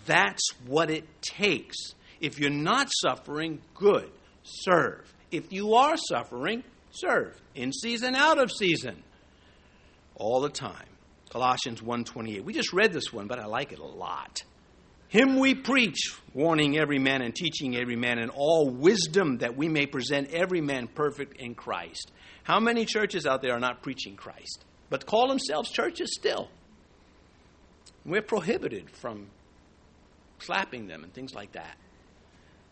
That's 0.06 0.48
what 0.66 0.90
it 0.90 1.04
takes. 1.22 1.76
If 2.24 2.38
you're 2.38 2.48
not 2.48 2.90
suffering, 2.90 3.60
good, 3.74 4.10
serve. 4.42 5.12
If 5.30 5.52
you 5.52 5.74
are 5.74 5.98
suffering, 5.98 6.64
serve. 6.90 7.38
In 7.54 7.70
season, 7.70 8.14
out 8.14 8.38
of 8.38 8.50
season. 8.50 9.02
All 10.14 10.40
the 10.40 10.48
time. 10.48 10.88
Colossians 11.28 11.82
1:28. 11.82 12.42
We 12.42 12.54
just 12.54 12.72
read 12.72 12.94
this 12.94 13.12
one, 13.12 13.26
but 13.26 13.38
I 13.38 13.44
like 13.44 13.72
it 13.72 13.78
a 13.78 13.84
lot. 13.84 14.42
Him 15.08 15.38
we 15.38 15.54
preach, 15.54 16.14
warning 16.32 16.78
every 16.78 16.98
man 16.98 17.20
and 17.20 17.36
teaching 17.36 17.76
every 17.76 17.94
man 17.94 18.18
in 18.18 18.30
all 18.30 18.70
wisdom 18.70 19.36
that 19.38 19.54
we 19.54 19.68
may 19.68 19.84
present 19.84 20.30
every 20.30 20.62
man 20.62 20.88
perfect 20.88 21.36
in 21.36 21.54
Christ. 21.54 22.10
How 22.42 22.58
many 22.58 22.86
churches 22.86 23.26
out 23.26 23.42
there 23.42 23.52
are 23.52 23.60
not 23.60 23.82
preaching 23.82 24.16
Christ, 24.16 24.64
but 24.88 25.04
call 25.04 25.28
themselves 25.28 25.70
churches 25.70 26.14
still? 26.14 26.48
We're 28.06 28.22
prohibited 28.22 28.88
from 28.88 29.26
slapping 30.38 30.86
them 30.86 31.04
and 31.04 31.12
things 31.12 31.34
like 31.34 31.52
that. 31.52 31.76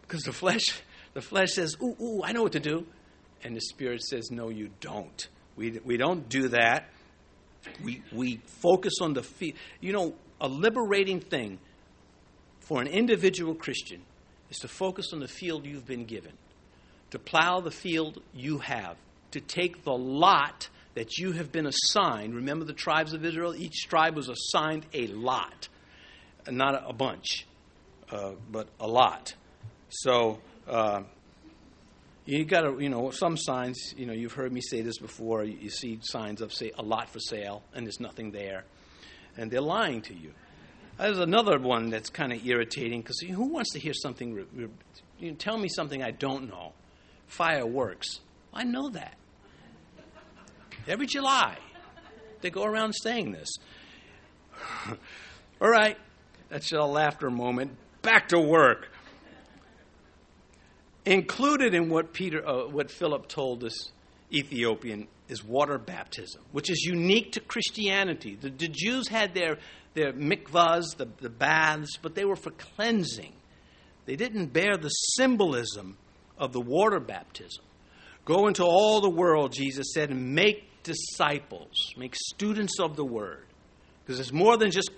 Because 0.03 0.23
the 0.23 0.33
flesh, 0.33 0.83
the 1.15 1.23
flesh 1.23 1.53
says, 1.53 1.77
ooh, 1.83 1.97
ooh, 2.01 2.23
I 2.23 2.33
know 2.33 2.43
what 2.43 2.53
to 2.53 2.61
do. 2.61 2.87
And 3.45 3.57
the 3.57 3.61
spirit 3.61 4.03
says, 4.03 4.31
no, 4.31 4.51
you 4.51 4.71
don't. 4.81 5.29
We, 5.57 5.81
we 5.85 5.97
don't 5.97 6.29
do 6.29 6.49
that. 6.49 6.89
We, 7.83 8.03
we 8.13 8.41
focus 8.63 8.95
on 9.01 9.15
the 9.15 9.23
feet. 9.23 9.57
You 9.81 9.93
know, 9.93 10.15
a 10.41 10.49
liberating 10.49 11.21
thing 11.21 11.59
for 12.61 12.81
an 12.81 12.89
individual 12.89 13.55
Christian 13.55 14.03
is 14.51 14.59
to 14.59 14.69
focus 14.69 15.13
on 15.13 15.21
the 15.21 15.29
field 15.29 15.67
you've 15.67 15.87
been 15.87 16.05
given, 16.05 16.33
to 17.11 17.19
plow 17.19 17.61
the 17.61 17.71
field 17.71 18.21
you 18.35 18.59
have, 18.59 18.97
to 19.31 19.41
take 19.41 19.85
the 19.85 19.93
lot 19.93 20.69
that 20.95 21.19
you 21.19 21.33
have 21.33 21.51
been 21.51 21.67
assigned. 21.67 22.35
Remember 22.35 22.65
the 22.65 22.73
tribes 22.73 23.13
of 23.15 23.25
Israel? 23.25 23.55
Each 23.55 23.89
tribe 23.89 24.15
was 24.15 24.29
assigned 24.29 24.87
a 24.93 25.07
lot, 25.07 25.69
not 26.51 26.83
a 26.87 26.93
bunch, 26.93 27.47
uh, 28.11 28.33
but 28.51 28.69
a 28.79 28.87
lot. 28.87 29.35
So, 29.95 30.39
uh, 30.67 31.03
you 32.25 32.47
got 32.47 32.63
to, 32.63 32.79
you 32.81 32.89
know, 32.89 33.11
some 33.11 33.37
signs, 33.37 33.95
you 33.95 34.07
know, 34.07 34.15
you've 34.15 34.33
heard 34.33 34.51
me 34.51 34.63
say 34.63 34.81
this 34.81 34.97
before. 34.97 35.45
You, 35.45 35.59
you 35.61 35.69
see 35.69 35.99
signs 36.01 36.41
of, 36.41 36.51
say, 36.53 36.73
a 36.79 36.83
lot 36.83 37.11
for 37.11 37.19
sale, 37.19 37.63
and 37.75 37.85
there's 37.85 38.01
nothing 38.01 38.31
there. 38.31 38.65
And 39.37 39.51
they're 39.51 39.61
lying 39.61 40.01
to 40.03 40.15
you. 40.15 40.33
There's 40.99 41.19
another 41.19 41.59
one 41.59 41.91
that's 41.91 42.09
kind 42.09 42.33
of 42.33 42.45
irritating 42.47 43.03
because 43.03 43.21
who 43.21 43.45
wants 43.45 43.73
to 43.73 43.79
hear 43.79 43.93
something? 43.93 44.33
Re- 44.33 44.47
re- 44.55 44.69
you 45.19 45.31
know, 45.31 45.37
tell 45.37 45.59
me 45.59 45.69
something 45.69 46.03
I 46.03 46.11
don't 46.11 46.49
know. 46.49 46.73
Fireworks. 47.27 48.21
I 48.55 48.65
know 48.65 48.89
that. 48.91 49.15
Every 50.89 51.07
July, 51.07 51.59
they 52.41 52.49
go 52.49 52.65
around 52.65 52.95
saying 52.95 53.33
this. 53.33 53.51
All 55.61 55.71
right, 55.71 55.99
that's 56.49 56.73
a 56.73 56.83
laughter 56.83 57.31
moment. 57.31 57.73
Back 58.01 58.29
to 58.29 58.39
work. 58.39 58.89
Included 61.05 61.75
in 61.75 61.89
what 61.89 62.13
Peter, 62.13 62.47
uh, 62.47 62.69
what 62.69 62.91
Philip 62.91 63.29
told 63.29 63.61
this 63.61 63.91
Ethiopian 64.33 65.09
is 65.29 65.45
water 65.45 65.79
baptism, 65.79 66.43
which 66.53 66.71
is 66.71 66.85
unique 66.85 67.33
to 67.33 67.41
Christianity. 67.41 68.37
The, 68.41 68.51
the 68.51 68.69
Jews 68.69 69.09
had 69.09 69.35
their 69.35 69.59
their 69.95 70.13
mikvahs, 70.13 70.97
the, 70.97 71.09
the 71.21 71.29
baths, 71.29 71.99
but 72.01 72.15
they 72.15 72.25
were 72.25 72.37
for 72.37 72.51
cleansing. 72.51 73.33
They 74.07 74.17
didn't 74.17 74.47
bear 74.47 74.77
the 74.77 74.89
symbolism 74.89 75.97
of 76.39 76.53
the 76.53 76.61
water 76.61 76.99
baptism. 76.99 77.65
Go 78.25 78.47
into 78.47 78.65
all 78.65 79.01
the 79.01 79.11
world, 79.11 79.53
Jesus 79.53 79.93
said, 79.93 80.11
and 80.11 80.35
make 80.35 80.83
disciples, 80.83 81.93
make 81.97 82.15
students 82.15 82.79
of 82.81 82.97
the 82.97 83.05
word. 83.05 83.45
Because 84.05 84.19
it's 84.19 84.33
more 84.33 84.57
than 84.57 84.71
just, 84.71 84.91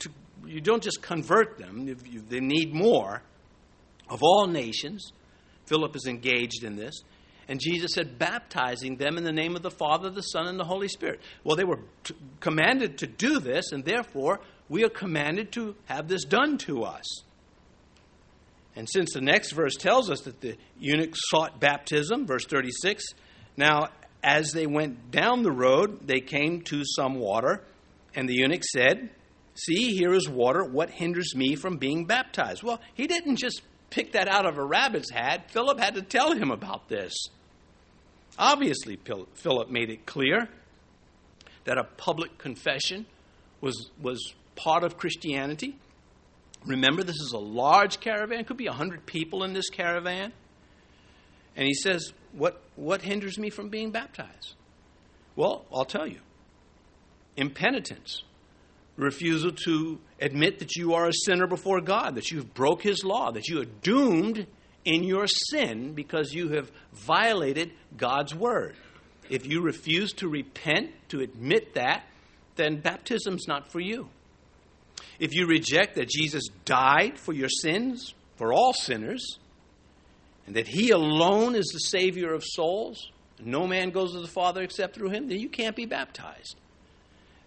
to, 0.00 0.10
you 0.46 0.60
don't 0.60 0.82
just 0.82 1.00
convert 1.00 1.58
them, 1.58 1.86
you, 1.86 2.22
they 2.28 2.40
need 2.40 2.74
more 2.74 3.22
of 4.08 4.20
all 4.22 4.46
nations. 4.46 5.12
Philip 5.70 5.96
is 5.96 6.06
engaged 6.06 6.64
in 6.64 6.76
this. 6.76 7.00
And 7.48 7.58
Jesus 7.58 7.92
said, 7.94 8.18
baptizing 8.18 8.96
them 8.96 9.16
in 9.16 9.24
the 9.24 9.32
name 9.32 9.56
of 9.56 9.62
the 9.62 9.70
Father, 9.70 10.10
the 10.10 10.20
Son, 10.20 10.46
and 10.46 10.58
the 10.58 10.64
Holy 10.64 10.88
Spirit. 10.88 11.20
Well, 11.42 11.56
they 11.56 11.64
were 11.64 11.80
t- 12.04 12.14
commanded 12.40 12.98
to 12.98 13.06
do 13.06 13.40
this, 13.40 13.72
and 13.72 13.84
therefore 13.84 14.40
we 14.68 14.84
are 14.84 14.90
commanded 14.90 15.52
to 15.52 15.74
have 15.86 16.06
this 16.06 16.24
done 16.24 16.58
to 16.58 16.82
us. 16.82 17.04
And 18.76 18.88
since 18.88 19.12
the 19.14 19.20
next 19.20 19.52
verse 19.52 19.74
tells 19.74 20.10
us 20.10 20.20
that 20.22 20.40
the 20.40 20.56
eunuch 20.78 21.14
sought 21.14 21.58
baptism, 21.60 22.26
verse 22.26 22.44
36, 22.46 23.04
now 23.56 23.88
as 24.22 24.52
they 24.52 24.66
went 24.66 25.10
down 25.10 25.42
the 25.42 25.52
road, 25.52 26.06
they 26.06 26.20
came 26.20 26.62
to 26.62 26.82
some 26.84 27.14
water, 27.14 27.64
and 28.14 28.28
the 28.28 28.34
eunuch 28.34 28.64
said, 28.64 29.10
See, 29.54 29.94
here 29.96 30.14
is 30.14 30.28
water. 30.28 30.64
What 30.64 30.90
hinders 30.90 31.34
me 31.34 31.56
from 31.56 31.76
being 31.76 32.06
baptized? 32.06 32.62
Well, 32.62 32.80
he 32.94 33.06
didn't 33.06 33.36
just 33.36 33.62
pick 33.90 34.12
that 34.12 34.28
out 34.28 34.46
of 34.46 34.56
a 34.56 34.64
rabbit's 34.64 35.10
hat. 35.10 35.50
Philip 35.50 35.78
had 35.78 35.94
to 35.94 36.02
tell 36.02 36.32
him 36.32 36.50
about 36.50 36.88
this. 36.88 37.12
Obviously, 38.38 38.98
Philip 39.34 39.70
made 39.70 39.90
it 39.90 40.06
clear 40.06 40.48
that 41.64 41.76
a 41.76 41.84
public 41.84 42.38
confession 42.38 43.06
was, 43.60 43.90
was 44.00 44.34
part 44.56 44.84
of 44.84 44.96
Christianity. 44.96 45.76
Remember, 46.64 47.02
this 47.02 47.20
is 47.20 47.32
a 47.32 47.38
large 47.38 48.00
caravan, 48.00 48.44
could 48.44 48.56
be 48.56 48.68
100 48.68 49.06
people 49.06 49.44
in 49.44 49.52
this 49.52 49.68
caravan. 49.68 50.32
And 51.56 51.66
he 51.66 51.74
says, 51.74 52.12
what, 52.32 52.62
what 52.76 53.02
hinders 53.02 53.38
me 53.38 53.50
from 53.50 53.68
being 53.68 53.90
baptized? 53.90 54.54
Well, 55.36 55.64
I'll 55.72 55.84
tell 55.84 56.06
you 56.06 56.20
impenitence, 57.36 58.22
refusal 59.00 59.52
to 59.64 59.98
admit 60.20 60.58
that 60.58 60.76
you 60.76 60.94
are 60.94 61.08
a 61.08 61.12
sinner 61.12 61.46
before 61.46 61.80
God, 61.80 62.14
that 62.16 62.30
you've 62.30 62.54
broke 62.54 62.82
his 62.82 63.04
law, 63.04 63.30
that 63.32 63.48
you 63.48 63.60
are 63.60 63.66
doomed 63.82 64.46
in 64.84 65.02
your 65.04 65.26
sin 65.26 65.92
because 65.92 66.32
you 66.32 66.50
have 66.50 66.70
violated 66.92 67.72
God's 67.96 68.34
word. 68.34 68.76
If 69.28 69.46
you 69.46 69.62
refuse 69.62 70.12
to 70.14 70.28
repent, 70.28 70.90
to 71.10 71.20
admit 71.20 71.74
that, 71.74 72.04
then 72.56 72.80
baptism's 72.80 73.46
not 73.46 73.70
for 73.70 73.80
you. 73.80 74.08
If 75.18 75.34
you 75.34 75.46
reject 75.46 75.96
that 75.96 76.08
Jesus 76.08 76.44
died 76.64 77.18
for 77.18 77.32
your 77.32 77.48
sins, 77.48 78.14
for 78.36 78.52
all 78.52 78.72
sinners, 78.72 79.38
and 80.46 80.56
that 80.56 80.66
he 80.66 80.90
alone 80.90 81.54
is 81.54 81.66
the 81.66 81.78
Savior 81.78 82.32
of 82.32 82.42
souls, 82.44 83.10
no 83.38 83.66
man 83.66 83.90
goes 83.90 84.12
to 84.12 84.20
the 84.20 84.26
Father 84.26 84.62
except 84.62 84.94
through 84.94 85.10
him, 85.10 85.28
then 85.28 85.38
you 85.38 85.48
can't 85.48 85.76
be 85.76 85.86
baptized. 85.86 86.56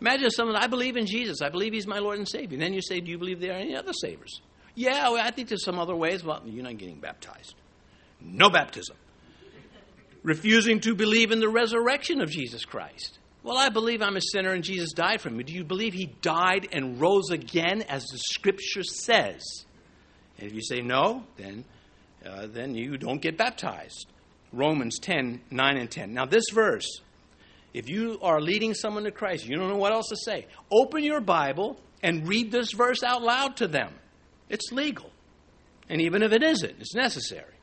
Imagine 0.03 0.31
someone, 0.31 0.57
I 0.57 0.67
believe 0.67 0.97
in 0.97 1.05
Jesus. 1.05 1.41
I 1.41 1.47
believe 1.47 1.71
he's 1.71 1.87
my 1.87 1.99
Lord 1.99 2.17
and 2.17 2.27
Savior. 2.27 2.55
And 2.55 2.61
then 2.61 2.73
you 2.73 2.81
say, 2.81 2.99
Do 2.99 3.09
you 3.09 3.17
believe 3.17 3.39
there 3.39 3.53
are 3.53 3.59
any 3.59 3.73
other 3.73 3.93
Saviors? 3.93 4.41
Yeah, 4.75 5.09
well, 5.09 5.25
I 5.25 5.31
think 5.31 5.47
there's 5.47 5.63
some 5.63 5.79
other 5.79 5.95
ways. 5.95 6.25
Well, 6.25 6.41
you're 6.43 6.61
not 6.61 6.77
getting 6.77 6.99
baptized. 6.99 7.55
No 8.19 8.49
baptism. 8.49 8.97
Refusing 10.21 10.81
to 10.81 10.93
believe 10.93 11.31
in 11.31 11.39
the 11.39 11.47
resurrection 11.47 12.19
of 12.19 12.29
Jesus 12.29 12.65
Christ. 12.65 13.17
Well, 13.43 13.57
I 13.57 13.69
believe 13.69 14.01
I'm 14.01 14.17
a 14.17 14.21
sinner 14.21 14.51
and 14.51 14.61
Jesus 14.61 14.91
died 14.91 15.21
for 15.21 15.29
me. 15.29 15.45
Do 15.45 15.53
you 15.53 15.63
believe 15.63 15.93
he 15.93 16.07
died 16.21 16.67
and 16.73 16.99
rose 16.99 17.29
again 17.29 17.83
as 17.83 18.03
the 18.03 18.17
scripture 18.17 18.83
says? 18.83 19.65
And 20.37 20.47
if 20.47 20.53
you 20.53 20.61
say 20.61 20.81
no, 20.81 21.23
then, 21.37 21.63
uh, 22.25 22.47
then 22.47 22.75
you 22.75 22.97
don't 22.97 23.21
get 23.21 23.37
baptized. 23.37 24.07
Romans 24.51 24.99
10 24.99 25.39
9 25.49 25.77
and 25.77 25.89
10. 25.89 26.13
Now, 26.13 26.25
this 26.25 26.49
verse, 26.53 26.99
if 27.73 27.89
you 27.89 28.19
are 28.21 28.39
leading 28.39 28.73
someone 28.73 29.03
to 29.03 29.11
Christ, 29.11 29.45
you 29.45 29.55
don't 29.57 29.67
know 29.67 29.77
what 29.77 29.93
else 29.93 30.09
to 30.09 30.15
say. 30.15 30.45
Open 30.71 31.03
your 31.03 31.21
Bible 31.21 31.79
and 32.03 32.27
read 32.27 32.51
this 32.51 32.71
verse 32.71 33.01
out 33.01 33.23
loud 33.23 33.57
to 33.57 33.67
them. 33.67 33.93
It's 34.49 34.71
legal. 34.71 35.09
And 35.89 36.01
even 36.01 36.21
if 36.21 36.31
it 36.31 36.43
isn't, 36.43 36.75
it's 36.79 36.93
necessary. 36.93 37.53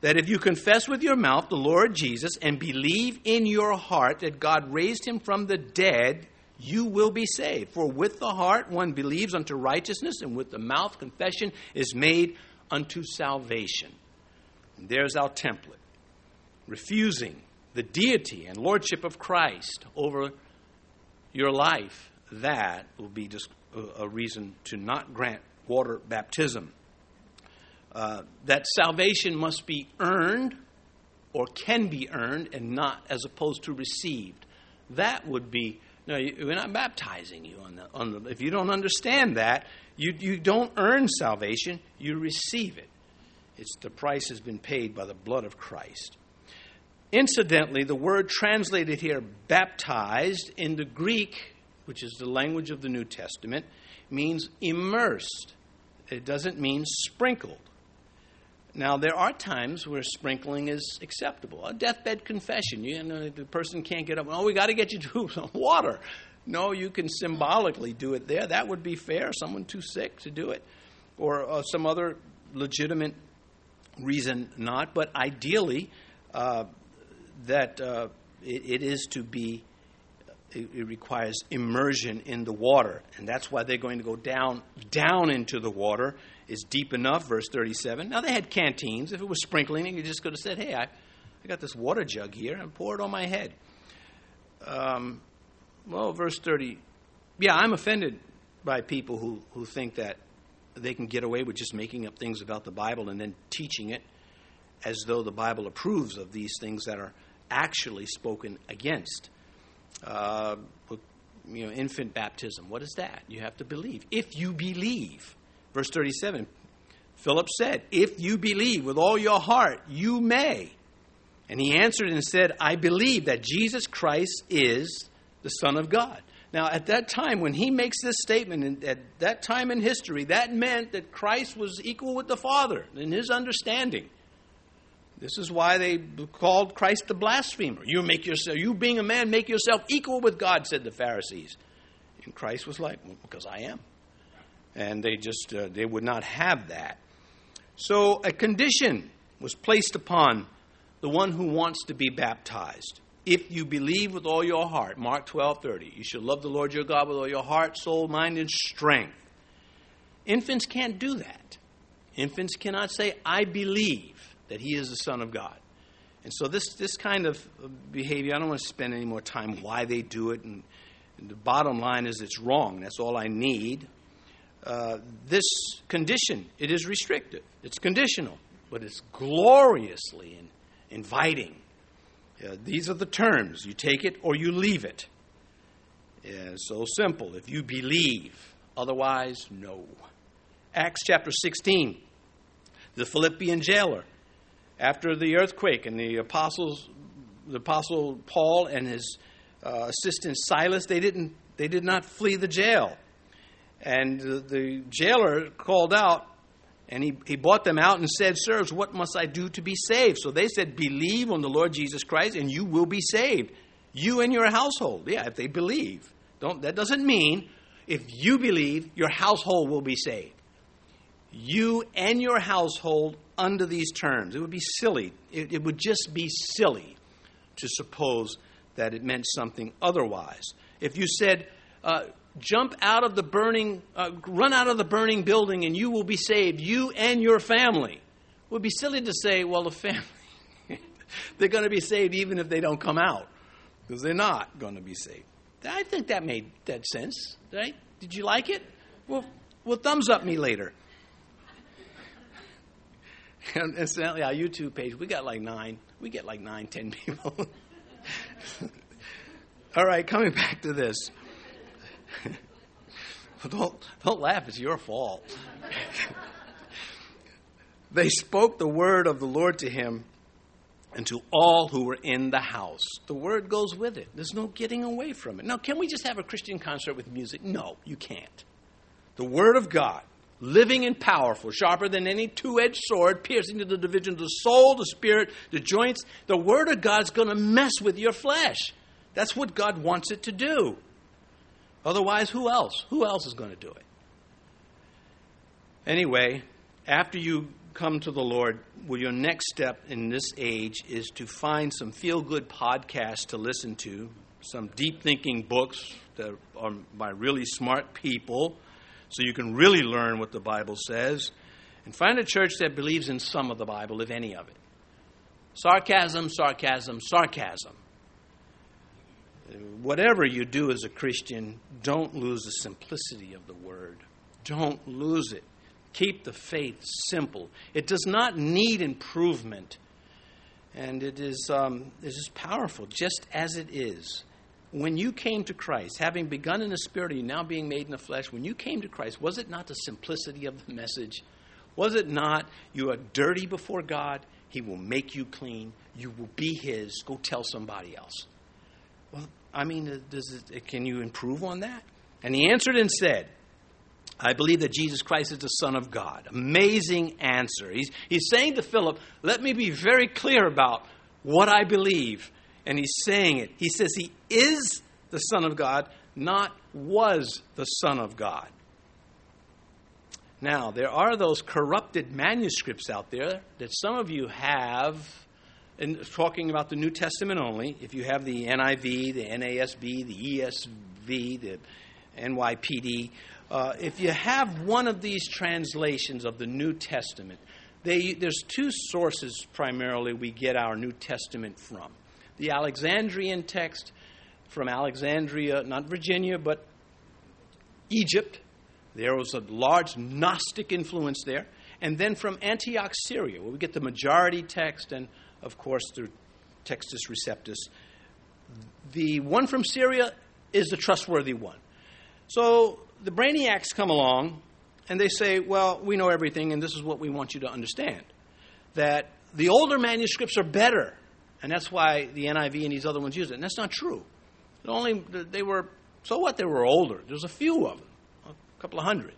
That 0.00 0.16
if 0.16 0.28
you 0.28 0.38
confess 0.38 0.88
with 0.88 1.02
your 1.02 1.14
mouth 1.14 1.48
the 1.48 1.56
Lord 1.56 1.94
Jesus 1.94 2.32
and 2.42 2.58
believe 2.58 3.20
in 3.24 3.46
your 3.46 3.76
heart 3.76 4.20
that 4.20 4.40
God 4.40 4.72
raised 4.72 5.06
him 5.06 5.20
from 5.20 5.46
the 5.46 5.56
dead, 5.56 6.26
you 6.58 6.84
will 6.84 7.12
be 7.12 7.26
saved. 7.26 7.72
For 7.72 7.88
with 7.88 8.18
the 8.18 8.30
heart 8.30 8.70
one 8.70 8.92
believes 8.92 9.34
unto 9.34 9.54
righteousness, 9.54 10.22
and 10.22 10.36
with 10.36 10.50
the 10.50 10.58
mouth 10.58 10.98
confession 10.98 11.52
is 11.74 11.94
made 11.94 12.36
unto 12.70 13.04
salvation. 13.04 13.92
And 14.76 14.88
there's 14.88 15.14
our 15.14 15.30
template. 15.30 15.76
Refusing 16.66 17.40
the 17.74 17.82
deity 17.82 18.46
and 18.46 18.56
lordship 18.56 19.04
of 19.04 19.18
Christ 19.18 19.84
over 19.96 20.30
your 21.32 21.50
life, 21.50 22.10
that 22.30 22.86
will 22.98 23.08
be 23.08 23.28
just 23.28 23.48
a 23.98 24.08
reason 24.08 24.54
to 24.64 24.76
not 24.76 25.14
grant 25.14 25.40
water 25.66 26.00
baptism. 26.08 26.72
Uh, 27.92 28.22
that 28.46 28.66
salvation 28.66 29.36
must 29.36 29.66
be 29.66 29.88
earned 30.00 30.56
or 31.32 31.46
can 31.46 31.88
be 31.88 32.08
earned 32.10 32.50
and 32.52 32.72
not 32.72 33.04
as 33.08 33.24
opposed 33.24 33.64
to 33.64 33.72
received. 33.72 34.46
That 34.90 35.26
would 35.26 35.50
be, 35.50 35.80
no, 36.06 36.18
we're 36.18 36.54
not 36.54 36.72
baptizing 36.72 37.44
you 37.44 37.58
on 37.64 37.76
the, 37.76 37.86
on 37.94 38.12
the 38.12 38.30
if 38.30 38.40
you 38.42 38.50
don't 38.50 38.70
understand 38.70 39.36
that, 39.36 39.66
you, 39.96 40.14
you 40.18 40.38
don't 40.38 40.72
earn 40.76 41.08
salvation, 41.08 41.80
you 41.98 42.18
receive 42.18 42.78
it. 42.78 42.88
It's 43.56 43.76
the 43.80 43.90
price 43.90 44.28
has 44.28 44.40
been 44.40 44.58
paid 44.58 44.94
by 44.94 45.04
the 45.04 45.14
blood 45.14 45.44
of 45.44 45.56
Christ. 45.56 46.16
Incidentally, 47.12 47.84
the 47.84 47.94
word 47.94 48.30
translated 48.30 49.00
here, 49.00 49.22
baptized, 49.46 50.50
in 50.56 50.76
the 50.76 50.86
Greek, 50.86 51.54
which 51.84 52.02
is 52.02 52.12
the 52.18 52.28
language 52.28 52.70
of 52.70 52.80
the 52.80 52.88
New 52.88 53.04
Testament, 53.04 53.66
means 54.10 54.48
immersed. 54.62 55.52
It 56.08 56.24
doesn't 56.24 56.58
mean 56.58 56.84
sprinkled. 56.86 57.58
Now, 58.74 58.96
there 58.96 59.14
are 59.14 59.32
times 59.32 59.86
where 59.86 60.02
sprinkling 60.02 60.68
is 60.68 60.98
acceptable. 61.02 61.66
A 61.66 61.74
deathbed 61.74 62.24
confession, 62.24 62.82
you 62.82 63.02
know, 63.02 63.28
the 63.28 63.44
person 63.44 63.82
can't 63.82 64.06
get 64.06 64.18
up. 64.18 64.26
Oh, 64.30 64.44
we 64.44 64.54
got 64.54 64.66
to 64.66 64.74
get 64.74 64.92
you 64.92 64.98
to 64.98 65.28
some 65.28 65.50
water. 65.54 66.00
No, 66.46 66.72
you 66.72 66.88
can 66.88 67.10
symbolically 67.10 67.92
do 67.92 68.14
it 68.14 68.26
there. 68.26 68.46
That 68.46 68.68
would 68.68 68.82
be 68.82 68.96
fair. 68.96 69.32
Someone 69.34 69.66
too 69.66 69.82
sick 69.82 70.18
to 70.20 70.30
do 70.30 70.50
it, 70.50 70.62
or 71.18 71.48
uh, 71.48 71.62
some 71.62 71.84
other 71.84 72.16
legitimate 72.54 73.14
reason 74.00 74.48
not. 74.56 74.94
But 74.94 75.14
ideally, 75.14 75.90
uh, 76.32 76.64
that 77.46 77.80
uh, 77.80 78.08
it, 78.44 78.62
it 78.64 78.82
is 78.82 79.06
to 79.10 79.22
be 79.22 79.62
it, 80.54 80.68
it 80.74 80.86
requires 80.86 81.36
immersion 81.50 82.20
in 82.26 82.44
the 82.44 82.52
water. 82.52 83.02
And 83.16 83.26
that's 83.26 83.50
why 83.50 83.62
they're 83.62 83.78
going 83.78 83.98
to 83.98 84.04
go 84.04 84.16
down, 84.16 84.62
down 84.90 85.30
into 85.30 85.60
the 85.60 85.70
water. 85.70 86.14
Is 86.48 86.64
deep 86.68 86.92
enough, 86.92 87.28
verse 87.28 87.48
37. 87.50 88.08
Now, 88.08 88.20
they 88.20 88.32
had 88.32 88.50
canteens. 88.50 89.12
If 89.12 89.20
it 89.20 89.28
was 89.28 89.40
sprinkling, 89.40 89.96
you 89.96 90.02
just 90.02 90.22
could 90.22 90.32
have 90.32 90.40
said, 90.40 90.58
hey, 90.58 90.74
I, 90.74 90.82
I 90.82 91.48
got 91.48 91.60
this 91.60 91.74
water 91.74 92.04
jug 92.04 92.34
here 92.34 92.56
and 92.56 92.74
pour 92.74 92.94
it 92.94 93.00
on 93.00 93.10
my 93.10 93.26
head. 93.26 93.54
Um, 94.66 95.20
well, 95.86 96.12
verse 96.12 96.38
30. 96.38 96.78
Yeah, 97.38 97.54
I'm 97.54 97.72
offended 97.72 98.18
by 98.64 98.80
people 98.80 99.18
who, 99.18 99.40
who 99.52 99.64
think 99.64 99.94
that 99.94 100.18
they 100.74 100.94
can 100.94 101.06
get 101.06 101.24
away 101.24 101.42
with 101.42 101.56
just 101.56 101.74
making 101.74 102.06
up 102.06 102.18
things 102.18 102.42
about 102.42 102.64
the 102.64 102.70
Bible 102.70 103.08
and 103.08 103.20
then 103.20 103.34
teaching 103.50 103.90
it 103.90 104.02
as 104.84 105.04
though 105.06 105.22
the 105.22 105.32
Bible 105.32 105.66
approves 105.66 106.18
of 106.18 106.32
these 106.32 106.52
things 106.60 106.84
that 106.84 106.98
are 106.98 107.12
actually 107.52 108.06
spoken 108.06 108.58
against. 108.68 109.30
Uh, 110.02 110.56
you 111.48 111.66
know, 111.66 111.72
infant 111.72 112.14
baptism. 112.14 112.68
What 112.68 112.82
is 112.82 112.94
that? 112.96 113.22
You 113.28 113.40
have 113.40 113.56
to 113.58 113.64
believe. 113.64 114.04
If 114.10 114.36
you 114.36 114.52
believe, 114.52 115.34
verse 115.74 115.90
37, 115.90 116.46
Philip 117.16 117.48
said, 117.48 117.82
If 117.90 118.20
you 118.20 118.38
believe 118.38 118.84
with 118.84 118.96
all 118.96 119.18
your 119.18 119.40
heart, 119.40 119.80
you 119.88 120.20
may. 120.20 120.72
And 121.48 121.60
he 121.60 121.76
answered 121.76 122.08
and 122.08 122.22
said, 122.22 122.52
I 122.60 122.76
believe 122.76 123.26
that 123.26 123.42
Jesus 123.42 123.86
Christ 123.86 124.44
is 124.48 125.08
the 125.42 125.50
Son 125.50 125.76
of 125.76 125.88
God. 125.88 126.22
Now, 126.52 126.68
at 126.68 126.86
that 126.86 127.08
time, 127.08 127.40
when 127.40 127.54
he 127.54 127.70
makes 127.70 128.02
this 128.02 128.16
statement, 128.20 128.84
at 128.84 128.98
that 129.20 129.42
time 129.42 129.70
in 129.70 129.80
history, 129.80 130.24
that 130.24 130.52
meant 130.54 130.92
that 130.92 131.10
Christ 131.10 131.56
was 131.56 131.80
equal 131.82 132.14
with 132.14 132.28
the 132.28 132.36
Father 132.36 132.86
in 132.94 133.10
his 133.10 133.30
understanding. 133.30 134.10
This 135.22 135.38
is 135.38 135.52
why 135.52 135.78
they 135.78 135.98
called 136.32 136.74
Christ 136.74 137.06
the 137.06 137.14
blasphemer. 137.14 137.82
You 137.84 138.02
make 138.02 138.26
yourself, 138.26 138.58
you 138.58 138.74
being 138.74 138.98
a 138.98 139.04
man, 139.04 139.30
make 139.30 139.48
yourself 139.48 139.82
equal 139.86 140.20
with 140.20 140.36
God, 140.36 140.66
said 140.66 140.82
the 140.82 140.90
Pharisees. 140.90 141.56
And 142.24 142.34
Christ 142.34 142.66
was 142.66 142.80
like, 142.80 142.98
well, 143.04 143.14
because 143.22 143.46
I 143.46 143.60
am. 143.60 143.78
And 144.74 145.00
they 145.00 145.14
just, 145.14 145.54
uh, 145.54 145.68
they 145.72 145.84
would 145.84 146.02
not 146.02 146.24
have 146.24 146.68
that. 146.68 146.98
So 147.76 148.20
a 148.24 148.32
condition 148.32 149.12
was 149.38 149.54
placed 149.54 149.94
upon 149.94 150.46
the 151.02 151.08
one 151.08 151.30
who 151.30 151.46
wants 151.46 151.84
to 151.86 151.94
be 151.94 152.08
baptized. 152.08 152.98
If 153.24 153.48
you 153.48 153.64
believe 153.64 154.14
with 154.14 154.26
all 154.26 154.42
your 154.42 154.68
heart, 154.68 154.98
Mark 154.98 155.26
12, 155.26 155.62
30, 155.62 155.92
you 155.94 156.02
shall 156.02 156.22
love 156.22 156.42
the 156.42 156.48
Lord 156.48 156.74
your 156.74 156.82
God 156.82 157.06
with 157.06 157.16
all 157.16 157.28
your 157.28 157.44
heart, 157.44 157.78
soul, 157.78 158.08
mind, 158.08 158.38
and 158.38 158.50
strength. 158.50 159.14
Infants 160.26 160.66
can't 160.66 160.98
do 160.98 161.14
that. 161.14 161.58
Infants 162.16 162.56
cannot 162.56 162.90
say, 162.90 163.14
I 163.24 163.44
believe 163.44 164.21
that 164.48 164.60
he 164.60 164.74
is 164.76 164.90
the 164.90 164.96
Son 164.96 165.20
of 165.20 165.30
God. 165.30 165.56
And 166.24 166.32
so 166.32 166.46
this, 166.46 166.74
this 166.74 166.96
kind 166.96 167.26
of 167.26 167.44
behavior, 167.90 168.34
I 168.34 168.38
don't 168.38 168.48
want 168.48 168.60
to 168.60 168.68
spend 168.68 168.94
any 168.94 169.04
more 169.04 169.20
time 169.20 169.60
why 169.60 169.84
they 169.84 170.02
do 170.02 170.30
it. 170.30 170.44
And, 170.44 170.62
and 171.18 171.28
the 171.28 171.34
bottom 171.34 171.80
line 171.80 172.06
is 172.06 172.20
it's 172.20 172.38
wrong. 172.38 172.80
That's 172.80 173.00
all 173.00 173.16
I 173.16 173.28
need. 173.28 173.88
Uh, 174.64 174.98
this 175.26 175.42
condition, 175.88 176.46
it 176.58 176.70
is 176.70 176.86
restrictive. 176.86 177.42
It's 177.64 177.78
conditional, 177.78 178.38
but 178.70 178.84
it's 178.84 179.00
gloriously 179.12 180.38
in, 180.38 180.48
inviting. 180.96 181.56
Uh, 182.44 182.56
these 182.64 182.88
are 182.88 182.94
the 182.94 183.06
terms. 183.06 183.64
You 183.66 183.72
take 183.72 184.04
it 184.04 184.16
or 184.22 184.36
you 184.36 184.52
leave 184.52 184.84
it. 184.84 185.08
Yeah, 186.22 186.52
so 186.56 186.84
simple. 186.96 187.34
If 187.34 187.48
you 187.48 187.64
believe, 187.64 188.54
otherwise, 188.76 189.46
no. 189.50 189.84
Acts 190.72 191.00
chapter 191.04 191.32
16. 191.32 192.00
The 192.94 193.04
Philippian 193.04 193.60
jailer 193.60 194.04
after 194.82 195.14
the 195.14 195.36
earthquake 195.36 195.86
and 195.86 195.98
the 195.98 196.16
apostles, 196.16 196.90
the 197.46 197.58
apostle 197.58 198.18
Paul 198.26 198.66
and 198.66 198.86
his 198.86 199.16
uh, 199.62 199.88
assistant 199.88 200.36
Silas, 200.36 200.86
they 200.86 200.98
didn't, 200.98 201.36
they 201.56 201.68
did 201.68 201.84
not 201.84 202.04
flee 202.04 202.34
the 202.34 202.48
jail. 202.48 202.96
And 203.80 204.20
the, 204.20 204.40
the 204.40 204.82
jailer 204.90 205.50
called 205.50 205.94
out, 205.94 206.26
and 206.88 207.02
he, 207.02 207.16
he 207.26 207.36
brought 207.36 207.62
them 207.62 207.78
out 207.78 208.00
and 208.00 208.10
said, 208.10 208.36
Sirs, 208.36 208.72
what 208.72 208.92
must 208.92 209.16
I 209.16 209.26
do 209.26 209.48
to 209.50 209.62
be 209.62 209.76
saved? 209.76 210.18
So 210.20 210.32
they 210.32 210.48
said, 210.48 210.74
Believe 210.74 211.30
on 211.30 211.42
the 211.42 211.48
Lord 211.48 211.72
Jesus 211.72 212.02
Christ, 212.02 212.34
and 212.34 212.50
you 212.50 212.64
will 212.64 212.86
be 212.86 213.00
saved. 213.00 213.52
You 213.92 214.20
and 214.20 214.32
your 214.32 214.50
household. 214.50 215.08
Yeah, 215.08 215.26
if 215.26 215.36
they 215.36 215.46
believe. 215.46 216.12
Don't, 216.40 216.62
that 216.62 216.74
doesn't 216.74 217.04
mean 217.04 217.48
if 217.86 218.02
you 218.08 218.38
believe, 218.38 218.90
your 218.96 219.10
household 219.10 219.70
will 219.70 219.80
be 219.80 219.96
saved. 219.96 220.34
You 221.32 221.84
and 221.94 222.20
your 222.20 222.38
household 222.38 223.16
under 223.38 223.66
these 223.66 223.90
terms. 223.92 224.34
It 224.34 224.40
would 224.40 224.50
be 224.50 224.60
silly. 224.60 225.12
It, 225.32 225.52
it 225.52 225.64
would 225.64 225.78
just 225.78 226.10
be 226.12 226.28
silly 226.28 226.96
to 227.56 227.68
suppose 227.68 228.36
that 228.76 228.94
it 228.94 229.02
meant 229.02 229.26
something 229.26 229.72
otherwise. 229.80 230.44
If 230.80 230.96
you 230.96 231.06
said, 231.06 231.46
uh, 231.84 232.04
jump 232.38 232.74
out 232.80 233.04
of 233.04 233.14
the 233.14 233.22
burning, 233.22 233.82
uh, 233.96 234.10
run 234.26 234.52
out 234.52 234.68
of 234.68 234.78
the 234.78 234.84
burning 234.84 235.22
building 235.22 235.64
and 235.64 235.76
you 235.76 235.90
will 235.90 236.04
be 236.04 236.16
saved, 236.16 236.60
you 236.60 236.90
and 236.90 237.22
your 237.22 237.40
family, 237.40 237.94
it 237.94 238.50
would 238.50 238.62
be 238.62 238.70
silly 238.70 239.00
to 239.00 239.12
say, 239.12 239.44
well, 239.44 239.64
the 239.64 239.70
family, 239.70 240.02
they're 241.38 241.48
going 241.48 241.64
to 241.64 241.70
be 241.70 241.80
saved 241.80 242.14
even 242.14 242.38
if 242.38 242.48
they 242.48 242.60
don't 242.60 242.80
come 242.80 242.98
out, 242.98 243.28
because 243.86 244.02
they're 244.02 244.14
not 244.14 244.58
going 244.58 244.74
to 244.74 244.80
be 244.80 244.94
saved. 244.94 245.24
I 245.64 245.84
think 245.84 246.08
that 246.08 246.24
made 246.24 246.50
that 246.64 246.84
sense, 246.86 247.36
right? 247.52 247.74
Did 248.00 248.14
you 248.14 248.24
like 248.24 248.50
it? 248.50 248.62
Well, 249.06 249.24
well, 249.64 249.78
thumbs 249.78 250.08
up 250.08 250.24
me 250.24 250.36
later. 250.36 250.72
And 253.54 253.76
incidentally, 253.76 254.22
our 254.22 254.32
YouTube 254.32 254.74
page, 254.74 254.94
we 254.94 255.06
got 255.06 255.24
like 255.24 255.40
nine. 255.40 255.78
We 256.00 256.10
get 256.10 256.24
like 256.24 256.40
nine, 256.40 256.66
ten 256.68 256.90
people. 256.90 257.34
All 259.76 259.84
right, 259.84 260.06
coming 260.06 260.32
back 260.32 260.62
to 260.62 260.72
this. 260.72 261.10
don't, 263.48 263.88
don't 264.04 264.20
laugh, 264.20 264.48
it's 264.48 264.58
your 264.58 264.78
fault. 264.78 265.24
they 267.92 268.08
spoke 268.08 268.58
the 268.58 268.68
word 268.68 269.06
of 269.06 269.18
the 269.18 269.26
Lord 269.26 269.58
to 269.60 269.70
him 269.70 270.04
and 270.94 271.06
to 271.06 271.22
all 271.30 271.68
who 271.68 271.84
were 271.84 271.98
in 272.02 272.30
the 272.30 272.40
house. 272.40 272.84
The 273.06 273.14
word 273.14 273.48
goes 273.48 273.74
with 273.74 273.96
it. 273.96 274.08
There's 274.14 274.34
no 274.34 274.48
getting 274.48 274.84
away 274.84 275.14
from 275.14 275.40
it. 275.40 275.46
Now, 275.46 275.56
can 275.56 275.78
we 275.78 275.86
just 275.86 276.06
have 276.06 276.18
a 276.18 276.22
Christian 276.22 276.58
concert 276.58 276.94
with 276.94 277.10
music? 277.10 277.42
No, 277.42 277.78
you 277.84 277.96
can't. 277.96 278.44
The 279.16 279.24
word 279.24 279.56
of 279.56 279.68
God, 279.70 280.02
living 280.42 280.84
and 280.84 280.98
powerful, 280.98 281.52
sharper 281.52 281.88
than 281.88 282.06
any 282.06 282.26
two 282.26 282.60
edged 282.60 282.80
sword, 282.82 283.22
piercing 283.22 283.60
to 283.60 283.64
the 283.64 283.78
division 283.78 284.14
of 284.14 284.18
the 284.18 284.26
soul, 284.26 284.74
the 284.74 284.84
spirit, 284.84 285.30
the 285.52 285.60
joints. 285.60 286.04
The 286.26 286.36
word 286.36 286.68
of 286.68 286.82
God's 286.82 287.10
going 287.10 287.28
to 287.28 287.34
mess 287.34 287.80
with 287.80 287.96
your 287.96 288.12
flesh. 288.12 288.74
That's 289.14 289.36
what 289.36 289.54
God 289.54 289.78
wants 289.78 290.10
it 290.10 290.24
to 290.24 290.32
do. 290.32 290.76
Otherwise, 291.84 292.28
who 292.28 292.50
else? 292.50 292.84
Who 292.90 293.06
else 293.06 293.26
is 293.26 293.34
going 293.34 293.50
to 293.50 293.56
do 293.56 293.70
it? 293.70 293.84
Anyway, 295.86 296.42
after 296.86 297.18
you 297.18 297.48
come 297.72 298.00
to 298.00 298.10
the 298.10 298.22
Lord, 298.22 298.58
well, 298.86 299.00
your 299.00 299.12
next 299.12 299.46
step 299.48 299.80
in 299.88 300.08
this 300.08 300.32
age 300.36 300.84
is 300.88 301.06
to 301.14 301.26
find 301.26 301.72
some 301.72 301.92
feel 301.92 302.20
good 302.20 302.48
podcasts 302.48 303.26
to 303.28 303.36
listen 303.36 303.76
to, 303.76 304.10
some 304.40 304.68
deep 304.74 305.02
thinking 305.02 305.42
books 305.42 305.94
that 306.16 306.34
are 306.56 306.72
by 306.96 307.10
really 307.10 307.44
smart 307.44 307.94
people, 307.94 308.56
so 309.12 309.22
you 309.22 309.34
can 309.34 309.54
really 309.54 309.82
learn 309.82 310.18
what 310.18 310.32
the 310.32 310.40
Bible 310.40 310.76
says, 310.76 311.30
and 311.84 311.94
find 311.94 312.18
a 312.18 312.24
church 312.24 312.54
that 312.60 312.74
believes 312.74 313.08
in 313.08 313.18
some 313.18 313.50
of 313.50 313.58
the 313.58 313.66
Bible, 313.66 314.00
if 314.00 314.10
any 314.10 314.34
of 314.34 314.48
it. 314.48 314.56
Sarcasm, 315.54 316.30
sarcasm, 316.30 316.98
sarcasm. 317.00 317.76
Whatever 319.82 320.24
you 320.24 320.46
do 320.46 320.70
as 320.70 320.82
a 320.84 320.88
Christian, 320.88 321.60
don't 321.82 322.14
lose 322.14 322.42
the 322.42 322.52
simplicity 322.52 323.34
of 323.34 323.46
the 323.46 323.54
word. 323.54 323.98
Don't 324.44 324.86
lose 324.88 325.32
it. 325.32 325.44
Keep 325.92 326.24
the 326.24 326.32
faith 326.32 326.80
simple. 327.10 327.50
It 327.74 327.86
does 327.86 328.06
not 328.06 328.38
need 328.38 328.80
improvement, 328.80 329.76
and 330.74 331.02
it 331.02 331.20
is, 331.20 331.50
um, 331.52 331.92
it 332.02 332.08
is 332.08 332.30
powerful 332.34 332.86
just 332.86 333.26
as 333.34 333.56
it 333.56 333.68
is. 333.70 334.24
When 334.72 334.96
you 334.96 335.12
came 335.12 335.44
to 335.44 335.54
Christ, 335.54 335.98
having 335.98 336.26
begun 336.26 336.62
in 336.62 336.70
the 336.70 336.78
spirit, 336.78 337.12
you 337.12 337.22
now 337.22 337.42
being 337.42 337.68
made 337.68 337.84
in 337.84 337.90
the 337.90 337.98
flesh, 337.98 338.32
when 338.32 338.42
you 338.42 338.54
came 338.54 338.80
to 338.80 338.88
Christ, 338.88 339.20
was 339.20 339.38
it 339.38 339.48
not 339.48 339.66
the 339.66 339.74
simplicity 339.74 340.46
of 340.46 340.66
the 340.66 340.72
message? 340.72 341.22
Was 341.76 341.94
it 341.94 342.08
not, 342.08 342.46
you 342.72 342.90
are 342.90 342.96
dirty 343.12 343.46
before 343.46 343.82
God, 343.82 344.20
He 344.48 344.60
will 344.62 344.78
make 344.78 345.14
you 345.14 345.26
clean, 345.26 345.72
you 345.96 346.10
will 346.10 346.30
be 346.36 346.54
His, 346.54 347.02
go 347.06 347.18
tell 347.22 347.44
somebody 347.44 347.96
else? 347.96 348.26
Well, 349.12 349.28
I 349.52 349.64
mean, 349.64 349.88
uh, 349.88 349.98
does 350.10 350.32
it, 350.32 350.56
uh, 350.56 350.60
can 350.66 350.86
you 350.86 351.00
improve 351.00 351.44
on 351.44 351.60
that? 351.60 351.82
And 352.22 352.34
he 352.34 352.50
answered 352.50 352.76
and 352.76 352.90
said, 352.90 353.28
I 354.18 354.32
believe 354.32 354.60
that 354.60 354.72
Jesus 354.72 355.02
Christ 355.02 355.32
is 355.32 355.38
the 355.38 355.48
Son 355.48 355.74
of 355.74 355.90
God. 355.90 356.28
Amazing 356.30 357.20
answer. 357.20 357.70
He's, 357.70 357.90
he's 358.08 358.28
saying 358.30 358.54
to 358.54 358.62
Philip, 358.62 358.98
Let 359.22 359.42
me 359.42 359.52
be 359.52 359.70
very 359.70 360.06
clear 360.06 360.46
about 360.46 360.86
what 361.24 361.48
I 361.48 361.64
believe. 361.64 362.30
And 362.66 362.78
he's 362.78 362.94
saying 363.04 363.38
it. 363.38 363.50
He 363.56 363.68
says 363.68 363.92
he 363.96 364.12
is 364.30 364.82
the 365.10 365.18
Son 365.18 365.44
of 365.44 365.56
God, 365.56 365.88
not 366.14 366.52
was 366.72 367.42
the 367.56 367.64
Son 367.64 367.98
of 367.98 368.16
God. 368.16 368.48
Now, 370.40 370.72
there 370.72 370.90
are 370.90 371.16
those 371.16 371.40
corrupted 371.40 372.12
manuscripts 372.12 372.90
out 372.90 373.10
there 373.10 373.42
that 373.58 373.68
some 373.70 373.96
of 373.96 374.10
you 374.10 374.26
have, 374.26 374.96
and 375.78 376.04
talking 376.10 376.50
about 376.50 376.68
the 376.68 376.74
New 376.74 376.90
Testament 376.90 377.38
only. 377.38 377.76
If 377.80 377.94
you 377.94 378.02
have 378.04 378.24
the 378.24 378.46
NIV, 378.46 379.14
the 379.14 379.24
NASB, 379.24 380.06
the 380.06 380.40
ESV, 380.40 381.40
the 381.40 381.58
NYPD, 382.18 383.10
uh, 383.52 383.74
if 383.78 384.00
you 384.00 384.10
have 384.10 384.62
one 384.62 384.88
of 384.88 385.00
these 385.00 385.28
translations 385.28 386.24
of 386.24 386.38
the 386.38 386.46
New 386.46 386.72
Testament, 386.72 387.38
they, 387.84 388.12
there's 388.12 388.42
two 388.48 388.70
sources 388.70 389.46
primarily 389.52 390.12
we 390.12 390.30
get 390.30 390.56
our 390.56 390.74
New 390.74 390.92
Testament 390.92 391.60
from. 391.60 391.92
The 392.42 392.50
Alexandrian 392.50 393.44
text 393.44 393.92
from 394.48 394.68
Alexandria, 394.68 395.62
not 395.62 395.84
Virginia, 395.84 396.40
but 396.40 396.66
Egypt. 397.88 398.40
There 398.96 399.14
was 399.14 399.34
a 399.34 399.38
large 399.38 399.96
Gnostic 399.96 400.72
influence 400.72 401.22
there. 401.24 401.46
And 401.80 401.96
then 401.96 402.16
from 402.16 402.38
Antioch, 402.42 402.90
Syria, 403.06 403.40
where 403.40 403.52
we 403.52 403.58
get 403.58 403.72
the 403.72 403.80
majority 403.80 404.42
text 404.42 404.90
and, 404.90 405.06
of 405.40 405.56
course, 405.56 405.84
the 405.94 406.08
Textus 406.64 407.08
Receptus. 407.08 407.68
The 408.90 409.20
one 409.20 409.46
from 409.46 409.62
Syria 409.62 410.10
is 410.52 410.66
the 410.66 410.76
trustworthy 410.76 411.34
one. 411.34 411.58
So 412.26 412.80
the 413.04 413.12
brainiacs 413.12 413.72
come 413.72 413.88
along 413.88 414.42
and 414.88 415.00
they 415.00 415.10
say, 415.10 415.38
well, 415.38 415.80
we 415.80 415.96
know 415.96 416.08
everything, 416.08 416.52
and 416.52 416.60
this 416.60 416.74
is 416.74 416.82
what 416.82 416.98
we 416.98 417.08
want 417.08 417.34
you 417.34 417.40
to 417.42 417.48
understand. 417.48 418.02
That 418.74 419.10
the 419.32 419.50
older 419.50 419.78
manuscripts 419.78 420.36
are 420.36 420.42
better, 420.42 420.94
and 421.42 421.50
that's 421.50 421.70
why 421.70 422.06
the 422.06 422.26
NIV 422.26 422.62
and 422.62 422.72
these 422.72 422.86
other 422.86 423.00
ones 423.00 423.16
use 423.16 423.30
it. 423.30 423.34
And 423.34 423.42
that's 423.42 423.58
not 423.58 423.70
true. 423.70 424.02
It 424.64 424.68
only 424.68 425.04
they 425.10 425.42
were 425.42 425.68
so 426.04 426.18
what 426.18 426.36
they 426.36 426.44
were 426.44 426.64
older. 426.64 427.00
There's 427.06 427.24
a 427.24 427.28
few 427.28 427.66
of 427.66 427.78
them, 427.78 427.86
a 428.26 428.60
couple 428.60 428.78
of 428.78 428.84
hundred. 428.84 429.14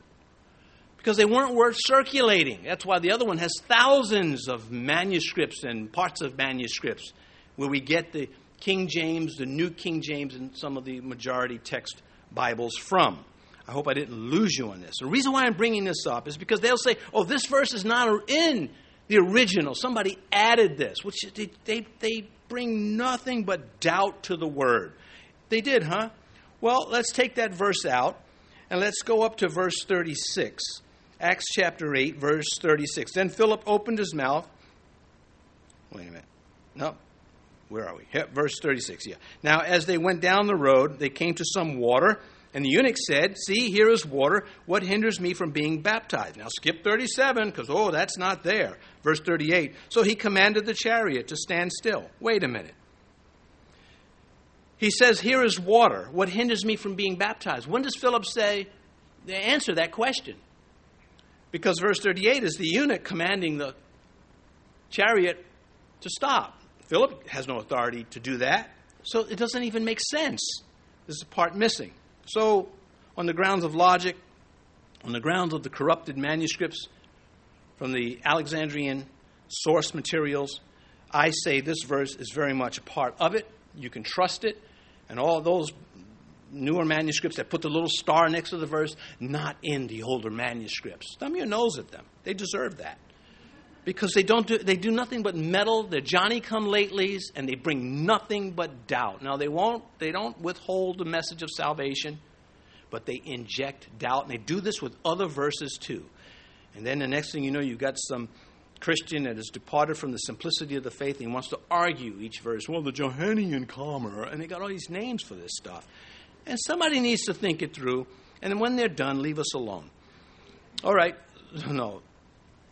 Because 0.96 1.18
they 1.18 1.26
weren't 1.26 1.54
worth 1.54 1.76
circulating. 1.78 2.62
That's 2.64 2.86
why 2.86 2.98
the 2.98 3.12
other 3.12 3.26
one 3.26 3.36
has 3.36 3.52
thousands 3.68 4.48
of 4.48 4.70
manuscripts 4.70 5.62
and 5.62 5.92
parts 5.92 6.22
of 6.22 6.38
manuscripts 6.38 7.12
where 7.56 7.68
we 7.68 7.80
get 7.80 8.12
the 8.12 8.30
King 8.58 8.88
James, 8.88 9.36
the 9.36 9.44
New 9.44 9.68
King 9.68 10.00
James, 10.00 10.34
and 10.34 10.56
some 10.56 10.78
of 10.78 10.86
the 10.86 11.02
majority 11.02 11.58
text 11.58 12.00
Bibles 12.32 12.76
from. 12.76 13.22
I 13.68 13.72
hope 13.72 13.86
I 13.86 13.92
didn't 13.92 14.14
lose 14.14 14.56
you 14.56 14.70
on 14.70 14.80
this. 14.80 14.94
The 15.00 15.06
reason 15.06 15.32
why 15.32 15.44
I'm 15.44 15.54
bringing 15.54 15.84
this 15.84 16.06
up 16.06 16.26
is 16.26 16.38
because 16.38 16.60
they'll 16.60 16.78
say, 16.78 16.96
oh, 17.12 17.24
this 17.24 17.46
verse 17.46 17.74
is 17.74 17.84
not 17.84 18.30
in 18.30 18.70
the 19.08 19.18
original. 19.18 19.74
Somebody 19.74 20.18
added 20.32 20.76
this, 20.76 20.98
which 21.02 21.16
they, 21.34 21.50
they, 21.64 21.86
they 22.00 22.28
bring 22.48 22.96
nothing 22.96 23.44
but 23.44 23.80
doubt 23.80 24.24
to 24.24 24.36
the 24.36 24.46
word. 24.46 24.92
They 25.48 25.60
did, 25.60 25.82
huh? 25.82 26.10
Well, 26.60 26.86
let's 26.90 27.12
take 27.12 27.36
that 27.36 27.54
verse 27.54 27.84
out 27.84 28.20
and 28.70 28.80
let's 28.80 29.02
go 29.02 29.22
up 29.22 29.36
to 29.38 29.48
verse 29.48 29.84
36. 29.84 30.62
Acts 31.20 31.46
chapter 31.52 31.94
8, 31.94 32.16
verse 32.16 32.46
36. 32.60 33.12
Then 33.12 33.28
Philip 33.28 33.62
opened 33.66 33.98
his 33.98 34.14
mouth. 34.14 34.48
Wait 35.92 36.02
a 36.08 36.10
minute. 36.10 36.24
No. 36.74 36.96
Where 37.68 37.88
are 37.88 37.96
we? 37.96 38.04
verse 38.32 38.58
36, 38.60 39.06
yeah. 39.06 39.16
Now, 39.42 39.60
as 39.60 39.86
they 39.86 39.98
went 39.98 40.20
down 40.20 40.46
the 40.46 40.56
road, 40.56 40.98
they 40.98 41.08
came 41.08 41.34
to 41.34 41.44
some 41.44 41.78
water 41.78 42.20
and 42.54 42.64
the 42.64 42.70
eunuch 42.70 42.96
said, 42.96 43.36
See, 43.36 43.72
here 43.72 43.90
is 43.90 44.06
water. 44.06 44.46
What 44.64 44.84
hinders 44.84 45.20
me 45.20 45.34
from 45.34 45.50
being 45.50 45.82
baptized? 45.82 46.36
Now 46.36 46.46
skip 46.48 46.84
37, 46.84 47.50
because, 47.50 47.68
oh, 47.68 47.90
that's 47.90 48.16
not 48.16 48.44
there. 48.44 48.78
Verse 49.02 49.20
38. 49.20 49.74
So 49.88 50.04
he 50.04 50.14
commanded 50.14 50.64
the 50.64 50.72
chariot 50.72 51.28
to 51.28 51.36
stand 51.36 51.72
still. 51.72 52.08
Wait 52.20 52.44
a 52.44 52.48
minute. 52.48 52.74
He 54.78 54.90
says, 54.90 55.18
Here 55.18 55.42
is 55.42 55.58
water. 55.58 56.08
What 56.12 56.28
hinders 56.28 56.64
me 56.64 56.76
from 56.76 56.94
being 56.94 57.16
baptized? 57.16 57.66
When 57.66 57.82
does 57.82 57.96
Philip 57.96 58.24
say, 58.24 58.68
answer 59.28 59.74
that 59.74 59.90
question? 59.90 60.36
Because 61.50 61.80
verse 61.80 61.98
38 62.00 62.44
is 62.44 62.54
the 62.54 62.68
eunuch 62.68 63.02
commanding 63.02 63.58
the 63.58 63.74
chariot 64.90 65.44
to 66.02 66.10
stop. 66.10 66.60
Philip 66.86 67.26
has 67.28 67.48
no 67.48 67.56
authority 67.56 68.04
to 68.10 68.20
do 68.20 68.36
that. 68.38 68.70
So 69.02 69.20
it 69.20 69.36
doesn't 69.38 69.64
even 69.64 69.84
make 69.84 70.00
sense. 70.00 70.62
There's 71.06 71.22
a 71.22 71.26
part 71.26 71.56
missing. 71.56 71.92
So, 72.26 72.68
on 73.16 73.26
the 73.26 73.34
grounds 73.34 73.64
of 73.64 73.74
logic, 73.74 74.16
on 75.04 75.12
the 75.12 75.20
grounds 75.20 75.52
of 75.52 75.62
the 75.62 75.70
corrupted 75.70 76.16
manuscripts 76.16 76.88
from 77.76 77.92
the 77.92 78.18
Alexandrian 78.24 79.06
source 79.48 79.94
materials, 79.94 80.60
I 81.10 81.30
say 81.30 81.60
this 81.60 81.82
verse 81.82 82.16
is 82.16 82.32
very 82.34 82.54
much 82.54 82.78
a 82.78 82.82
part 82.82 83.14
of 83.20 83.34
it. 83.34 83.46
You 83.76 83.90
can 83.90 84.02
trust 84.02 84.44
it. 84.44 84.60
And 85.08 85.20
all 85.20 85.40
those 85.40 85.70
newer 86.50 86.84
manuscripts 86.84 87.36
that 87.36 87.50
put 87.50 87.62
the 87.62 87.68
little 87.68 87.88
star 87.88 88.28
next 88.28 88.50
to 88.50 88.56
the 88.56 88.66
verse, 88.66 88.96
not 89.20 89.56
in 89.62 89.86
the 89.86 90.02
older 90.02 90.30
manuscripts. 90.30 91.16
Thumb 91.18 91.36
your 91.36 91.46
nose 91.46 91.78
at 91.78 91.90
them. 91.90 92.04
They 92.22 92.32
deserve 92.32 92.78
that. 92.78 92.98
Because 93.84 94.14
they 94.14 94.22
don't 94.22 94.46
do 94.46 94.58
they 94.58 94.76
do 94.76 94.90
nothing 94.90 95.22
but 95.22 95.36
meddle, 95.36 95.82
they're 95.82 96.00
Johnny 96.00 96.40
come 96.40 96.66
latelys, 96.66 97.24
and 97.34 97.48
they 97.48 97.54
bring 97.54 98.06
nothing 98.06 98.52
but 98.52 98.86
doubt. 98.86 99.22
Now 99.22 99.36
they 99.36 99.48
won't 99.48 99.84
they 99.98 100.10
don't 100.10 100.40
withhold 100.40 100.98
the 100.98 101.04
message 101.04 101.42
of 101.42 101.50
salvation, 101.50 102.18
but 102.90 103.04
they 103.04 103.20
inject 103.24 103.88
doubt, 103.98 104.22
and 104.22 104.32
they 104.32 104.38
do 104.38 104.60
this 104.60 104.80
with 104.80 104.96
other 105.04 105.26
verses 105.26 105.78
too. 105.78 106.04
And 106.74 106.86
then 106.86 106.98
the 106.98 107.06
next 107.06 107.32
thing 107.32 107.44
you 107.44 107.50
know, 107.50 107.60
you've 107.60 107.78
got 107.78 107.96
some 107.98 108.28
Christian 108.80 109.24
that 109.24 109.36
has 109.36 109.48
departed 109.48 109.96
from 109.96 110.12
the 110.12 110.18
simplicity 110.18 110.76
of 110.76 110.82
the 110.82 110.90
faith 110.90 111.16
and 111.16 111.28
he 111.28 111.32
wants 111.32 111.48
to 111.48 111.58
argue 111.70 112.18
each 112.20 112.40
verse. 112.40 112.68
Well, 112.68 112.82
the 112.82 112.92
Johannine 112.92 113.66
comma, 113.66 114.28
and 114.30 114.40
they 114.40 114.46
got 114.46 114.60
all 114.60 114.68
these 114.68 114.90
names 114.90 115.22
for 115.22 115.34
this 115.34 115.52
stuff. 115.56 115.86
And 116.46 116.58
somebody 116.60 117.00
needs 117.00 117.22
to 117.22 117.34
think 117.34 117.62
it 117.62 117.74
through, 117.74 118.06
and 118.42 118.60
when 118.60 118.76
they're 118.76 118.88
done, 118.88 119.22
leave 119.22 119.38
us 119.38 119.54
alone. 119.54 119.88
All 120.82 120.94
right, 120.94 121.16
no, 121.68 122.02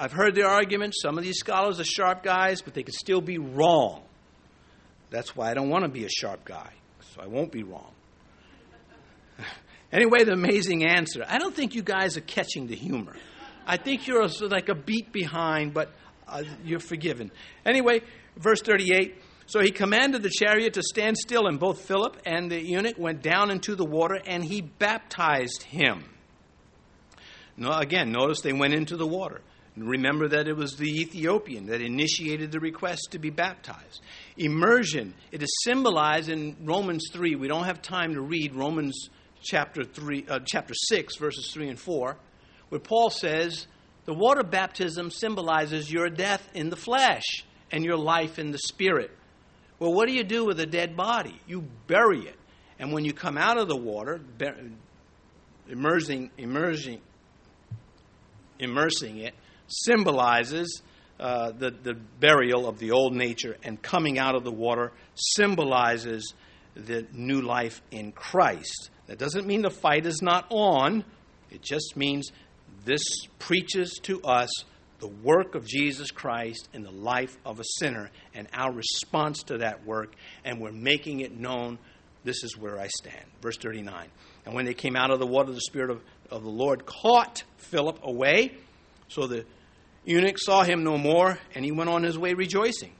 I've 0.03 0.11
heard 0.11 0.35
the 0.35 0.43
argument. 0.43 0.95
Some 1.01 1.17
of 1.17 1.23
these 1.23 1.39
scholars 1.39 1.79
are 1.79 1.85
sharp 1.85 2.25
guys, 2.25 2.61
but 2.61 2.75
they 2.75 2.83
could 2.83 2.97
still 2.97 3.21
be 3.21 3.39
wrong. 3.39 4.03
That's 5.11 5.37
why 5.37 5.53
I 5.53 5.55
don't 5.55 5.69
want 5.69 5.85
to 5.85 5.89
be 5.89 6.05
a 6.05 6.09
sharp 6.09 6.45
guy, 6.45 6.73
so 7.13 7.23
I 7.23 7.29
won't 7.29 7.53
be 7.53 7.63
wrong. 7.63 7.93
Anyway, 9.93 10.25
the 10.25 10.33
amazing 10.33 10.87
answer. 10.87 11.23
I 11.29 11.37
don't 11.37 11.55
think 11.55 11.75
you 11.75 11.83
guys 11.83 12.17
are 12.17 12.23
catching 12.23 12.67
the 12.67 12.75
humor. 12.75 13.15
I 13.67 13.77
think 13.77 14.07
you're 14.07 14.27
like 14.49 14.71
a 14.71 14.75
beat 14.75 15.13
behind, 15.13 15.75
but 15.75 15.93
uh, 16.27 16.45
you're 16.65 16.81
forgiven. 16.81 17.31
Anyway, 17.67 18.01
verse 18.39 18.63
38. 18.63 19.15
So 19.45 19.61
he 19.61 19.71
commanded 19.71 20.23
the 20.23 20.31
chariot 20.31 20.73
to 20.75 20.83
stand 20.83 21.19
still, 21.19 21.47
and 21.47 21.61
both 21.61 21.83
Philip 21.83 22.17
and 22.25 22.51
the 22.51 22.59
eunuch 22.59 22.97
went 22.97 23.21
down 23.21 23.51
into 23.51 23.77
the 23.77 23.85
water, 23.85 24.19
and 24.27 24.43
he 24.43 24.63
baptized 24.63 25.63
him. 25.65 26.05
No, 27.59 27.71
again, 27.71 28.13
notice 28.13 28.41
they 28.41 28.55
went 28.55 28.73
into 28.73 28.97
the 28.97 29.07
water. 29.07 29.43
Remember 29.77 30.29
that 30.29 30.49
it 30.49 30.57
was 30.57 30.77
the 30.77 31.01
Ethiopian 31.01 31.67
that 31.67 31.81
initiated 31.81 32.53
the 32.53 32.61
request 32.61 33.09
to 33.13 33.19
be 33.19 33.31
baptized. 33.31 34.03
Immersion, 34.37 35.15
it 35.31 35.43
is 35.43 35.49
symbolized 35.65 36.29
in 36.29 36.57
Romans 36.63 37.09
3. 37.11 37.37
We 37.37 37.49
don't 37.49 37.65
have 37.65 37.81
time 37.81 38.13
to 38.15 38.21
read 38.21 38.55
Romans 38.55 39.09
chapter, 39.43 39.83
three, 39.83 40.27
uh, 40.29 40.41
chapter 40.45 40.75
6, 40.75 41.17
verses 41.17 41.51
3 41.53 41.71
and 41.71 41.79
4, 41.79 42.19
where 42.69 42.81
Paul 42.81 43.09
says 43.09 43.67
the 44.05 44.13
water 44.13 44.43
baptism 44.43 45.11
symbolizes 45.11 45.91
your 45.91 46.11
death 46.11 46.47
in 46.53 46.69
the 46.69 46.77
flesh 46.77 47.45
and 47.71 47.83
your 47.83 47.97
life 47.97 48.39
in 48.39 48.51
the 48.51 48.59
spirit. 48.59 49.11
Well, 49.79 49.95
what 49.95 50.07
do 50.07 50.15
you 50.15 50.23
do 50.23 50.45
with 50.45 50.61
a 50.61 50.67
dead 50.67 50.97
body? 50.97 51.41
You 51.47 51.63
bury 51.87 52.21
it. 52.21 52.37
And 52.79 52.93
when 52.93 53.07
you 53.07 53.15
come 53.15 53.39
out 53.39 53.57
of 53.57 53.69
the 53.69 53.77
water, 53.77 54.21
immersing, 55.69 56.31
immersing, 56.37 57.01
immersing 58.59 59.19
it 59.19 59.35
symbolizes 59.73 60.83
uh, 61.19 61.53
the, 61.53 61.71
the 61.71 61.95
burial 62.21 62.69
of 62.69 62.79
the 62.79 62.91
old 62.91 63.15
nature, 63.15 63.57
and 63.63 63.81
coming 63.81 64.19
out 64.19 64.35
of 64.35 64.45
the 64.45 64.53
water 64.53 64.93
symbolizes 65.15 66.35
the 66.75 67.07
new 67.13 67.41
life 67.41 67.81
in 67.91 68.13
Christ. 68.13 68.91
That 69.07 69.19
doesn't 69.19 69.47
mean 69.47 69.63
the 69.63 69.71
fight 69.71 70.07
is 70.07 70.21
not 70.23 70.47
on, 70.51 71.05
it 71.51 71.63
just 71.63 71.97
means 71.97 72.33
this 72.85 73.05
preaches 73.39 74.01
to 74.05 74.21
us 74.23 74.51
the 74.99 75.09
work 75.09 75.55
of 75.55 75.67
Jesus 75.67 76.11
Christ 76.11 76.69
in 76.73 76.83
the 76.83 76.91
life 76.91 77.37
of 77.45 77.61
a 77.61 77.65
sinner 77.79 78.11
and 78.35 78.49
our 78.53 78.73
response 78.73 79.43
to 79.45 79.59
that 79.59 79.85
work, 79.85 80.15
and 80.45 80.61
we're 80.61 80.73
making 80.73 81.21
it 81.21 81.37
known 81.37 81.79
this 82.25 82.45
is 82.45 82.57
where 82.57 82.79
I 82.79 82.89
stand. 82.89 83.25
Verse 83.41 83.57
39. 83.57 84.09
And 84.47 84.55
when 84.55 84.65
they 84.65 84.75
came 84.75 84.97
out 84.97 85.11
of 85.11 85.19
the 85.19 85.27
water, 85.27 85.53
the 85.53 85.61
Spirit 85.61 85.91
of, 85.91 86.03
of 86.31 86.43
the 86.43 86.51
Lord 86.51 86.87
caught 86.87 87.43
Philip 87.57 87.99
away. 88.03 88.55
So 89.09 89.27
the 89.27 89.45
eunuch 90.05 90.39
saw 90.39 90.63
him 90.63 90.85
no 90.85 90.99
more, 90.99 91.39
and 91.55 91.65
he 91.65 91.73
went 91.73 91.91
on 91.91 92.03
his 92.03 92.19
way 92.19 92.35
rejoicing. 92.35 92.93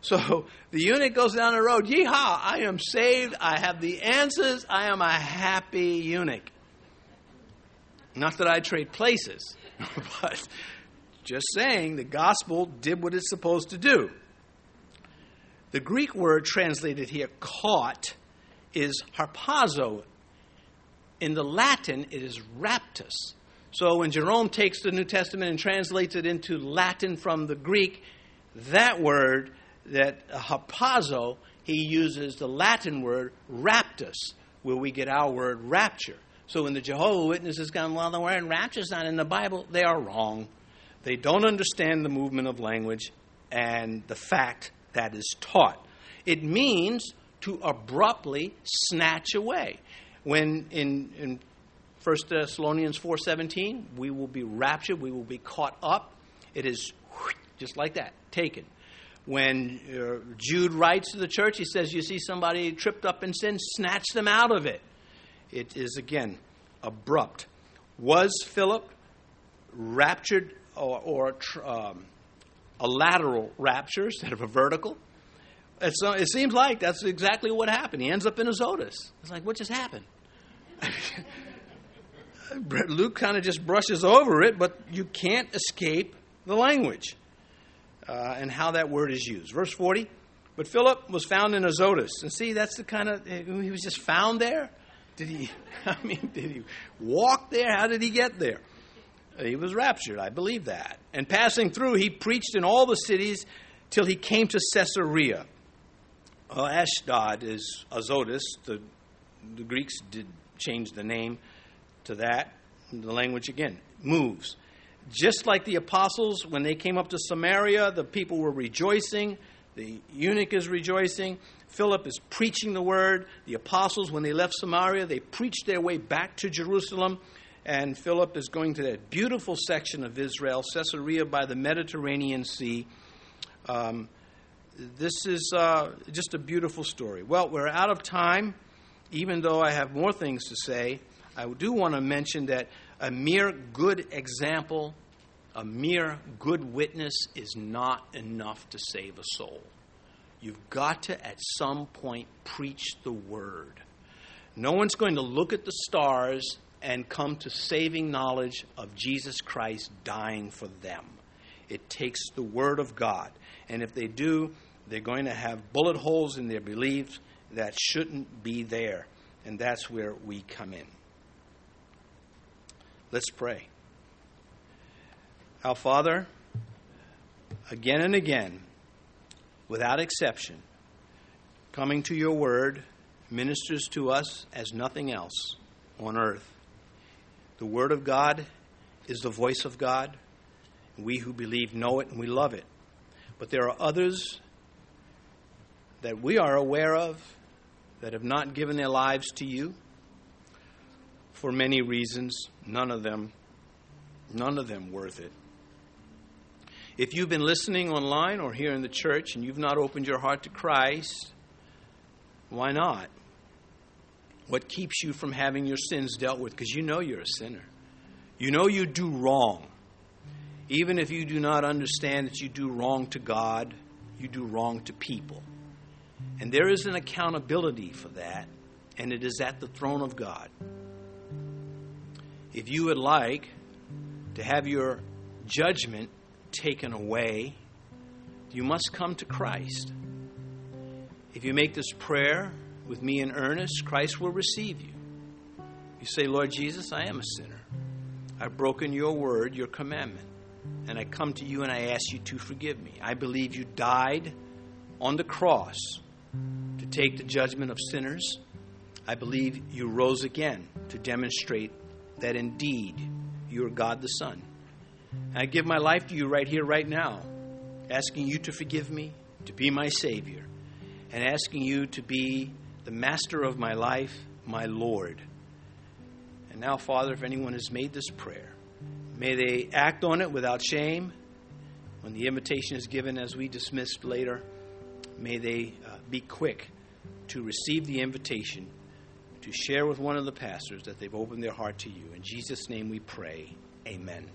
So 0.00 0.46
the 0.70 0.80
eunuch 0.80 1.14
goes 1.14 1.34
down 1.34 1.54
the 1.54 1.62
road, 1.62 1.86
Yeehaw, 1.86 2.38
I 2.42 2.60
am 2.62 2.78
saved, 2.78 3.34
I 3.40 3.58
have 3.58 3.80
the 3.80 4.02
answers, 4.02 4.64
I 4.68 4.90
am 4.90 5.02
a 5.02 5.10
happy 5.10 6.00
eunuch. 6.04 6.50
Not 8.14 8.38
that 8.38 8.48
I 8.48 8.60
trade 8.60 8.92
places, 8.92 9.56
but 10.22 10.48
just 11.24 11.46
saying 11.54 11.96
the 11.96 12.04
gospel 12.04 12.66
did 12.66 13.02
what 13.02 13.14
it's 13.14 13.28
supposed 13.28 13.70
to 13.70 13.78
do. 13.78 14.10
The 15.70 15.80
Greek 15.80 16.14
word 16.14 16.44
translated 16.44 17.08
here, 17.10 17.28
caught, 17.40 18.14
is 18.72 19.02
harpazo. 19.16 20.04
In 21.20 21.34
the 21.34 21.44
Latin, 21.44 22.06
it 22.10 22.22
is 22.22 22.38
raptus. 22.58 23.34
So 23.78 23.98
when 23.98 24.10
Jerome 24.10 24.48
takes 24.48 24.82
the 24.82 24.90
New 24.90 25.04
Testament 25.04 25.50
and 25.50 25.56
translates 25.56 26.16
it 26.16 26.26
into 26.26 26.58
Latin 26.58 27.16
from 27.16 27.46
the 27.46 27.54
Greek, 27.54 28.02
that 28.56 29.00
word 29.00 29.52
that 29.86 30.18
uh, 30.32 30.38
harpazo, 30.40 31.36
he 31.62 31.84
uses 31.84 32.34
the 32.34 32.48
Latin 32.48 33.02
word 33.02 33.32
raptus, 33.48 34.16
where 34.64 34.74
we 34.74 34.90
get 34.90 35.06
our 35.06 35.30
word 35.30 35.60
rapture. 35.62 36.16
So 36.48 36.64
when 36.64 36.74
the 36.74 36.80
Jehovah 36.80 37.28
Witnesses 37.28 37.70
come, 37.70 37.94
well, 37.94 38.10
the 38.10 38.18
word 38.18 38.42
rapture 38.42 38.80
is 38.80 38.90
not 38.90 39.06
in 39.06 39.14
the 39.14 39.24
Bible, 39.24 39.64
they 39.70 39.84
are 39.84 40.00
wrong. 40.00 40.48
They 41.04 41.14
don't 41.14 41.44
understand 41.44 42.04
the 42.04 42.08
movement 42.08 42.48
of 42.48 42.58
language 42.58 43.12
and 43.52 44.02
the 44.08 44.16
fact 44.16 44.72
that 44.94 45.14
is 45.14 45.36
taught. 45.40 45.86
It 46.26 46.42
means 46.42 47.12
to 47.42 47.60
abruptly 47.62 48.56
snatch 48.64 49.36
away. 49.36 49.78
When 50.24 50.66
in, 50.72 51.12
in 51.16 51.38
1 52.04 52.16
Thessalonians 52.28 52.98
4.17, 52.98 53.96
we 53.96 54.10
will 54.10 54.26
be 54.26 54.42
raptured, 54.42 55.00
we 55.00 55.10
will 55.10 55.24
be 55.24 55.38
caught 55.38 55.76
up. 55.82 56.12
It 56.54 56.64
is 56.64 56.92
just 57.58 57.76
like 57.76 57.94
that, 57.94 58.12
taken 58.30 58.64
when 59.28 59.78
uh, 59.92 60.24
Jude 60.38 60.72
writes 60.72 61.12
to 61.12 61.18
the 61.18 61.28
church, 61.28 61.58
he 61.58 61.66
says, 61.66 61.92
You 61.92 62.00
see 62.00 62.18
somebody 62.18 62.72
tripped 62.72 63.04
up 63.04 63.22
in 63.22 63.34
sin, 63.34 63.58
snatch 63.58 64.06
them 64.14 64.26
out 64.26 64.56
of 64.56 64.64
it. 64.64 64.80
It 65.50 65.76
is, 65.76 65.96
again, 65.98 66.38
abrupt. 66.82 67.46
Was 67.98 68.32
Philip 68.46 68.88
raptured 69.74 70.54
or, 70.74 70.98
or 71.00 71.36
um, 71.62 72.06
a 72.80 72.88
lateral 72.88 73.52
rapture 73.58 74.06
instead 74.06 74.32
of 74.32 74.40
a 74.40 74.46
vertical? 74.46 74.96
It's, 75.82 76.02
uh, 76.02 76.12
it 76.12 76.28
seems 76.30 76.54
like 76.54 76.80
that's 76.80 77.04
exactly 77.04 77.50
what 77.50 77.68
happened. 77.68 78.02
He 78.02 78.10
ends 78.10 78.24
up 78.24 78.38
in 78.38 78.48
Azotus. 78.48 79.12
It's 79.20 79.30
like, 79.30 79.44
what 79.44 79.56
just 79.56 79.70
happened? 79.70 80.06
Luke 82.88 83.14
kind 83.14 83.36
of 83.36 83.42
just 83.42 83.66
brushes 83.66 84.04
over 84.04 84.42
it, 84.42 84.58
but 84.58 84.78
you 84.92 85.04
can't 85.04 85.54
escape 85.54 86.14
the 86.46 86.56
language 86.56 87.16
uh, 88.08 88.36
and 88.38 88.50
how 88.50 88.72
that 88.72 88.88
word 88.88 89.12
is 89.12 89.26
used. 89.26 89.52
Verse 89.52 89.72
40 89.72 90.08
But 90.56 90.66
Philip 90.66 91.10
was 91.10 91.24
found 91.24 91.54
in 91.54 91.64
Azotus. 91.64 92.22
And 92.22 92.32
see, 92.32 92.52
that's 92.52 92.76
the 92.76 92.84
kind 92.84 93.08
of, 93.08 93.26
he 93.26 93.70
was 93.70 93.82
just 93.82 93.98
found 93.98 94.40
there. 94.40 94.70
Did 95.16 95.28
he, 95.28 95.50
I 95.86 95.96
mean, 96.02 96.30
did 96.32 96.50
he 96.50 96.62
walk 97.00 97.50
there? 97.50 97.76
How 97.76 97.86
did 97.86 98.02
he 98.02 98.10
get 98.10 98.38
there? 98.38 98.60
He 99.38 99.54
was 99.54 99.72
raptured, 99.72 100.18
I 100.18 100.30
believe 100.30 100.64
that. 100.64 100.98
And 101.12 101.28
passing 101.28 101.70
through, 101.70 101.94
he 101.94 102.10
preached 102.10 102.56
in 102.56 102.64
all 102.64 102.86
the 102.86 102.96
cities 102.96 103.46
till 103.90 104.04
he 104.04 104.16
came 104.16 104.48
to 104.48 104.58
Caesarea. 104.74 105.46
Uh, 106.50 106.66
Ashdod 106.66 107.44
is 107.44 107.84
Azotus. 107.92 108.42
The, 108.64 108.80
the 109.54 109.62
Greeks 109.62 110.00
did 110.10 110.26
change 110.58 110.90
the 110.92 111.04
name 111.04 111.38
to 112.08 112.16
that. 112.16 112.52
The 112.92 113.12
language, 113.12 113.48
again, 113.48 113.78
moves. 114.02 114.56
Just 115.10 115.46
like 115.46 115.64
the 115.64 115.76
apostles, 115.76 116.44
when 116.46 116.62
they 116.62 116.74
came 116.74 116.98
up 116.98 117.08
to 117.08 117.18
Samaria, 117.18 117.92
the 117.92 118.04
people 118.04 118.38
were 118.38 118.50
rejoicing. 118.50 119.38
The 119.74 120.00
eunuch 120.12 120.52
is 120.52 120.68
rejoicing. 120.68 121.38
Philip 121.68 122.06
is 122.06 122.18
preaching 122.30 122.72
the 122.74 122.82
word. 122.82 123.26
The 123.46 123.54
apostles, 123.54 124.10
when 124.10 124.22
they 124.22 124.32
left 124.32 124.54
Samaria, 124.54 125.06
they 125.06 125.20
preached 125.20 125.66
their 125.66 125.80
way 125.80 125.98
back 125.98 126.36
to 126.38 126.50
Jerusalem. 126.50 127.18
And 127.64 127.96
Philip 127.96 128.36
is 128.36 128.48
going 128.48 128.74
to 128.74 128.82
that 128.84 129.10
beautiful 129.10 129.56
section 129.66 130.04
of 130.04 130.18
Israel, 130.18 130.64
Caesarea 130.74 131.24
by 131.26 131.44
the 131.46 131.56
Mediterranean 131.56 132.44
Sea. 132.44 132.86
Um, 133.68 134.08
this 134.96 135.26
is 135.26 135.52
uh, 135.54 135.90
just 136.10 136.34
a 136.34 136.38
beautiful 136.38 136.84
story. 136.84 137.22
Well, 137.22 137.50
we're 137.50 137.68
out 137.68 137.90
of 137.90 138.02
time, 138.02 138.54
even 139.12 139.42
though 139.42 139.60
I 139.60 139.72
have 139.72 139.94
more 139.94 140.12
things 140.12 140.48
to 140.48 140.56
say. 140.56 141.00
I 141.38 141.46
do 141.46 141.72
want 141.72 141.94
to 141.94 142.00
mention 142.00 142.46
that 142.46 142.66
a 142.98 143.12
mere 143.12 143.52
good 143.52 144.08
example, 144.10 144.92
a 145.54 145.64
mere 145.64 146.18
good 146.40 146.74
witness 146.74 147.14
is 147.36 147.54
not 147.56 148.08
enough 148.12 148.68
to 148.70 148.78
save 148.80 149.20
a 149.20 149.24
soul. 149.36 149.62
You've 150.40 150.68
got 150.68 151.04
to, 151.04 151.24
at 151.24 151.36
some 151.38 151.86
point, 151.86 152.26
preach 152.42 152.96
the 153.04 153.12
word. 153.12 153.80
No 154.56 154.72
one's 154.72 154.96
going 154.96 155.14
to 155.14 155.22
look 155.22 155.52
at 155.52 155.64
the 155.64 155.70
stars 155.86 156.58
and 156.82 157.08
come 157.08 157.36
to 157.36 157.50
saving 157.50 158.10
knowledge 158.10 158.66
of 158.76 158.96
Jesus 158.96 159.40
Christ 159.40 159.92
dying 160.02 160.50
for 160.50 160.66
them. 160.82 161.04
It 161.68 161.88
takes 161.88 162.30
the 162.34 162.42
Word 162.42 162.80
of 162.80 162.96
God. 162.96 163.30
And 163.68 163.82
if 163.82 163.94
they 163.94 164.08
do, 164.08 164.54
they're 164.88 165.00
going 165.00 165.26
to 165.26 165.34
have 165.34 165.72
bullet 165.72 165.96
holes 165.96 166.36
in 166.36 166.48
their 166.48 166.60
beliefs 166.60 167.20
that 167.52 167.78
shouldn't 167.78 168.42
be 168.42 168.64
there. 168.64 169.06
And 169.44 169.56
that's 169.56 169.88
where 169.88 170.14
we 170.14 170.42
come 170.42 170.72
in. 170.72 170.86
Let's 173.10 173.30
pray. 173.30 173.66
Our 175.64 175.74
Father, 175.74 176.26
again 177.70 178.02
and 178.02 178.14
again, 178.14 178.60
without 179.66 179.98
exception, 179.98 180.62
coming 181.72 182.02
to 182.02 182.14
your 182.14 182.34
word 182.34 182.82
ministers 183.30 183.88
to 183.92 184.10
us 184.10 184.44
as 184.52 184.74
nothing 184.74 185.10
else 185.10 185.56
on 185.98 186.18
earth. 186.18 186.46
The 187.56 187.64
word 187.64 187.92
of 187.92 188.04
God 188.04 188.44
is 189.06 189.20
the 189.20 189.30
voice 189.30 189.64
of 189.64 189.78
God. 189.78 190.14
We 190.98 191.16
who 191.16 191.32
believe 191.32 191.74
know 191.74 192.00
it 192.00 192.08
and 192.10 192.20
we 192.20 192.26
love 192.26 192.52
it. 192.52 192.64
But 193.38 193.48
there 193.48 193.70
are 193.70 193.76
others 193.80 194.38
that 196.02 196.20
we 196.20 196.36
are 196.36 196.56
aware 196.56 196.94
of 196.94 197.22
that 198.02 198.12
have 198.12 198.24
not 198.24 198.52
given 198.52 198.76
their 198.76 198.90
lives 198.90 199.30
to 199.36 199.46
you 199.46 199.72
for 201.40 201.52
many 201.52 201.82
reasons, 201.82 202.48
none 202.66 202.90
of 202.90 203.02
them 203.02 203.32
none 204.32 204.58
of 204.58 204.68
them 204.68 204.92
worth 204.92 205.20
it. 205.20 205.32
If 206.96 207.14
you've 207.14 207.28
been 207.28 207.44
listening 207.44 207.90
online 207.90 208.40
or 208.40 208.52
here 208.52 208.72
in 208.72 208.82
the 208.82 208.88
church 208.88 209.36
and 209.36 209.44
you've 209.44 209.58
not 209.58 209.78
opened 209.78 210.06
your 210.06 210.18
heart 210.18 210.42
to 210.44 210.48
Christ, 210.48 211.32
why 212.50 212.72
not? 212.72 213.08
What 214.48 214.68
keeps 214.68 215.02
you 215.02 215.12
from 215.12 215.32
having 215.32 215.66
your 215.66 215.76
sins 215.76 216.16
dealt 216.16 216.40
with? 216.40 216.52
Because 216.52 216.70
you 216.70 216.82
know 216.82 217.00
you're 217.00 217.20
a 217.20 217.26
sinner. 217.26 217.64
You 218.38 218.50
know 218.50 218.66
you 218.66 218.86
do 218.86 219.10
wrong. 219.10 219.66
Even 220.68 220.98
if 220.98 221.10
you 221.10 221.24
do 221.24 221.38
not 221.38 221.64
understand 221.64 222.26
that 222.28 222.40
you 222.40 222.48
do 222.48 222.68
wrong 222.68 223.06
to 223.08 223.18
God, 223.18 223.74
you 224.18 224.28
do 224.28 224.44
wrong 224.44 224.80
to 224.82 224.92
people. 224.92 225.42
And 226.40 226.50
there 226.52 226.68
is 226.68 226.86
an 226.86 226.94
accountability 226.94 227.92
for 227.92 228.08
that, 228.08 228.48
and 228.96 229.12
it 229.12 229.24
is 229.24 229.40
at 229.40 229.60
the 229.60 229.68
throne 229.68 230.02
of 230.02 230.16
God. 230.16 230.50
If 232.58 232.68
you 232.68 232.86
would 232.86 232.98
like 232.98 233.46
to 234.34 234.42
have 234.42 234.66
your 234.66 234.98
judgment 235.46 236.10
taken 236.50 236.92
away, 236.92 237.54
you 238.50 238.64
must 238.64 238.90
come 238.92 239.14
to 239.14 239.24
Christ. 239.24 239.92
If 241.34 241.44
you 241.44 241.54
make 241.54 241.72
this 241.72 241.92
prayer 241.92 242.50
with 242.88 243.00
me 243.00 243.20
in 243.20 243.30
earnest, 243.30 243.84
Christ 243.84 244.20
will 244.20 244.32
receive 244.32 244.80
you. 244.80 244.92
You 246.00 246.06
say, 246.06 246.24
Lord 246.24 246.50
Jesus, 246.50 246.92
I 246.92 247.04
am 247.04 247.20
a 247.20 247.22
sinner. 247.36 247.60
I've 248.40 248.56
broken 248.56 248.92
your 248.92 249.12
word, 249.12 249.54
your 249.54 249.68
commandment, 249.68 250.26
and 250.88 250.98
I 250.98 251.04
come 251.04 251.34
to 251.34 251.44
you 251.44 251.62
and 251.62 251.70
I 251.70 251.92
ask 251.92 252.12
you 252.12 252.18
to 252.18 252.38
forgive 252.38 252.82
me. 252.82 252.94
I 253.00 253.14
believe 253.14 253.54
you 253.54 253.66
died 253.76 254.32
on 255.00 255.14
the 255.14 255.22
cross 255.22 255.78
to 256.78 256.86
take 256.86 257.18
the 257.18 257.22
judgment 257.22 257.70
of 257.70 257.78
sinners. 257.92 258.38
I 259.06 259.14
believe 259.14 259.62
you 259.70 259.86
rose 259.86 260.24
again 260.24 260.66
to 260.88 260.98
demonstrate 260.98 261.70
that 262.20 262.36
indeed 262.36 262.96
you 263.50 263.66
are 263.66 263.70
God 263.70 264.02
the 264.02 264.08
Son. 264.08 264.42
And 265.12 265.38
I 265.38 265.46
give 265.46 265.66
my 265.66 265.78
life 265.78 266.08
to 266.08 266.14
you 266.14 266.26
right 266.26 266.46
here, 266.46 266.64
right 266.64 266.86
now, 266.86 267.20
asking 267.90 268.26
you 268.26 268.38
to 268.40 268.52
forgive 268.52 268.90
me, 268.90 269.12
to 269.46 269.52
be 269.52 269.70
my 269.70 269.88
Savior, 269.88 270.44
and 271.12 271.24
asking 271.24 271.62
you 271.62 271.86
to 271.86 272.02
be 272.02 272.52
the 272.84 272.90
master 272.90 273.42
of 273.42 273.58
my 273.58 273.74
life, 273.74 274.14
my 274.46 274.66
Lord. 274.66 275.20
And 276.50 276.60
now, 276.60 276.76
Father, 276.76 277.12
if 277.12 277.22
anyone 277.22 277.54
has 277.54 277.70
made 277.70 277.92
this 277.92 278.10
prayer, 278.10 278.50
may 279.16 279.34
they 279.34 279.70
act 279.72 280.04
on 280.04 280.20
it 280.20 280.30
without 280.30 280.62
shame. 280.62 281.12
When 282.02 282.12
the 282.12 282.26
invitation 282.26 282.76
is 282.76 282.86
given, 282.86 283.18
as 283.18 283.36
we 283.36 283.48
dismissed 283.48 284.04
later, 284.04 284.42
may 285.18 285.38
they 285.38 285.74
uh, 285.86 285.96
be 286.10 286.20
quick 286.20 286.68
to 287.28 287.42
receive 287.42 287.86
the 287.86 288.00
invitation 288.00 288.68
to 289.50 289.56
share 289.56 289.86
with 289.86 289.98
one 289.98 290.16
of 290.16 290.26
the 290.26 290.32
pastors 290.32 290.82
that 290.84 290.98
they've 290.98 291.14
opened 291.14 291.42
their 291.42 291.52
heart 291.52 291.78
to 291.78 291.90
you. 291.90 292.12
In 292.14 292.22
Jesus' 292.22 292.68
name 292.68 292.90
we 292.90 293.00
pray. 293.00 293.56
Amen. 293.86 294.30